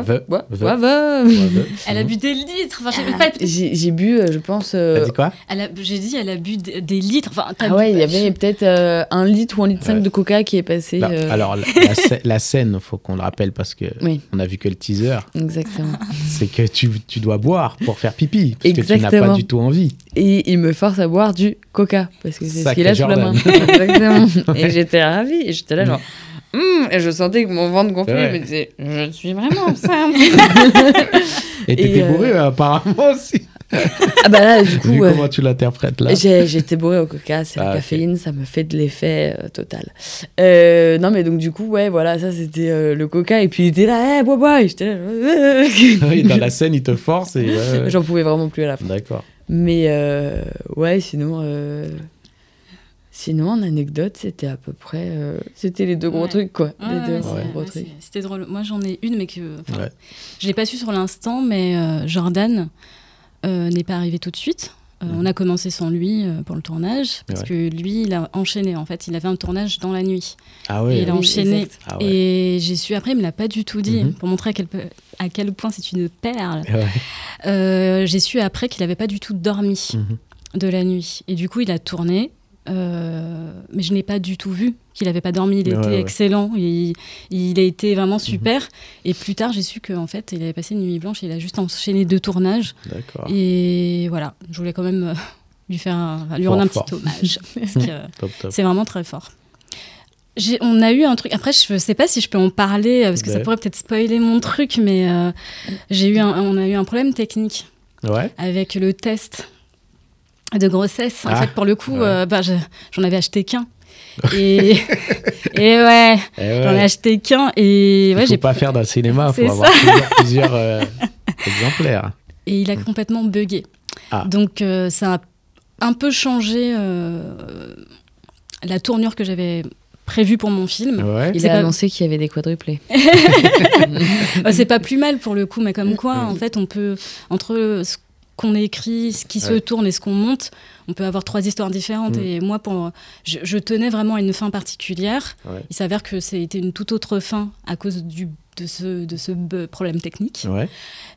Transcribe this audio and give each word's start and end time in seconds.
Elle 1.86 1.96
a 1.98 2.02
bu 2.04 2.16
des 2.16 2.34
litres. 2.34 2.82
Enfin, 2.86 3.02
pas. 3.18 3.24
J'ai 3.40 3.74
j'ai 3.74 3.90
bu, 3.90 4.18
euh, 4.18 4.26
je 4.32 4.38
pense. 4.38 4.72
euh, 4.74 4.98
T'as 5.00 5.04
dit 5.06 5.10
quoi 5.12 5.32
Elle 5.48 5.60
a- 5.60 5.68
J'ai 5.80 5.98
dit, 5.98 6.16
elle 6.16 6.28
a 6.28 6.36
bu 6.36 6.56
des, 6.56 6.80
des 6.80 7.00
litres. 7.00 7.30
Enfin, 7.32 7.46
ah 7.58 7.74
ouais, 7.74 7.92
il 7.92 7.98
y 7.98 8.02
avait 8.02 8.30
peut-être 8.32 8.62
euh, 8.62 9.04
un 9.10 9.24
litre 9.24 9.58
ou 9.58 9.64
un 9.64 9.68
litre 9.68 9.84
cinq 9.84 9.94
Ouais. 9.94 10.00
de 10.00 10.08
coca 10.08 10.42
qui 10.44 10.56
est 10.56 10.62
passé. 10.62 10.98
Bah, 10.98 11.08
euh, 11.12 11.30
Alors, 11.30 11.56
la, 11.56 11.62
la 11.76 11.92
scè- 11.94 12.20
la 12.24 12.38
scène, 12.38 12.78
faut 12.80 12.96
qu'on 12.98 13.14
le 13.16 13.22
rappelle 13.22 13.52
parce 13.52 13.74
que 13.74 13.86
Oui. 14.02 14.20
on 14.32 14.38
a 14.38 14.46
vu 14.46 14.58
que 14.58 14.68
le 14.68 14.74
teaser, 14.74 15.18
Exactement. 15.34 15.92
c'est 16.28 16.46
que 16.50 16.66
tu, 16.66 16.90
tu 17.06 17.20
dois 17.20 17.38
boire 17.38 17.76
pour 17.84 17.98
faire 17.98 18.12
pipi 18.14 18.56
parce 18.62 18.74
que 18.74 18.80
tu 18.94 18.98
n'as 19.00 19.10
pas 19.10 19.34
du 19.34 19.44
tout 19.44 19.58
envie. 19.60 19.94
Et 20.16 20.50
il 20.52 20.58
me 20.58 20.72
force 20.72 20.98
à 21.00 21.08
boire 21.08 21.34
du 21.34 21.56
coca 21.72 22.08
parce 22.22 22.38
que 22.38 22.44
c'est 22.46 22.62
ce 22.62 22.74
qu'il 22.74 22.86
a 22.86 22.94
sous 22.94 23.06
la 23.08 23.16
main. 23.16 23.32
Jordan. 23.34 23.62
Exactement. 23.80 24.54
Et 24.54 24.62
Ouais. 24.64 24.70
j'étais 24.70 25.02
ravie. 25.02 25.42
Et 25.46 25.52
j'étais 25.52 25.76
là, 25.76 25.84
genre. 25.84 26.00
Hum, 26.54 26.88
et 26.92 27.00
je 27.00 27.10
sentais 27.10 27.44
que 27.44 27.50
mon 27.50 27.68
ventre 27.70 27.92
gonflait. 27.92 28.28
Je 28.30 28.38
me 28.38 28.42
disais, 28.42 28.70
je 28.78 29.10
suis 29.10 29.32
vraiment 29.32 29.66
enceinte. 29.66 30.14
Et 31.68 31.76
t'étais 31.76 32.02
euh, 32.02 32.12
bourré 32.12 32.30
euh, 32.30 32.46
apparemment 32.46 33.10
aussi. 33.12 33.42
ah 33.72 34.28
bah 34.28 34.40
là, 34.40 34.62
du 34.62 34.78
coup. 34.78 34.88
Vu 34.92 35.02
euh, 35.04 35.10
comment 35.10 35.28
tu 35.28 35.40
l'interprètes 35.40 36.00
là. 36.00 36.12
Été 36.12 36.76
bourrée 36.76 36.98
au 37.00 37.06
coca, 37.06 37.44
c'est 37.44 37.58
Ah, 37.58 37.70
la 37.70 37.74
caféine, 37.74 38.16
ça 38.16 38.30
me 38.32 38.44
fait 38.44 38.64
de 38.64 38.76
l'effet 38.76 39.34
euh, 39.42 39.48
total. 39.48 39.86
Euh, 40.38 40.98
non, 40.98 41.10
mais 41.10 41.24
donc 41.24 41.38
du 41.38 41.50
coup, 41.50 41.66
ouais, 41.66 41.88
voilà, 41.88 42.18
ça 42.18 42.30
c'était 42.30 42.70
euh, 42.70 42.94
le 42.94 43.08
coca, 43.08 43.40
et 43.42 43.48
puis 43.48 43.64
il 43.64 43.68
était 43.68 43.86
là, 43.86 44.18
hey, 44.18 44.22
bois, 44.22 44.36
bois, 44.36 44.62
et 44.62 44.68
j'étais 44.68 44.86
là. 44.86 44.96
Oui, 46.08 46.22
dans 46.22 46.36
la 46.36 46.50
scène, 46.50 46.74
il 46.74 46.82
te 46.82 46.94
force 46.94 47.34
et. 47.36 47.40
ouais, 47.46 47.56
ouais. 47.84 47.90
J'en 47.90 48.02
pouvais 48.02 48.22
vraiment 48.22 48.48
plus 48.48 48.62
à 48.64 48.68
la 48.68 48.76
fin. 48.76 48.84
D'accord. 48.86 49.24
Mais 49.48 49.86
euh, 49.88 50.42
ouais, 50.76 51.00
sinon, 51.00 51.40
euh, 51.42 51.86
sinon, 53.16 53.50
en 53.50 53.62
anecdote, 53.62 54.16
c'était 54.20 54.48
à 54.48 54.56
peu 54.56 54.72
près. 54.72 55.06
euh, 55.10 55.38
c'était 55.54 55.86
les 55.86 55.94
deux 55.96 56.10
gros 56.10 56.22
Ouais. 56.24 56.28
trucs, 56.28 56.52
quoi. 56.52 56.66
Ouais, 56.80 56.94
les 57.00 57.06
deux 57.06 57.26
ouais, 57.28 57.44
gros, 57.52 57.62
trucs. 57.64 57.86
C'était 58.00 58.20
drôle. 58.20 58.44
Moi, 58.48 58.62
j'en 58.64 58.80
ai 58.82 58.98
une, 59.02 59.16
mais 59.16 59.26
que. 59.26 59.56
Je 60.40 60.46
l'ai 60.46 60.54
pas 60.54 60.66
su 60.66 60.76
sur 60.76 60.90
l'instant, 60.92 61.40
mais 61.40 61.76
euh, 61.76 62.06
Jordan 62.08 62.68
euh, 63.46 63.70
n'est 63.70 63.84
pas 63.84 63.94
arrivé 63.96 64.18
tout 64.18 64.30
de 64.30 64.36
suite. 64.36 64.72
Euh, 65.02 65.06
Mhm. 65.06 65.18
On 65.20 65.26
a 65.26 65.32
commencé 65.34 65.70
sans 65.70 65.90
lui 65.90 66.24
euh, 66.24 66.42
pour 66.42 66.56
le 66.56 66.62
tournage, 66.62 67.24
parce 67.26 67.40
Ouais. 67.42 67.46
que 67.46 67.68
lui, 67.76 68.02
il 68.02 68.14
a 68.14 68.30
enchaîné. 68.32 68.74
En 68.74 68.86
fait, 68.86 69.06
il 69.06 69.14
avait 69.16 69.28
un 69.28 69.36
tournage 69.36 69.78
dans 69.80 69.92
la 69.92 70.02
nuit. 70.02 70.36
Ah 70.68 70.82
Et 70.90 71.02
il 71.02 71.10
a 71.10 71.12
Oui, 71.12 71.18
enchaîné. 71.18 71.66
Ah 71.86 71.98
ouais. 71.98 72.04
Et 72.06 72.58
j'ai 72.60 72.76
su 72.76 72.94
après, 72.94 73.10
il 73.10 73.16
me 73.18 73.22
l'a 73.22 73.32
pas 73.32 73.46
du 73.48 73.64
tout 73.64 73.82
dit, 73.82 74.04
Mhm. 74.04 74.14
pour 74.14 74.28
montrer 74.28 74.50
à 74.50 74.52
quel, 74.54 74.66
peu- 74.66 74.78
à 75.18 75.28
quel 75.28 75.52
point 75.52 75.70
c'est 75.70 75.92
une 75.92 76.08
perle. 76.08 76.62
Ouais. 76.72 76.86
Euh, 77.46 78.06
j'ai 78.06 78.20
su 78.20 78.40
après 78.40 78.68
qu'il 78.68 78.82
avait 78.82 78.94
pas 78.94 79.06
du 79.08 79.20
tout 79.20 79.34
dormi 79.34 79.88
Mhm. 79.94 80.16
de 80.60 80.68
la 80.68 80.84
nuit. 80.84 81.20
Et 81.28 81.34
du 81.34 81.48
coup, 81.48 81.60
il 81.60 81.70
a 81.70 81.78
tourné. 81.78 82.30
Euh, 82.68 83.52
mais 83.72 83.82
je 83.82 83.92
n'ai 83.92 84.02
pas 84.02 84.18
du 84.18 84.36
tout 84.36 84.50
vu 84.50 84.74
qu'il 84.94 85.06
n'avait 85.06 85.20
pas 85.20 85.32
dormi. 85.32 85.60
Il 85.60 85.68
Ouais, 85.68 85.78
était 85.78 85.86
ouais. 85.88 86.00
excellent. 86.00 86.50
Il, 86.56 86.92
il 87.30 87.58
a 87.58 87.62
été 87.62 87.94
vraiment 87.94 88.16
Mhm. 88.16 88.20
super. 88.20 88.68
Et 89.04 89.12
plus 89.14 89.34
tard, 89.34 89.52
j'ai 89.52 89.62
su 89.62 89.80
qu'en 89.80 90.06
fait, 90.06 90.32
il 90.32 90.42
avait 90.42 90.52
passé 90.52 90.74
une 90.74 90.80
nuit 90.82 90.98
blanche. 90.98 91.22
Et 91.22 91.26
il 91.26 91.32
a 91.32 91.38
juste 91.38 91.58
enchaîné 91.58 92.04
deux 92.04 92.20
tournages. 92.20 92.74
D'accord. 92.90 93.26
Et 93.30 94.06
voilà, 94.08 94.34
je 94.50 94.56
voulais 94.58 94.72
quand 94.72 94.82
même 94.82 95.02
euh, 95.08 95.14
lui 95.68 95.78
faire 95.78 95.94
un- 95.96 96.26
lui 96.38 96.44
Fort, 96.44 96.54
rendre 96.54 96.64
un 96.64 96.68
fort. 96.68 96.84
petit 96.84 96.94
hommage. 96.94 97.38
c'est 98.50 98.62
vraiment 98.62 98.84
très 98.84 99.04
fort. 99.04 99.30
On 100.62 100.82
a 100.82 100.90
eu 100.92 101.04
un 101.04 101.14
truc. 101.14 101.32
Après, 101.32 101.52
je 101.52 101.72
ne 101.74 101.78
sais 101.78 101.94
pas 101.94 102.08
si 102.08 102.20
je 102.20 102.28
peux 102.28 102.38
en 102.38 102.50
parler 102.50 103.04
euh, 103.04 103.08
parce 103.10 103.22
que 103.22 103.30
ça 103.30 103.36
Ouais. 103.36 103.42
pourrait 103.42 103.56
peut-être 103.56 103.76
spoiler 103.76 104.18
mon 104.18 104.40
truc, 104.40 104.78
mais 104.82 105.08
euh, 105.08 105.30
j'ai 105.90 106.08
eu 106.08 106.18
un- 106.18 106.40
on 106.40 106.56
a 106.56 106.66
eu 106.66 106.74
un 106.74 106.84
problème 106.84 107.14
technique 107.14 107.66
Ouais. 108.02 108.32
avec 108.36 108.74
le 108.74 108.92
test 108.92 109.48
de 110.58 110.68
grossesse. 110.68 111.24
En 111.26 111.30
Ah, 111.30 111.36
fait, 111.36 111.50
pour 111.54 111.64
le 111.64 111.74
coup, 111.74 111.92
ouais. 111.92 112.06
euh, 112.06 112.26
bah, 112.26 112.42
je- 112.42 112.52
j'en 112.92 113.02
avais 113.02 113.16
acheté 113.16 113.44
qu'un. 113.44 113.66
et, 114.32 114.76
et 115.54 115.76
ouais, 115.82 116.16
Eh 116.38 116.40
ouais. 116.40 116.60
j'en 116.62 116.72
ai 116.74 116.82
acheté 116.82 117.18
qu'un. 117.18 117.50
Et 117.56 118.10
Il 118.10 118.16
ouais, 118.16 118.22
faut 118.22 118.28
j'ai 118.28 118.36
pas 118.38 118.54
faire 118.54 118.72
d'un 118.72 118.84
cinéma, 118.84 119.32
faut 119.32 119.42
avoir 119.42 119.70
plusieurs, 119.70 120.08
plusieurs, 120.18 120.54
euh, 120.54 120.82
exemplaires. 121.46 122.12
et 122.46 122.60
il 122.60 122.70
a 122.70 122.76
complètement 122.76 123.24
bugué. 123.24 123.64
Ah. 124.10 124.24
Donc 124.28 124.62
euh, 124.62 124.88
ça 124.90 125.14
a 125.14 125.20
un 125.80 125.92
peu 125.94 126.10
changé 126.12 126.74
euh, 126.76 127.34
la 128.62 128.78
tournure 128.78 129.16
que 129.16 129.24
j'avais 129.24 129.62
prévue 130.06 130.36
pour 130.38 130.50
mon 130.50 130.66
film. 130.66 131.02
Ouais. 131.02 131.32
Il 131.34 131.44
a 131.46 131.48
pas- 131.50 131.54
annoncé 131.56 131.88
qu'il 131.90 132.04
y 132.04 132.08
avait 132.08 132.18
des 132.18 132.28
quadruplés. 132.28 132.78
Euh, 134.44 134.50
c'est 134.52 134.64
pas 134.66 134.78
plus 134.78 134.96
mal 134.96 135.18
pour 135.18 135.34
le 135.34 135.46
coup, 135.46 135.60
mais 135.60 135.72
comme 135.72 135.96
quoi, 135.96 136.16
en 136.18 136.34
fait, 136.34 136.56
on 136.56 136.66
peut 136.66 136.96
entre 137.30 137.82
ce 137.84 137.96
qu'on 138.36 138.54
écrit, 138.54 139.12
ce 139.12 139.24
qui 139.26 139.40
se 139.40 139.54
tourne 139.54 139.86
et 139.86 139.92
ce 139.92 140.00
qu'on 140.00 140.12
monte, 140.14 140.50
on 140.88 140.92
peut 140.92 141.04
avoir 141.04 141.22
trois 141.24 141.46
histoires 141.46 141.70
différentes. 141.70 142.16
Mm. 142.16 142.22
Et 142.22 142.40
moi, 142.40 142.58
pour, 142.58 142.90
je, 143.24 143.38
je 143.42 143.58
tenais 143.58 143.90
vraiment 143.90 144.16
à 144.16 144.20
une 144.20 144.32
fin 144.32 144.50
particulière. 144.50 145.36
Ouais. 145.44 145.62
Il 145.70 145.76
s'avère 145.76 146.02
que 146.02 146.18
c'était 146.20 146.58
une 146.58 146.72
toute 146.72 146.92
autre 146.92 147.20
fin 147.20 147.50
à 147.66 147.76
cause 147.76 148.02
du 148.04 148.28
de 148.56 148.66
ce, 148.68 149.04
de 149.04 149.16
ce 149.16 149.32
b- 149.32 149.66
problème 149.66 150.00
technique. 150.00 150.46
Ouais. 150.48 150.68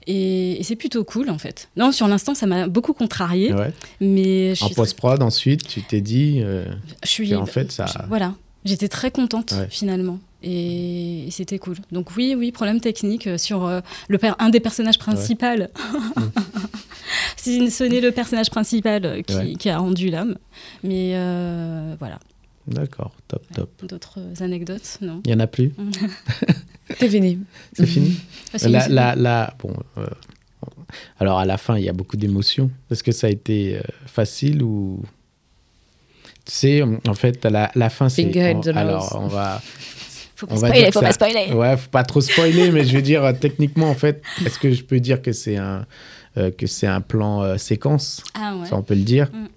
Et, 0.08 0.60
et 0.60 0.64
c'est 0.64 0.76
plutôt 0.76 1.04
cool, 1.04 1.30
en 1.30 1.38
fait. 1.38 1.70
Non, 1.78 1.92
sur 1.92 2.08
l'instant, 2.08 2.34
ça 2.34 2.48
m'a 2.48 2.68
beaucoup 2.68 2.94
contrarié, 2.94 3.54
mais 4.02 4.56
je 4.56 4.64
En 4.64 4.68
très- 4.68 4.76
post-prod, 4.76 5.22
ensuite, 5.22 5.68
tu 5.68 5.84
t'es 5.84 6.02
dit. 6.02 6.40
euh, 6.42 6.66
je 7.04 7.10
suis 7.10 7.36
en 7.36 7.46
fait, 7.46 7.72
ça- 7.72 7.86
je- 7.86 8.08
voilà, 8.08 8.34
j'étais 8.66 8.88
très 8.88 9.12
contente, 9.12 9.54
finalement. 9.70 10.18
Et, 10.42 11.28
c'était 11.30 11.60
cool. 11.60 11.76
Donc 11.92 12.16
oui, 12.16 12.34
oui, 12.36 12.52
problème 12.52 12.80
technique 12.80 13.28
euh, 13.28 13.38
sur 13.38 13.66
euh, 13.66 13.82
le 14.08 14.18
un 14.40 14.50
des 14.50 14.60
personnages 14.60 14.98
principaux. 14.98 15.46
ce 17.38 17.84
n'est 17.84 18.02
le 18.02 18.12
personnage 18.12 18.50
principal 18.50 19.06
euh, 19.06 19.22
qui, 19.22 19.36
Ouais. 19.36 19.54
qui 19.54 19.70
a 19.70 19.78
rendu 19.78 20.10
l'âme. 20.10 20.36
Mais 20.84 21.12
euh, 21.16 21.96
voilà, 22.00 22.20
D'accord, 22.68 23.12
top, 23.28 23.44
top. 23.54 23.70
d'autres 23.86 24.20
anecdotes, 24.42 24.98
non? 25.02 25.22
Il 25.26 25.32
y 25.32 25.34
en 25.34 25.40
a 25.40 25.48
plus? 25.48 25.72
C'est 27.00 27.10
fini. 27.10 27.40
C'est 27.74 27.86
fini? 27.86 28.18
Ah, 28.54 28.68
la, 28.70 28.80
c'est- 28.82 28.90
la, 28.90 29.16
la- 29.16 29.54
bon, 29.60 29.74
euh, 29.98 30.06
alors 31.20 31.40
à 31.40 31.46
la 31.46 31.58
fin, 31.58 31.78
il 31.78 31.84
y 31.84 31.90
a 31.90 31.94
beaucoup 31.94 32.18
d'émotions. 32.18 32.72
Est-ce 32.92 33.04
que 33.04 33.12
ça 33.12 33.28
a 33.28 33.30
été 33.30 33.78
euh, 33.78 33.82
facile 34.06 34.64
ou 34.64 35.02
tu 36.46 36.54
sais, 36.54 36.82
en 36.82 37.14
fait, 37.14 37.46
à 37.46 37.50
la, 37.50 37.72
la 37.76 37.90
fin, 37.90 38.08
c'est 38.08 38.24
alors 38.74 39.18
on 39.22 39.28
va, 39.28 39.62
Faut 40.36 40.48
pas 40.48 40.54
on 40.56 40.58
va 40.58 40.68
spoiler, 40.70 40.84
dire 40.86 40.94
faut 40.94 41.02
pas 41.02 41.12
spoiler. 41.12 41.52
ouais, 41.54 41.76
faut 41.78 41.90
pas 41.90 42.04
trop 42.04 42.22
spoiler, 42.22 42.72
mais 42.72 42.86
je 42.86 42.96
veux 42.96 43.02
dire 43.02 43.34
techniquement, 43.40 43.90
en 43.90 43.96
fait, 43.96 44.22
est-ce 44.46 44.58
que 44.58 44.72
je 44.72 44.84
peux 44.84 45.02
dire 45.02 45.22
que 45.22 45.34
c'est 45.34 45.58
un 45.58 45.86
euh, 46.38 46.52
que 46.52 46.68
c'est 46.68 46.88
un 46.88 47.02
plan 47.02 47.42
euh, 47.44 47.58
séquence, 47.58 48.24
Ah 48.34 48.56
ouais. 48.56 48.66
ça 48.68 48.76
on 48.78 48.84
peut 48.84 48.96
le 48.96 49.02
dire, 49.02 49.30
Mm. 49.34 49.48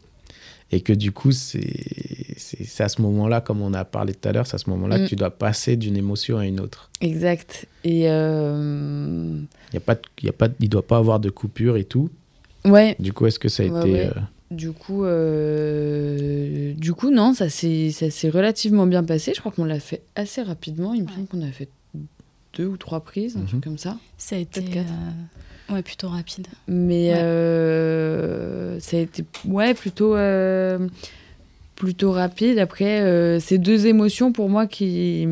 et 0.72 0.80
que 0.80 0.92
du 0.92 1.12
coup, 1.12 1.30
c'est 1.32 2.80
à 2.82 2.88
ce 2.88 3.02
moment-là, 3.02 3.40
comme 3.40 3.60
on 3.60 3.74
a 3.74 3.84
parlé 3.84 4.14
tout 4.14 4.28
à 4.28 4.32
l'heure, 4.32 4.46
c'est 4.46 4.54
à 4.54 4.58
ce 4.58 4.70
moment-là 4.70 4.98
Mm. 4.98 5.02
que 5.04 5.08
tu 5.08 5.16
dois 5.16 5.30
passer 5.30 5.76
d'une 5.76 5.96
émotion 5.96 6.38
à 6.38 6.46
une 6.46 6.58
autre. 6.60 6.90
Exact. 7.00 7.66
Et 7.84 8.04
euh, 8.10 9.38
Il 9.72 9.74
y 9.74 9.76
a 9.76 9.80
pas, 9.80 9.94
de- 9.94 10.00
il 10.22 10.26
y 10.26 10.28
a 10.28 10.32
pas, 10.32 10.48
de- 10.48 10.54
il 10.60 10.68
doit 10.68 10.86
pas 10.86 10.96
avoir 10.96 11.20
de 11.20 11.30
coupure 11.30 11.76
et 11.76 11.84
tout. 11.84 12.08
Ouais, 12.64 12.96
Du 12.98 13.12
coup, 13.12 13.26
est-ce 13.26 13.38
que 13.38 13.48
ça 13.48 13.62
a 13.62 13.66
Ouais, 13.66 13.80
été. 13.80 13.92
ouais. 13.92 14.06
euh, 14.06 14.20
du 14.50 14.72
coup, 14.72 15.04
euh, 15.04 16.72
du 16.74 16.92
coup, 16.94 17.10
non, 17.10 17.34
ça 17.34 17.48
s'est 17.48 17.90
relativement 18.32 18.86
bien 18.86 19.02
passé. 19.04 19.32
Je 19.34 19.40
crois 19.40 19.52
qu'on 19.52 19.64
l'a 19.64 19.80
fait 19.80 20.02
assez 20.16 20.42
rapidement. 20.42 20.94
Il 20.94 21.04
me 21.04 21.08
semble 21.08 21.26
qu'on 21.26 21.42
a 21.42 21.50
fait 21.52 21.68
deux 22.56 22.66
ou 22.66 22.76
trois 22.76 23.00
prises, 23.00 23.36
un 23.36 23.40
Mhm. 23.40 23.46
truc 23.46 23.64
comme 23.64 23.78
ça. 23.78 23.96
Ça 24.18 24.36
a 24.36 24.38
été 24.38 24.60
euh, 24.78 24.82
ouais, 25.72 25.82
plutôt 25.82 26.08
rapide. 26.08 26.46
Mais 26.68 27.10
Ouais. 27.12 27.20
euh, 27.20 28.80
ça 28.80 28.96
a 28.96 29.00
été 29.00 29.24
ouais, 29.46 29.74
plutôt, 29.74 30.14
euh, 30.16 30.78
plutôt 31.76 32.12
rapide. 32.12 32.58
Après, 32.58 33.00
euh, 33.00 33.40
c'est 33.40 33.58
deux 33.58 33.86
émotions 33.86 34.32
pour 34.32 34.48
moi 34.48 34.66
qui, 34.66 35.26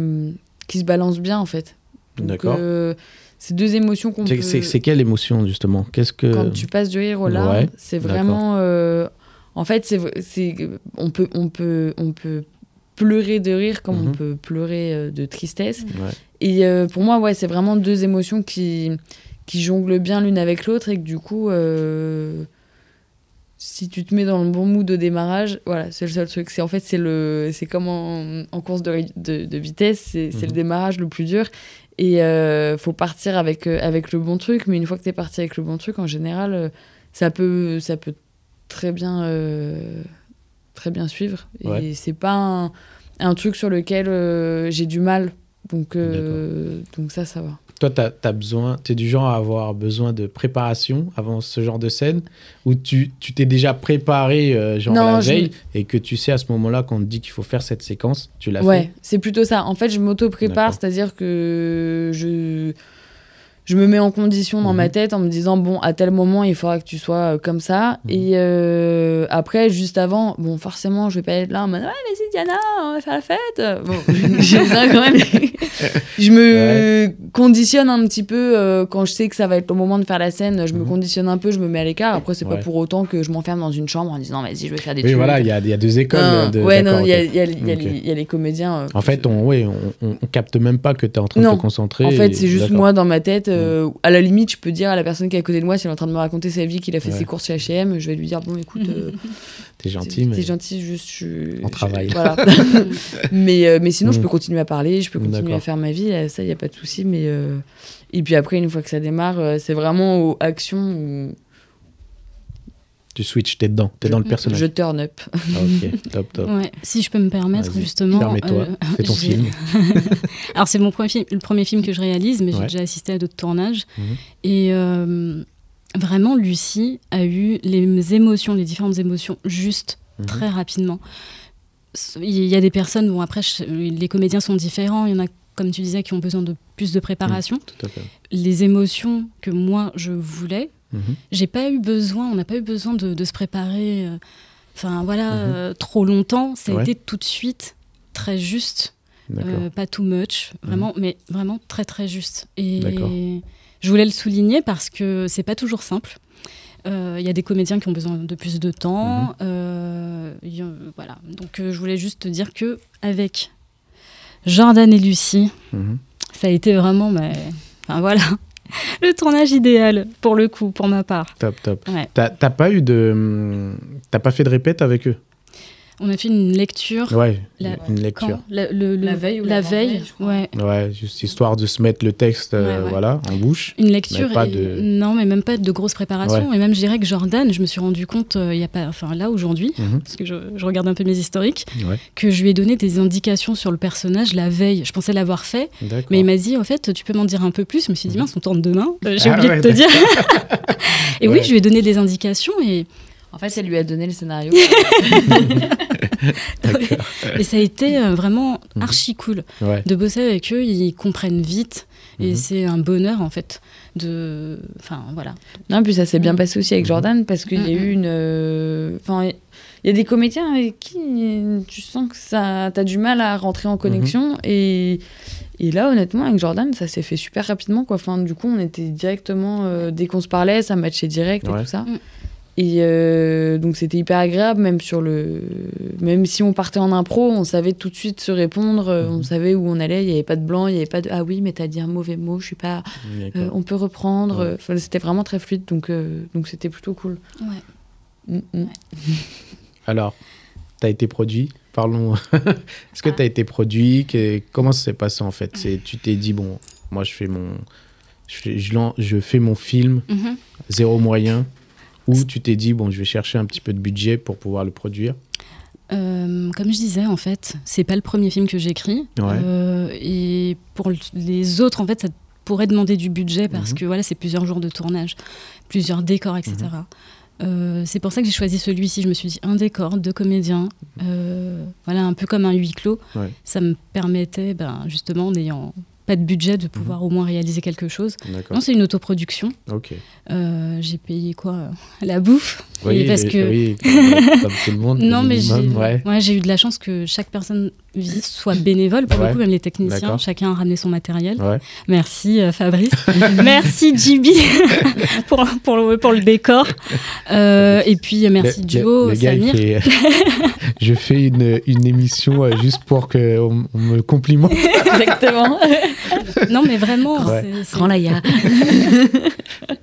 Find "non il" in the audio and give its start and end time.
86.83-87.09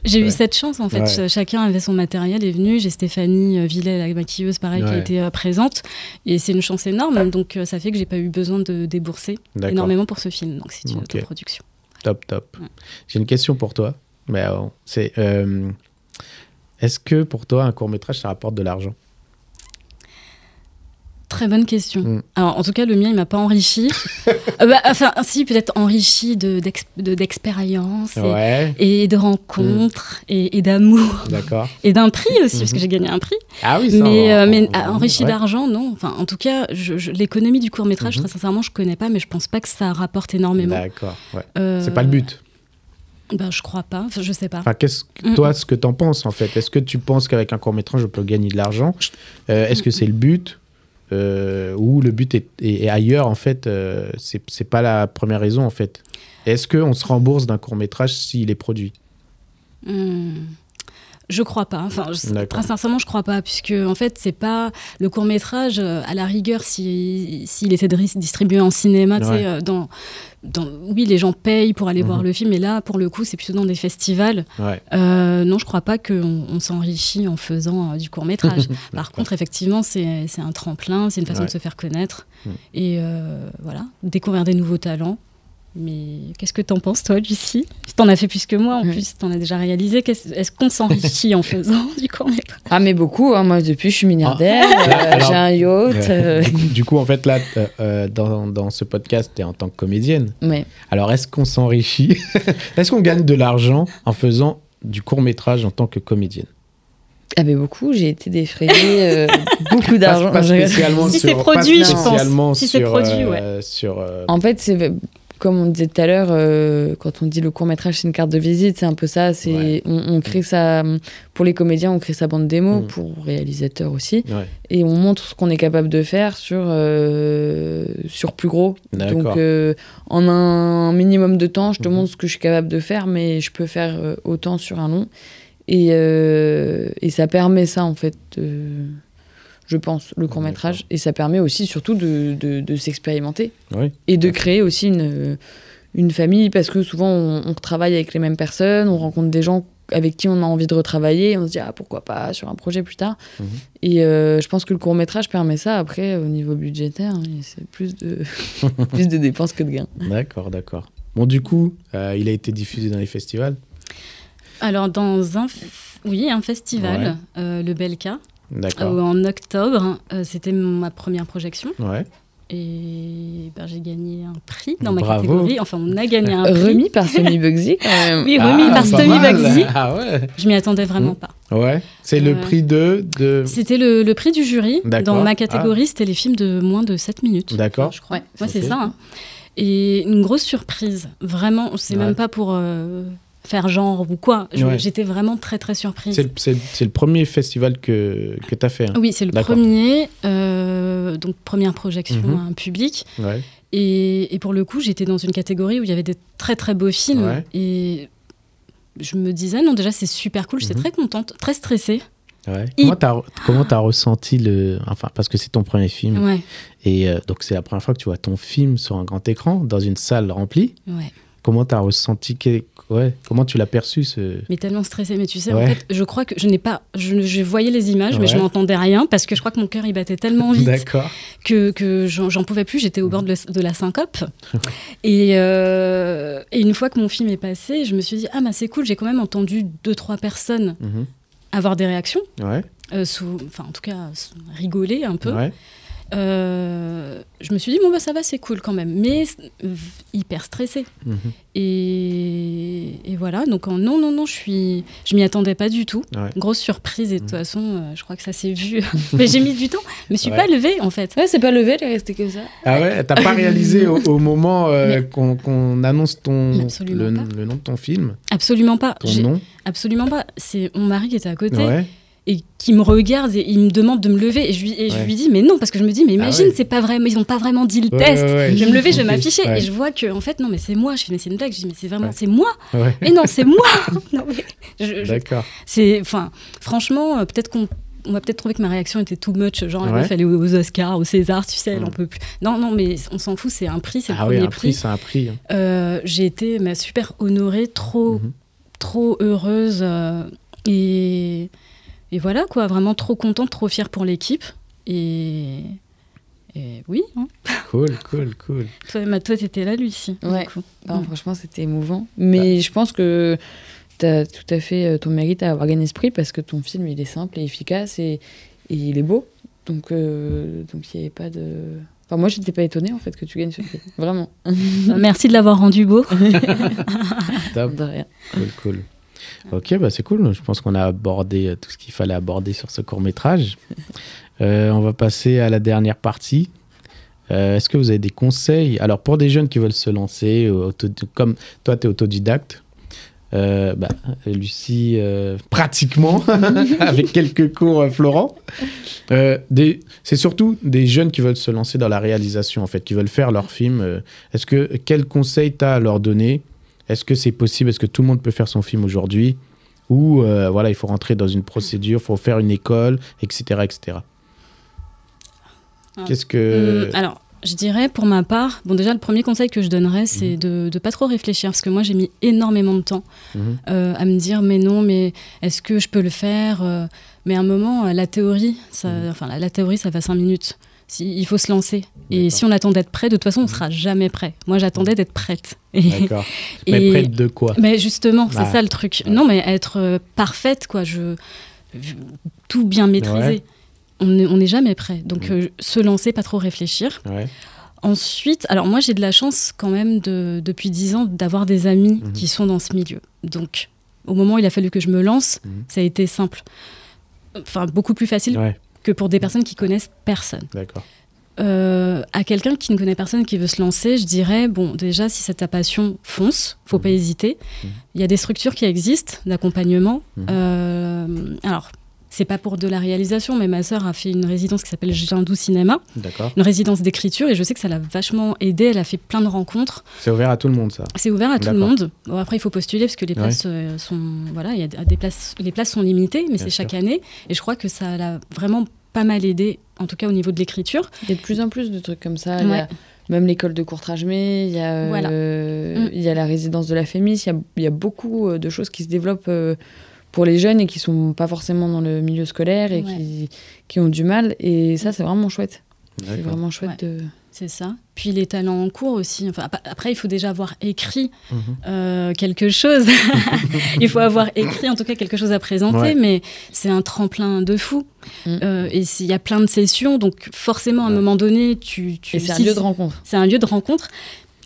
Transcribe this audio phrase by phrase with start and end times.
[0.06, 0.28] j'ai Ouais.
[0.28, 1.28] eu cette chance en fait.
[1.28, 2.80] Chacun avait son matériel, est venu.
[2.80, 5.00] J'ai Stéphanie Villet, la maquilleuse, pareil, qui a Ouais.
[5.00, 5.84] été euh, présente.
[6.26, 7.30] Et c'est une chance énorme.
[7.30, 10.58] Donc euh, ça fait que j'ai pas eu besoin de débourser énormément pour ce film.
[10.60, 11.16] Donc c'est une Ok.
[11.16, 11.64] autoproduction.
[12.04, 12.58] Top, top.
[12.60, 12.68] Ouais.
[13.08, 13.96] J'ai une question pour toi.
[14.28, 14.44] Mais
[14.86, 15.72] c'est, euh,
[16.80, 18.96] est-ce que pour toi, un court métrage, ça rapporte de l'argent?
[21.28, 22.02] Très bonne question.
[22.02, 22.22] Mm.
[22.36, 23.90] Alors, en tout cas, le mien, il m'a pas enrichi.
[24.62, 27.14] Euh, bah, enfin, si, peut-être enrichi de, d'ex- de-
[28.80, 31.68] et- de rencontres et, et d'amour d'accord.
[31.84, 33.36] et d'un prix aussi, parce que j'ai gagné un prix.
[33.64, 33.98] Ah oui, ça.
[34.02, 35.30] mais euh, mais ah, enrichi ouais.
[35.30, 35.92] d'argent, non.
[35.94, 38.24] Enfin, en tout cas, je- je- l'économie du court métrage, Mhm.
[38.24, 40.76] très sincèrement, je connais pas, mais je pense pas que ça rapporte énormément.
[40.80, 41.42] D'accord, ouais.
[41.58, 42.40] Euh, C'est pas le but.
[43.34, 44.04] Ben, je crois pas.
[44.06, 44.60] Enfin, je sais pas.
[44.60, 45.36] Enfin, qu'est-ce que- Mm.
[45.36, 46.56] toi, ce que t'en penses en fait?
[46.56, 48.96] Est-ce que tu penses qu'avec un court métrage, je peux gagner de l'argent?
[49.50, 50.60] Euh, Est-ce que c'est le but?
[51.12, 55.64] Euh, ou le but est, ailleurs en fait euh, C'est c'est pas la première raison
[55.64, 56.02] en fait.
[56.46, 58.94] Est-ce qu'on se rembourse d'un court métrage s'il est produit?
[59.86, 60.46] Hmm.
[61.30, 61.82] Je crois pas.
[61.82, 62.60] Enfin, je- D'accord.
[62.60, 65.80] très sincèrement, je crois pas, puisque en fait, c'est pas le court métrage.
[65.80, 69.46] à la rigueur, si- s'il était dris- distribué en cinéma, tu sais, Ouais.
[69.46, 69.90] euh, dans,
[70.44, 72.24] dans, oui, les gens payent pour aller voir Mhm.
[72.26, 74.46] le film, mais là, pour le coup, c'est plutôt dans des festivals.
[74.60, 74.82] Ouais.
[74.94, 78.68] Euh, non, je crois pas qu'on on s'enrichit en faisant euh, du court métrage.
[78.94, 81.48] Par contre, effectivement, c'est un tremplin, c'est une façon Ouais.
[81.48, 82.50] de se faire connaître Mm.
[82.76, 85.18] et euh, voilà, découvrir des nouveaux talents.
[85.78, 87.66] Mais qu'est-ce que t'en penses, toi, Lucie?
[87.98, 88.92] T'en as fait plus que moi, en Mm.
[88.92, 90.02] plus, t'en as déjà réalisé.
[90.08, 93.34] Est-ce qu'on s'enrichit en faisant du court métrage Ah, mais beaucoup.
[93.36, 93.44] hein.
[93.44, 94.64] Moi, depuis, je suis milliardaire.
[94.70, 95.16] Ah.
[95.16, 95.94] euh, J'ai un yacht.
[95.96, 96.08] Ouais.
[96.10, 97.40] euh, Du, coup, du coup, en fait, là,
[97.82, 100.32] euh, dans, dans ce podcast, tu es en tant que comédienne.
[100.42, 100.66] ouais.
[100.92, 102.18] Alors, est-ce qu'on s'enrichit
[102.78, 106.46] Est-ce qu'on gagne de l'argent en faisant du court métrage en tant que comédienne?
[107.38, 107.92] Ah, mais beaucoup.
[107.92, 109.28] J'ai été défrayée euh,
[109.72, 110.32] beaucoup Pas, d'argent.
[110.32, 112.60] pas Je- spécialement Si sur, c'est pas produit, je pense.
[112.60, 114.78] Si c'est produit, euh, sur, euh, En fait, c'est
[115.40, 118.14] comme on disait tout à l'heure, euh, quand on dit le court métrage, c'est une
[118.14, 119.34] carte de visite, c'est un peu ça.
[119.34, 119.82] C'est Ouais.
[119.86, 120.84] on, on crée ça
[121.34, 122.88] pour les comédiens, on crée sa bande démo Mm.
[122.88, 124.46] pour réalisateurs aussi, ouais.
[124.70, 128.76] et on montre ce qu'on est capable de faire sur euh, sur plus gros.
[128.94, 129.74] Donc, euh,
[130.10, 131.96] en un minimum de temps, je te Mhm.
[131.96, 134.88] montre ce que je suis capable de faire, mais je peux faire autant sur un
[134.90, 135.08] long.
[135.68, 138.86] Et, et ça permet ça, en fait, de-
[139.68, 140.86] je pense, le court métrage.
[140.90, 143.92] Et ça permet aussi, surtout, de, de, de s'expérimenter Oui.
[144.08, 145.38] et de créer aussi une,
[145.96, 149.42] une famille, parce que souvent, on, on travaille avec les mêmes personnes, on rencontre des
[149.42, 152.34] gens avec qui on a envie de retravailler, et on se dit, ah, pourquoi pas,
[152.34, 153.18] sur un projet plus tard.
[153.40, 153.46] Mhm.
[153.84, 155.78] Et euh, je pense que le court métrage permet ça.
[155.78, 158.20] Après, au niveau budgétaire, oui, c'est plus de,
[158.94, 159.88] plus de dépenses que de gains.
[160.10, 160.92] D'accord, d'accord.
[161.16, 163.56] Bon, du coup, euh, il a été diffusé dans les festivals?
[164.62, 165.64] Alors, dans un, f-
[166.04, 167.14] oui, un festival, Ouais.
[167.42, 168.20] euh, le Belka,
[168.52, 168.94] D'accord.
[168.94, 171.70] euh, en octobre, euh, c'était ma première projection.
[171.80, 172.06] Ouais.
[172.52, 175.22] Et ben, j'ai gagné un prix dans ma Bravo.
[175.24, 175.60] catégorie.
[175.60, 176.54] Enfin, on a gagné un prix.
[176.68, 178.24] Remis par Sony Bugsy, quand même.
[178.24, 179.36] Oui, remis Ah, par mal.
[179.36, 179.66] Bugsy.
[179.74, 180.28] Ah ouais.
[180.38, 181.16] Je m'y attendais vraiment Mm.
[181.16, 181.30] pas.
[181.56, 181.82] Ouais.
[182.04, 182.42] C'est le Ouais.
[182.42, 183.04] prix de.
[183.18, 183.44] de...
[183.48, 184.82] C'était le, le prix du jury.
[185.04, 187.56] Dans ma catégorie, c'était les films de moins de 7 minutes.
[187.56, 187.92] D'accord.
[187.92, 188.18] Je crois.
[188.18, 188.24] Ouais.
[188.42, 188.78] Ouais, c'est ça.
[188.80, 188.94] hein.
[189.58, 191.10] Et une grosse surprise.
[191.22, 192.06] Vraiment, c'est Ouais.
[192.06, 193.04] même pas pour euh,
[193.46, 194.48] faire genre ou quoi.
[194.56, 194.78] Ouais.
[194.80, 196.16] J'étais vraiment très, très surprise.
[196.36, 198.90] C'est le, premier festival que, que tu as fait.
[198.90, 198.94] hein.
[198.98, 200.10] Oui, c'est le premier.
[200.26, 202.38] euh, donc, première projection Mhm.
[202.38, 203.06] à un public.
[203.20, 203.42] Ouais.
[203.72, 206.56] Et, et pour le coup, j'étais dans une catégorie où il y avait des très,
[206.56, 207.24] très beaux films.
[207.26, 207.44] Ouais.
[207.54, 208.10] Et
[209.00, 210.60] je me disais, non, déjà, c'est super cool.
[210.62, 210.82] J'étais Mhm.
[210.82, 212.02] très contente, très stressée.
[212.48, 212.66] Ouais.
[212.78, 216.42] Il- Comment t'as comment t'as ressenti le enfin parce que c'est ton premier film Ouais,
[216.84, 219.28] et euh, donc c'est la première fois que tu vois ton film sur un grand
[219.28, 220.76] écran dans une salle remplie.
[220.88, 221.12] ouais.
[221.46, 225.16] Comment t'as ressenti que- ouais comment tu l'as perçu ce Mais tellement stressée.
[225.16, 226.82] Mais tu sais, en fait, je crois que je n'ai pas.
[226.96, 229.68] Je, je voyais les images, mais je n'entendais rien parce que je crois que mon
[229.68, 230.68] cœur il battait tellement vite
[231.44, 232.80] que, que j'en pouvais plus.
[232.80, 234.18] J'étais au bord de, la- de la syncope.
[235.04, 238.42] et, euh, et une fois que mon film est passé, je me suis dit ah
[238.42, 238.86] bah c'est cool.
[238.86, 241.06] J'ai quand même entendu deux trois personnes Mhm.
[241.52, 242.64] avoir des réactions, Ouais.
[242.94, 244.10] euh, sous, enfin en tout cas
[244.56, 245.32] rigoler un peu.
[245.32, 245.54] Ouais.
[246.14, 248.94] Euh, je me suis dit, bon, bah, ça va, c'est cool quand même.
[249.00, 249.26] Mais
[250.14, 250.86] hyper stressée.
[251.06, 251.18] Mhm.
[251.56, 255.86] Et, et voilà, donc en- non, non, non, je suis, je m'y attendais pas du
[255.86, 256.04] tout.
[256.16, 256.30] Ouais.
[256.38, 257.38] Grosse surprise, et de toute Mhm.
[257.40, 258.82] façon, euh, je crois que ça s'est vu.
[259.14, 259.80] Mais j'ai mis du temps.
[260.10, 260.38] Je me suis Ouais.
[260.38, 261.14] pas levée, en fait.
[261.18, 262.42] Ouais, c'est pas levé, elle est restée comme ça.
[262.66, 266.52] Ah ouais, t'as pas réalisé au, au moment euh, Mais- qu'on annonce ton,
[266.86, 268.94] le, nom de ton film, Absolument pas.
[269.00, 269.42] ton nom?
[269.66, 270.26] Absolument pas.
[270.38, 271.58] C'est mon mari qui était à côté.
[271.58, 271.86] Ouais.
[272.28, 274.90] Et qui me regarde et il me demande de me lever et je lui, et
[274.90, 275.06] je Ouais.
[275.06, 276.54] lui dis mais non parce que je me dis mais imagine ouais.
[276.56, 278.76] c'est pas vrai mais ils ont pas vraiment dit le Ouais, test je vais me
[278.76, 281.04] lever je vais m'afficher et je vois que en fait non mais c'est moi je
[281.06, 283.44] fais mais c'est une blague je dis mais c'est vraiment c'est moi mais non c'est
[283.44, 283.66] moi
[285.08, 285.46] D'accord.
[285.66, 287.68] c'est enfin franchement euh, peut-être qu'on
[288.08, 290.02] on va peut-être trouver que ma réaction était too much, genre la Ouais.
[290.02, 291.86] meuf elle est aux Oscars, aux Césars, tu sais, elle Mm.
[291.86, 292.20] en peut plus.
[292.44, 294.50] Non, non, mais on s'en fout, c'est un prix, c'est Ah le oui, premier un
[294.52, 294.74] prix, prix.
[294.74, 295.30] c'est un prix.
[295.30, 295.36] hein.
[295.52, 298.32] Euh, J'ai été super honorée, trop, Mhm.
[298.78, 300.22] trop heureuse euh,
[300.68, 301.50] et,
[302.12, 304.44] et voilà quoi, vraiment trop contente, trop fière pour l'équipe
[304.88, 305.60] et,
[306.56, 307.02] et oui.
[307.18, 307.28] hein.
[307.72, 308.66] Cool, cool, cool.
[308.92, 310.18] Toi, toi, t'étais là, Lucie.
[310.22, 310.46] du Ouais.
[310.46, 310.62] coup.
[310.88, 311.06] Non, Mm.
[311.06, 312.08] Franchement, c'était émouvant.
[312.18, 313.38] Mais je pense que
[313.98, 316.42] tu as tout à fait euh, ton mérite à avoir gagné ce prix parce que
[316.42, 318.20] ton film, il est simple et efficace et,
[318.70, 319.26] et il est beau.
[319.66, 321.42] Donc, euh, donc il n'y avait pas de.
[322.06, 323.80] Enfin, moi, j'étais pas étonnée en fait que tu gagnes ce prix.
[323.98, 324.30] Vraiment.
[324.96, 326.04] Merci de l'avoir rendu beau.
[327.54, 327.76] Top.
[327.76, 328.06] De rien.
[328.32, 328.80] Cool, cool.
[329.52, 330.34] Ok, bah c'est cool.
[330.34, 333.58] Je pense qu'on a abordé euh, tout ce qu'il fallait aborder sur ce court métrage.
[334.42, 336.50] Euh, on va passer à la dernière partie.
[337.32, 338.78] Euh, Est-ce que vous avez des conseils?
[338.80, 342.62] Alors, pour des jeunes qui veulent se lancer, auto- comme toi, tu es autodidacte,
[343.34, 343.88] euh, bah,
[344.26, 345.00] Lucie,
[345.50, 346.22] pratiquement,
[346.82, 348.36] avec quelques cours Florent.
[349.08, 353.08] C'est surtout des jeunes qui veulent se lancer dans la réalisation, en fait, qui veulent
[353.08, 354.02] faire leur film.
[354.34, 356.42] Est-ce que quel conseil tu as à leur donner
[356.90, 357.70] Est-ce que c'est possible?
[357.70, 359.38] Est-ce que tout le monde peut faire son film aujourd'hui?
[359.90, 363.62] Ou euh, voilà, il faut rentrer dans une procédure, il faut faire une école, etc.,
[363.64, 363.98] etc.
[365.98, 366.04] Ah.
[366.08, 369.62] Qu'est-ce que Hum, alors, je dirais pour ma part, bon déjà le premier conseil que
[369.62, 372.82] je donnerais, c'est de ne pas trop réfléchir parce que moi j'ai mis énormément de
[372.82, 373.04] temps
[373.36, 373.58] Mhm.
[373.70, 376.88] euh, à me dire mais non mais est-ce que je peux le faire euh,
[377.26, 379.10] Mais à un moment euh, la théorie, ça, Mhm.
[379.12, 380.58] enfin la, la théorie ça va cinq minutes.
[380.88, 381.84] Si, il faut se lancer.
[382.12, 384.34] Et si on attend d'être prêt, de toute façon on sera jamais prêt.
[384.46, 385.58] Moi j'attendais d'être prête.
[385.74, 386.24] D'accord.
[386.68, 387.56] Mais et- près de quoi?
[387.58, 388.52] mais justement, c'est Ah.
[388.52, 389.02] ça le truc.
[389.06, 389.12] Ouais.
[389.12, 390.84] Non, mais être euh, parfaite, quoi.
[390.84, 391.16] Je
[392.48, 393.28] tout bien maîtriser.
[393.28, 393.44] Ouais.
[394.00, 394.06] On
[394.38, 395.02] n'est jamais prêt.
[395.06, 395.34] Donc Mm.
[395.34, 397.02] euh, se lancer, pas trop réfléchir.
[397.10, 397.28] Ouais.
[397.82, 401.68] Ensuite, alors moi j'ai de la chance quand même de, depuis 10 ans d'avoir des
[401.68, 402.14] amis Mhm.
[402.14, 403.00] qui sont dans ce milieu.
[403.24, 403.70] Donc
[404.08, 405.64] au moment où il a fallu que je me lance, Mhm.
[405.68, 406.44] ça a été simple.
[407.40, 410.44] Enfin, beaucoup plus facile Ouais, que pour des personnes qui connaissent personne.
[410.54, 410.84] d'accord.
[411.38, 415.10] Euh, à quelqu'un qui ne connaît personne qui veut se lancer, je dirais bon déjà
[415.10, 416.96] si c'est ta passion, fonce, faut pas Mhm.
[416.96, 417.38] hésiter.
[417.64, 417.70] Mhm.
[417.96, 420.02] Il y a des structures qui existent d'accompagnement.
[420.16, 420.26] Mhm.
[420.30, 421.72] Euh, alors
[422.16, 424.94] c'est pas pour de la réalisation, mais ma sœur a fait une résidence qui s'appelle
[424.94, 426.32] Jindou Cinéma, D'accord.
[426.38, 428.66] une résidence d'écriture, et je sais que ça l'a vachement aidée.
[428.66, 429.84] Elle a fait plein de rencontres.
[430.00, 430.86] C'est ouvert à tout le monde, ça.
[430.96, 431.92] C'est ouvert à tout le monde.
[432.06, 433.22] Bon, après, il faut postuler parce que les Ouais.
[433.22, 434.00] places euh, sont
[434.34, 437.02] voilà, il y a des places, les places sont limitées, mais c'est chaque année.
[437.30, 438.64] Et je crois que ça l'a vraiment
[438.94, 440.90] pas mal aidé, en tout cas au niveau de l'écriture.
[441.04, 442.40] Il y a de plus en plus de trucs comme ça.
[442.40, 442.60] Il y Ouais.
[442.62, 442.68] a
[443.10, 445.88] même l'école de Courtrage-Mais, il y, a, euh.
[445.88, 445.90] Mm.
[445.94, 448.30] il y a la résidence de la Fémis, il y a, il y a beaucoup
[448.30, 449.56] euh, de choses qui se développent euh,
[450.16, 452.96] pour les jeunes et qui sont pas forcément dans le milieu scolaire et Ouais.
[452.98, 453.30] qui,
[453.68, 454.36] qui ont du mal.
[454.40, 455.62] Et ça, c'est vraiment chouette.
[456.04, 456.98] C'est vraiment chouette de...
[457.32, 457.76] C'est ça.
[457.96, 459.28] Puis les talents en cours aussi.
[459.30, 461.38] Enfin, ap- après, il faut déjà avoir écrit Mhm.
[461.68, 462.86] euh, quelque chose.
[463.82, 465.96] il faut avoir écrit en tout cas quelque chose à présenter, Ouais.
[465.96, 466.22] mais
[466.54, 467.86] c'est un tremplin de fou.
[468.26, 468.38] Mm.
[468.42, 470.96] Euh, et s'il y a plein de sessions, donc forcément à un Ouais.
[470.96, 473.02] moment donné, tu, tu c'est un lieu de rencontre.
[473.04, 473.90] c'est un lieu de rencontre.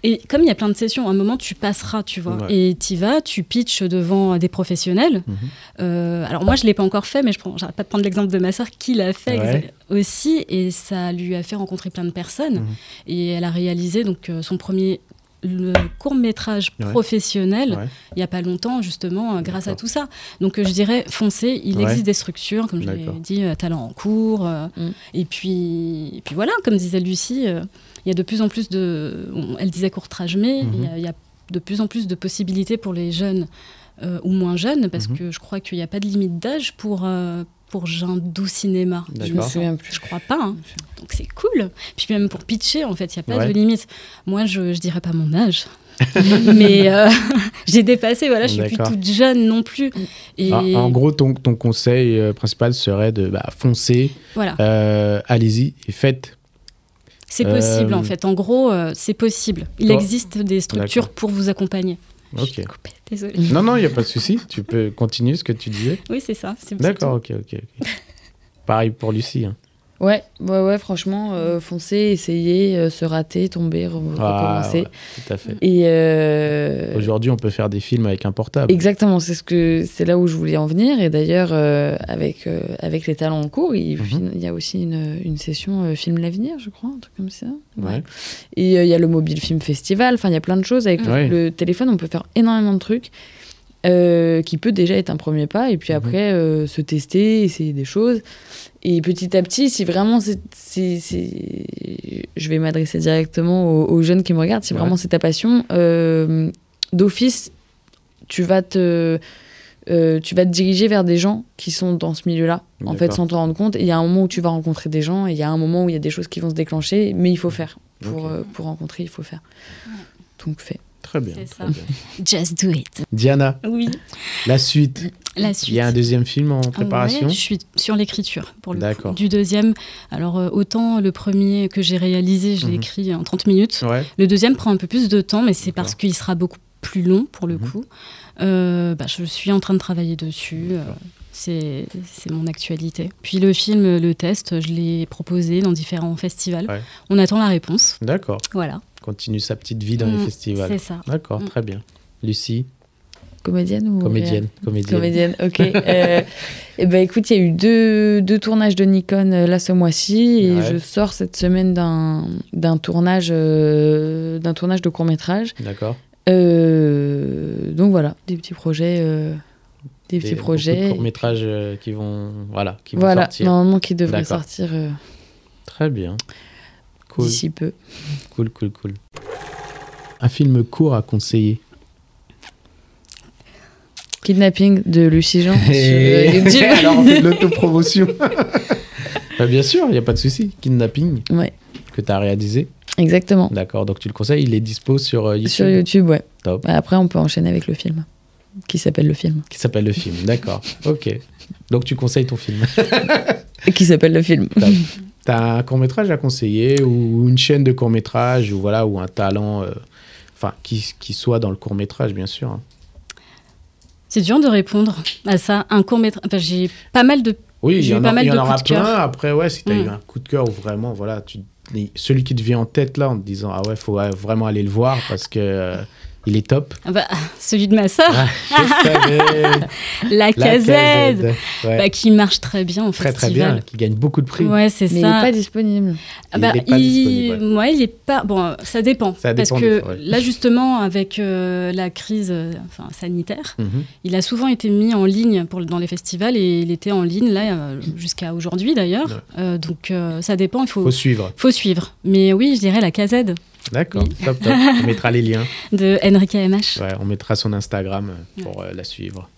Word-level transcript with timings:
Et 0.04 0.22
comme 0.30 0.42
il 0.42 0.48
y 0.48 0.50
a 0.50 0.56
plein 0.56 0.70
de 0.70 0.74
sessions, 0.76 1.08
à 1.08 1.12
un 1.12 1.14
moment, 1.14 1.36
tu 1.36 1.56
passeras, 1.56 2.04
tu 2.04 2.22
vois. 2.22 2.38
Ouais. 2.44 2.54
Et 2.70 2.76
tu 2.76 2.96
vas, 2.96 3.22
tu 3.22 3.44
pitches 3.44 3.84
devant 3.84 4.38
des 4.38 4.48
professionnels. 4.48 5.24
Mhm. 5.28 5.36
Euh, 5.82 6.26
alors 6.28 6.46
moi, 6.46 6.56
je 6.56 6.62
ne 6.64 6.68
l'ai 6.68 6.74
pas 6.74 6.84
encore 6.84 7.06
fait, 7.06 7.22
mais 7.22 7.32
je 7.34 7.40
prends, 7.40 7.58
j'arrête 7.58 7.76
pas 7.76 7.84
de 7.84 7.90
prendre 7.90 8.04
l'exemple 8.04 8.32
de 8.32 8.40
ma 8.40 8.52
soeur 8.52 8.68
qui 8.70 8.94
l'a 8.94 9.12
fait 9.14 9.40
Ouais. 9.40 9.74
aussi. 9.90 10.46
Et 10.48 10.72
ça 10.72 11.12
lui 11.12 11.36
a 11.36 11.44
fait 11.44 11.56
rencontrer 11.58 11.90
plein 11.90 12.06
de 12.06 12.12
personnes. 12.12 12.60
Mhm. 12.60 12.66
Et 13.08 13.28
elle 13.30 13.44
a 13.44 13.50
réalisé 13.52 14.04
donc, 14.04 14.30
euh, 14.30 14.42
son 14.42 14.58
premier 14.58 15.02
court 16.00 16.16
métrage 16.16 16.72
Ouais. 16.82 16.92
professionnel 16.92 17.72
Ouais. 17.72 17.88
il 18.16 18.20
n'y 18.20 18.24
a 18.24 18.28
pas 18.28 18.42
longtemps, 18.42 18.82
justement, 18.82 19.38
euh, 19.38 19.42
grâce 19.42 19.70
à 19.70 19.76
tout 19.76 19.88
ça. 19.88 20.10
Donc, 20.42 20.60
euh, 20.60 20.66
je 20.66 20.72
dirais, 20.74 21.06
foncez. 21.08 21.62
Il 21.64 21.78
Ouais. 21.78 21.84
existe 21.84 22.06
des 22.06 22.14
structures, 22.14 22.68
comme 22.68 22.82
je 22.82 22.90
l'ai 22.90 23.06
dit, 23.22 23.44
euh, 23.44 23.56
talent 23.56 23.80
en 23.82 23.94
cours. 23.94 24.46
euh, 24.46 24.68
Mm. 24.76 24.90
et, 25.14 25.26
puis, 25.26 26.08
et 26.18 26.22
puis 26.26 26.36
voilà, 26.36 26.52
comme 26.66 26.76
disait 26.76 27.00
Lucie, 27.00 27.46
euh, 27.48 27.62
il 28.06 28.10
y 28.10 28.12
a 28.12 28.16
de 28.16 28.24
plus 28.24 28.42
en 28.42 28.50
plus 28.50 28.70
de. 28.70 29.30
on- 29.34 29.58
elle 29.58 29.72
disait 29.72 29.90
courtrage 29.90 30.36
mais 30.38 30.64
Mhm. 30.64 30.74
il 30.74 30.84
y 30.84 30.88
a- 30.88 30.98
il 30.98 31.04
y, 31.04 31.08
a 31.08 31.14
de 31.52 31.60
plus 31.60 31.82
en 31.82 31.88
plus 31.88 32.08
de 32.08 32.16
possibilités 32.16 32.78
pour 32.78 32.94
les 32.94 33.12
jeunes 33.12 33.48
euh, 34.02 34.20
ou 34.24 34.32
moins 34.32 34.56
jeunes, 34.56 34.88
parce 34.90 35.10
Mhm. 35.10 35.18
que 35.18 35.32
je 35.32 35.40
crois 35.40 35.60
qu'il 35.60 35.78
n'y 35.78 35.82
a 35.84 35.88
pas 35.88 36.00
de 36.00 36.08
limite 36.08 36.40
d'âge 36.40 36.74
pour. 36.78 37.02
euh, 37.04 37.44
pour 37.72 37.86
Jindou 37.86 38.48
Cinéma. 38.48 39.06
Je 39.24 39.32
me 39.32 39.44
souviens 39.44 39.76
plus. 39.76 39.94
Je 39.94 40.00
crois 40.00 40.20
pas. 40.20 40.40
hein. 40.42 40.56
Donc 40.98 41.10
c'est 41.12 41.28
cool. 41.28 41.70
Puis 41.96 42.08
même 42.10 42.28
pour 42.28 42.44
pitcher, 42.44 42.84
en 42.84 42.96
fait, 42.96 43.16
il 43.16 43.20
n'y 43.20 43.22
a 43.32 43.38
pas 43.38 43.44
Ouais. 43.44 43.48
de 43.48 43.54
limite. 43.54 43.86
Moi, 44.26 44.48
je, 44.48 44.74
je 44.74 44.80
dirais 44.80 45.02
pas 45.02 45.14
mon 45.14 45.32
âge. 45.36 45.68
mais 46.56 46.90
euh, 46.92 47.08
j'ai 47.68 47.84
dépassé, 47.84 48.28
voilà, 48.28 48.48
je 48.48 48.54
suis 48.54 48.64
plus 48.64 48.78
toute 48.78 49.06
jeune 49.06 49.46
non 49.46 49.62
plus. 49.62 49.92
Et 50.40 50.52
En, 50.52 50.66
en 50.74 50.90
gros, 50.90 51.12
ton, 51.12 51.36
ton 51.36 51.54
conseil 51.56 52.18
euh, 52.18 52.34
principal 52.34 52.74
serait 52.74 53.12
de 53.12 53.28
bah, 53.28 53.46
foncer, 53.56 54.10
voilà, 54.34 54.56
euh, 54.60 55.22
allez-y 55.28 55.76
et 55.88 55.92
faites. 55.92 56.39
C'est 57.30 57.46
euh, 57.46 57.56
possible 57.56 57.94
en 57.94 58.04
fait. 58.04 58.26
En 58.26 58.34
gros, 58.34 58.72
euh, 58.72 58.92
c'est 58.96 59.14
possible. 59.14 59.68
Il 59.80 59.92
existe 59.92 60.38
des 60.38 60.62
structures 60.62 61.10
pour 61.10 61.30
vous 61.30 61.50
accompagner. 61.50 61.98
Ok. 62.38 62.62
Désolée. 63.10 63.40
Non, 63.52 63.64
non, 63.64 63.76
il 63.76 63.80
n'y 63.80 63.86
a 63.86 63.90
pas 63.90 64.02
de 64.02 64.08
souci. 64.08 64.40
Tu 64.50 64.64
peux 64.64 64.92
continuer 64.92 65.36
ce 65.36 65.44
que 65.44 65.52
tu 65.54 65.70
disais. 65.70 66.00
Oui, 66.10 66.22
c'est 66.24 66.34
ça. 66.36 66.56
D'accord, 66.74 67.16
ok, 67.16 67.32
ok. 67.32 67.60
ok. 67.82 67.88
Pareil 68.66 68.92
pour 68.92 69.12
Lucie. 69.12 69.46
hein. 69.46 69.56
Ouais, 70.00 70.24
ouais, 70.40 70.62
ouais, 70.62 70.78
franchement, 70.78 71.32
euh, 71.34 71.60
foncer, 71.60 71.98
essayer, 71.98 72.78
euh, 72.78 72.90
se 72.90 73.04
rater, 73.04 73.50
tomber, 73.50 73.86
re- 73.88 74.02
Ah, 74.18 74.62
recommencer. 74.62 74.80
ouais, 74.84 74.88
tout 75.28 75.34
à 75.34 75.38
fait. 75.38 75.56
Et 75.62 75.82
euh, 75.88 76.96
Aujourd'hui, 76.98 77.30
on 77.32 77.36
peut 77.36 77.50
faire 77.50 77.70
des 77.70 77.82
films 77.82 78.06
avec 78.06 78.26
un 78.26 78.32
portable. 78.32 78.72
exactement, 78.72 79.20
c'est 79.20 79.34
ce 79.34 79.44
que 79.44 79.84
c'est 79.86 80.06
là 80.06 80.18
où 80.18 80.26
je 80.28 80.36
voulais 80.38 80.56
en 80.56 80.68
venir. 80.68 81.02
Et 81.02 81.10
d'ailleurs, 81.10 81.50
euh, 81.52 81.98
avec 82.08 82.48
avec 82.80 83.08
les 83.08 83.16
talents 83.16 83.42
en 83.42 83.50
cours, 83.50 83.76
il, 83.76 83.98
Mhm. 83.98 84.32
il 84.36 84.40
y 84.42 84.48
a 84.48 84.54
aussi 84.54 84.84
une, 84.84 85.18
une 85.24 85.38
session 85.38 85.94
film 85.96 86.18
l'avenir, 86.20 86.56
je 86.60 86.70
crois, 86.70 86.90
un 86.96 87.00
truc 87.00 87.14
comme 87.18 87.30
ça. 87.30 87.48
Ouais. 87.78 88.02
Et 88.56 88.76
il 88.82 88.88
y 88.88 88.94
a 88.94 89.00
le 89.00 89.08
mobile 89.08 89.40
film 89.42 89.60
festival. 89.60 90.14
Enfin, 90.16 90.30
il 90.30 90.34
y 90.34 90.38
a 90.38 90.42
plein 90.42 90.58
de 90.58 90.66
choses 90.66 90.88
avec 90.88 91.02
le 91.06 91.50
téléphone. 91.50 91.90
On 91.90 91.98
peut 91.98 92.08
faire 92.08 92.24
énormément 92.36 92.74
de 92.74 92.80
trucs. 92.80 93.12
Euh, 93.86 94.42
qui 94.42 94.58
peut 94.58 94.72
déjà 94.74 94.96
être 94.96 95.10
un 95.10 95.16
premier 95.18 95.48
pas 95.48 95.72
et 95.72 95.78
puis 95.78 95.94
Mhm. 95.94 95.98
après 95.98 96.32
euh, 96.34 96.68
se 96.68 96.82
tester 96.82 97.44
essayer 97.44 97.72
des 97.72 97.86
choses 97.86 98.22
et 98.84 99.00
petit 99.02 99.36
à 99.38 99.42
petit 99.42 99.70
si 99.70 99.86
vraiment 99.86 100.20
c'est 100.20 100.38
je 102.36 102.50
vais 102.50 102.60
m'adresser 102.60 103.00
directement 103.00 103.72
aux, 103.72 103.86
aux 103.90 104.02
jeunes 104.02 104.24
qui 104.24 104.34
me 104.34 104.40
regardent 104.40 104.64
si 104.64 104.74
Ouais. 104.74 104.80
vraiment 104.80 104.98
c'est 104.98 105.08
ta 105.10 105.20
passion 105.20 105.66
euh, 105.72 106.52
d'office 106.94 107.52
tu 108.28 108.44
vas 108.44 108.62
te 108.62 109.18
euh, 109.90 110.20
tu 110.20 110.36
vas 110.36 110.46
te 110.46 110.52
diriger 110.52 110.88
vers 110.88 111.04
des 111.04 111.18
gens 111.18 111.46
qui 111.58 111.72
sont 111.72 111.94
dans 111.94 112.14
ce 112.14 112.24
milieu-là, 112.28 112.62
en 112.86 112.94
fait, 112.94 113.12
sans 113.12 113.26
te 113.26 113.34
rendre 113.34 113.56
compte. 113.56 113.76
Et 113.76 113.80
il 113.80 113.86
y 113.88 113.92
a 113.92 113.98
un 113.98 114.04
moment 114.04 114.24
où 114.24 114.28
tu 114.28 114.40
vas 114.40 114.50
rencontrer 114.50 114.88
des 114.88 115.02
gens, 115.02 115.26
et 115.26 115.32
il 115.32 115.38
y 115.38 115.42
a 115.42 115.50
un 115.50 115.58
moment 115.58 115.86
où 115.86 115.90
il 115.90 115.94
y 115.94 115.96
a 115.96 116.00
des 116.00 116.12
choses 116.12 116.28
qui 116.28 116.40
vont 116.42 116.50
se 116.52 116.54
déclencher, 116.54 117.14
mais 117.16 117.32
il 117.32 117.38
faut 117.38 117.50
faire. 117.50 117.80
Pour, 118.02 118.28
euh, 118.28 118.44
pour 118.54 118.66
rencontrer, 118.66 119.02
il 119.02 119.10
faut 119.10 119.24
faire. 119.24 119.42
Donc, 120.46 120.60
fait. 120.62 120.80
Très 121.10 121.20
bien. 121.22 121.34
Très. 121.34 121.66
Just 122.24 122.64
do 122.64 122.70
it. 122.72 123.04
Diana, 123.12 123.60
Oui. 123.68 123.90
la 124.46 124.58
suite. 124.60 125.12
La 125.36 125.50
Il 125.50 125.56
suite. 125.56 125.74
y 125.76 125.80
a 125.80 125.88
un 125.88 125.92
deuxième 125.92 126.26
film 126.26 126.52
en 126.52 126.62
préparation. 126.62 127.28
Ouais, 127.28 127.34
je 127.34 127.40
suis 127.40 127.60
sur 127.76 127.96
l'écriture 127.96 128.54
pour 128.62 128.74
le 128.76 128.80
D'accord. 128.80 129.12
coup. 129.12 129.16
Du 129.18 129.28
deuxième, 129.30 129.74
alors 130.12 130.38
euh, 130.38 130.50
autant 130.52 131.00
le 131.00 131.12
premier 131.12 131.68
que 131.70 131.82
j'ai 131.82 131.98
réalisé, 131.98 132.58
je 132.58 132.66
l'ai 132.68 132.74
Mhm. 132.74 132.80
écrit 132.84 133.16
en 133.16 133.24
30 133.24 133.48
minutes. 133.48 133.84
Ouais. 133.90 134.04
Le 134.20 134.28
deuxième 134.28 134.56
prend 134.56 134.70
un 134.72 134.78
peu 134.78 134.86
plus 134.88 135.08
de 135.10 135.22
temps, 135.22 135.42
mais 135.42 135.54
c'est 135.54 135.72
parce 135.72 135.96
qu'il 135.96 136.14
sera 136.14 136.36
beaucoup 136.36 136.58
plus 136.82 137.02
long 137.04 137.26
pour 137.32 137.48
le 137.48 137.58
Mhm. 137.58 137.70
coup. 137.70 137.86
Euh, 138.42 138.94
bah, 138.96 139.06
je 139.08 139.24
suis 139.24 139.52
en 139.52 139.60
train 139.60 139.74
de 139.74 139.80
travailler 139.80 140.16
dessus. 140.16 140.68
euh, 140.72 140.84
c'est 141.32 141.86
c'est 142.06 142.32
mon 142.32 142.46
actualité. 142.48 143.10
Puis 143.22 143.40
le 143.40 143.54
film, 143.54 143.98
le 143.98 144.14
test, 144.14 144.60
je 144.60 144.68
l'ai 144.68 145.06
proposé 145.06 145.62
dans 145.62 145.72
différents 145.72 146.16
festivals. 146.18 146.66
Ouais. 146.68 146.82
On 147.10 147.18
attend 147.18 147.40
la 147.40 147.48
réponse. 147.48 147.98
D'accord. 148.02 148.40
Voilà. 148.54 148.82
Continue 149.10 149.40
sa 149.40 149.56
petite 149.56 149.82
vie 149.82 149.98
dans 149.98 150.06
les 150.06 150.18
Mm, 150.18 150.26
festivals. 150.26 150.70
C'est 150.70 150.78
ça. 150.78 151.02
D'accord, 151.08 151.42
Mm. 151.42 151.46
très 151.46 151.62
bien. 151.64 151.82
Lucie, 152.22 152.66
Comédienne 153.42 153.88
ou 153.88 154.00
comédienne. 154.00 154.50
Comédienne. 154.64 154.96
Comédienne, 155.00 155.36
ok. 155.42 155.60
Euh, 155.88 156.22
et 156.78 156.86
ben 156.86 157.02
écoute, 157.02 157.28
il 157.32 157.38
y 157.38 157.40
a 157.40 157.44
eu 157.44 157.52
deux, 157.52 158.22
deux 158.22 158.38
tournages 158.38 158.76
de 158.76 158.84
Nikon 158.84 159.32
euh, 159.32 159.48
là 159.48 159.58
ce 159.58 159.72
mois-ci 159.72 160.42
et 160.44 160.56
Ouais. 160.58 160.62
je 160.74 160.78
sors 160.78 161.14
cette 161.14 161.36
semaine 161.38 161.74
d'un 161.74 162.28
d'un 162.54 162.78
tournage 162.78 163.30
euh, 163.32 164.38
d'un 164.38 164.54
tournage 164.54 164.82
de 164.84 164.90
court 164.90 165.06
métrage. 165.06 165.56
D'accord. 165.62 165.96
donc 166.28 167.92
voilà, 167.92 168.16
des 168.28 168.36
petits 168.38 168.54
projets, 168.54 168.98
euh, 169.00 169.34
des 170.10 170.20
petits 170.20 170.36
projets. 170.36 170.90
courts 170.90 171.02
métrages 171.02 171.48
qui 171.82 171.94
vont, 171.94 172.32
voilà, 172.52 172.78
qui 172.86 172.96
vont 172.96 173.02
Voilà, 173.02 173.24
sortir. 173.24 173.46
normalement 173.48 173.80
qui 173.80 173.96
devraient 173.96 174.22
D'accord. 174.22 174.40
sortir 174.44 174.70
euh, 174.74 174.90
Très 175.66 175.90
bien. 175.90 176.18
Cool, 177.10 177.26
d'ici 177.26 177.50
peu. 177.50 177.74
cool, 178.36 178.50
cool, 178.50 178.72
cool. 178.72 178.94
Un 180.22 180.30
film 180.30 180.64
court 180.64 180.96
à 180.96 181.02
conseiller. 181.02 181.60
Kidnapping 184.24 184.82
de 184.86 185.02
Lucie 185.08 185.42
Jean 185.42 185.54
sur 185.58 185.72
euh, 185.72 186.24
Et- 186.24 186.36
YouTube. 186.38 186.64
Alors 186.78 187.00
on 187.00 187.06
fait 187.06 187.22
de 187.22 187.28
l'autopromotion. 187.30 188.08
Bah, 189.38 189.48
bien 189.48 189.64
sûr, 189.64 189.86
il 189.88 189.92
n'y 189.92 189.98
a 189.98 190.02
pas 190.02 190.12
de 190.12 190.18
souci. 190.18 190.52
Kidnapping 190.60 191.22
Ouais, 191.30 191.54
que 191.94 192.02
tu 192.02 192.12
as 192.12 192.20
réalisé. 192.20 192.68
exactement. 192.98 193.48
D'accord, 193.54 193.86
donc 193.86 193.98
tu 194.00 194.10
le 194.10 194.14
conseilles, 194.14 194.44
il 194.44 194.54
est 194.54 194.60
dispo 194.60 194.98
sur 194.98 195.28
euh, 195.28 195.38
YouTube. 195.38 195.50
Sur 195.50 195.70
YouTube, 195.70 196.10
ouais. 196.10 196.22
Top. 196.44 196.66
Après, 196.68 196.98
on 196.98 197.08
peut 197.08 197.20
enchaîner 197.20 197.48
avec 197.48 197.66
le 197.68 197.74
film, 197.74 198.04
qui 198.68 198.78
s'appelle 198.78 199.08
le 199.08 199.14
film. 199.14 199.42
Qui 199.50 199.58
s'appelle 199.58 199.86
le 199.86 199.94
film. 199.94 200.14
D'accord, 200.26 200.60
ok. 200.84 201.10
Donc 201.72 201.86
tu 201.86 201.96
conseilles 201.96 202.26
ton 202.26 202.36
film. 202.36 202.66
Qui 203.74 203.86
s'appelle 203.86 204.12
le 204.12 204.22
film. 204.22 204.50
Top. 204.50 204.68
T'as 205.26 205.58
un 205.58 205.64
court 205.64 205.78
métrage 205.78 206.10
à 206.12 206.18
conseiller 206.18 206.82
ou 206.82 207.28
une 207.28 207.38
chaîne 207.38 207.64
de 207.64 207.72
court 207.72 207.90
métrage 207.90 208.52
ou 208.54 208.60
voilà 208.60 208.86
ou 208.86 209.00
un 209.00 209.08
talent, 209.08 209.64
euh, 209.64 209.72
enfin 210.36 210.54
qui, 210.64 210.94
qui 211.00 211.14
soit 211.14 211.40
dans 211.40 211.50
le 211.50 211.56
court 211.56 211.76
métrage 211.76 212.14
bien 212.14 212.26
sûr. 212.28 212.50
hein. 212.50 212.62
C'est 214.08 214.22
dur 214.22 214.40
de 214.40 214.48
répondre 214.48 214.96
à 215.28 215.38
ça. 215.38 215.66
Un 215.70 215.84
court 215.84 216.00
métrage. 216.00 216.24
Enfin, 216.26 216.38
j'ai 216.40 216.70
pas 216.94 217.04
mal 217.04 217.22
de. 217.22 217.36
Oui, 217.62 217.78
il 217.80 217.88
y 217.88 217.94
en, 217.94 218.02
pas 218.02 218.12
mal 218.14 218.26
y 218.26 218.32
en 218.32 218.36
de 218.36 218.40
aura 218.40 218.56
de 218.58 218.62
cœur. 218.64 218.82
plein. 218.82 218.94
Après 218.96 219.32
ouais, 219.34 219.50
si 219.50 219.64
t'as 219.64 219.74
Mm. 219.76 219.86
eu 219.86 219.90
un 219.90 220.00
coup 220.08 220.20
de 220.20 220.28
cœur 220.28 220.48
ou 220.48 220.52
vraiment 220.52 220.94
voilà, 220.94 221.22
tu, 221.22 221.40
celui 221.94 222.24
qui 222.24 222.34
te 222.34 222.42
vient 222.42 222.60
en 222.60 222.66
tête 222.66 222.98
là 222.98 223.10
en 223.10 223.20
te 223.20 223.24
disant 223.26 223.52
ah 223.54 223.62
ouais 223.68 223.76
faut 223.76 224.00
vraiment 224.18 224.48
aller 224.48 224.64
le 224.64 224.70
voir 224.70 224.98
parce 225.10 225.28
que 225.28 225.40
euh, 225.40 225.76
il 226.26 226.36
est 226.38 226.48
top. 226.48 226.74
Ah 226.86 226.92
bah, 226.92 227.08
celui 227.40 227.68
de 227.68 227.76
ma 227.76 227.88
sœur, 227.88 228.12
Ah, 228.14 228.28
la 230.12 230.34
KZ. 230.34 230.70
Ouais. 230.70 231.36
bah, 231.78 231.90
qui 231.90 232.12
marche 232.12 232.40
très 232.42 232.64
bien 232.64 232.84
en 232.84 232.92
très 232.92 233.12
très 233.14 233.28
festival. 233.28 233.54
bien, 233.54 233.62
qui 233.62 233.78
gagne 233.78 233.94
beaucoup 233.96 234.22
de 234.22 234.26
prix. 234.28 234.46
Ouais, 234.46 234.70
c'est 234.70 234.92
Mais 234.92 235.00
il 235.00 235.02
ça. 235.02 235.16
n'est 235.16 235.22
pas 235.22 235.32
disponible. 235.32 235.96
Ah 236.32 236.36
Il 236.38 236.42
bah, 236.42 236.52
est 236.56 236.62
pas 236.62 236.78
disponible, 236.78 237.58
ouais, 237.58 237.74
il 237.74 237.82
est 237.82 237.88
pas. 237.88 238.24
Bon, 238.24 238.56
ça 238.64 238.82
dépend. 238.82 239.16
Ça 239.20 239.34
parce 239.34 239.50
dépend 239.50 239.62
que 239.62 239.80
fois, 239.80 239.90
ouais. 239.90 239.98
là, 240.02 240.20
justement, 240.20 240.80
avec 240.80 241.20
euh, 241.20 241.72
la 241.72 241.90
crise 241.90 242.30
euh, 242.32 242.52
enfin, 242.68 242.90
sanitaire, 242.98 243.56
Mhm. 243.58 243.84
il 244.04 244.16
a 244.16 244.22
souvent 244.22 244.48
été 244.48 244.70
mis 244.70 244.94
en 244.94 245.06
ligne 245.06 245.46
pour, 245.46 245.66
dans 245.66 245.80
les 245.80 245.88
festivals 245.88 246.36
et 246.38 246.62
il 246.62 246.72
était 246.72 246.92
en 246.92 247.04
ligne 247.04 247.30
là 247.32 247.54
euh, 247.54 247.82
jusqu'à 247.96 248.34
aujourd'hui 248.34 248.74
d'ailleurs. 248.74 249.08
Ouais. 249.08 249.16
Euh, 249.40 249.58
donc 249.58 249.92
euh, 249.92 250.22
ça 250.22 250.36
dépend. 250.36 250.64
Il 250.64 250.70
faut, 250.70 250.84
Faut 250.84 250.92
suivre. 250.92 251.32
faut 251.36 251.52
suivre. 251.52 251.94
Mais 252.04 252.34
oui, 252.34 252.54
je 252.56 252.60
dirais 252.60 252.82
la 252.82 252.92
KZ 252.92 253.34
D'accord, 253.72 254.04
Oui. 254.04 254.16
top 254.26 254.40
top. 254.40 254.54
On 254.84 254.86
mettra 254.88 255.12
les 255.12 255.22
liens. 255.22 255.44
de 255.72 255.98
Enrique 256.04 256.34
MH. 256.36 256.82
Ouais, 256.82 256.96
on 257.00 257.06
mettra 257.06 257.36
son 257.36 257.54
Instagram 257.54 258.12
euh, 258.12 258.44
pour 258.44 258.62
euh, 258.62 258.72
la 258.74 258.84
suivre. 258.84 259.30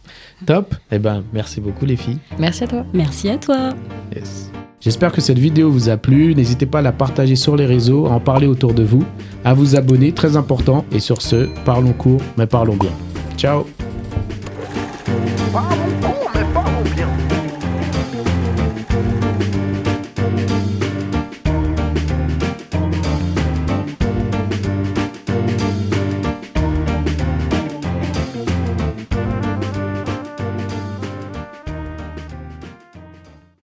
Top. 0.45 0.73
Eh 0.91 0.99
ben, 0.99 1.23
merci 1.33 1.61
beaucoup 1.61 1.85
les 1.85 1.95
filles. 1.97 2.17
Merci 2.39 2.63
à 2.63 2.67
toi. 2.67 2.85
Merci 2.93 3.29
à 3.29 3.37
toi. 3.37 3.69
Yes. 4.15 4.49
J'espère 4.79 5.11
que 5.11 5.21
cette 5.21 5.37
vidéo 5.37 5.69
vous 5.69 5.89
a 5.89 5.97
plu. 5.97 6.33
N'hésitez 6.33 6.65
pas 6.65 6.79
à 6.79 6.81
la 6.81 6.91
partager 6.91 7.35
sur 7.35 7.55
les 7.55 7.65
réseaux, 7.65 8.07
à 8.07 8.11
en 8.11 8.19
parler 8.19 8.47
autour 8.47 8.73
de 8.73 8.83
vous, 8.83 9.03
à 9.45 9.53
vous 9.53 9.75
abonner, 9.75 10.11
très 10.11 10.35
important. 10.37 10.85
Et 10.91 10.99
sur 10.99 11.21
ce, 11.21 11.47
parlons 11.65 11.93
court, 11.93 12.21
mais 12.37 12.47
parlons 12.47 12.75
bien. 12.77 12.91
Ciao 13.37 13.65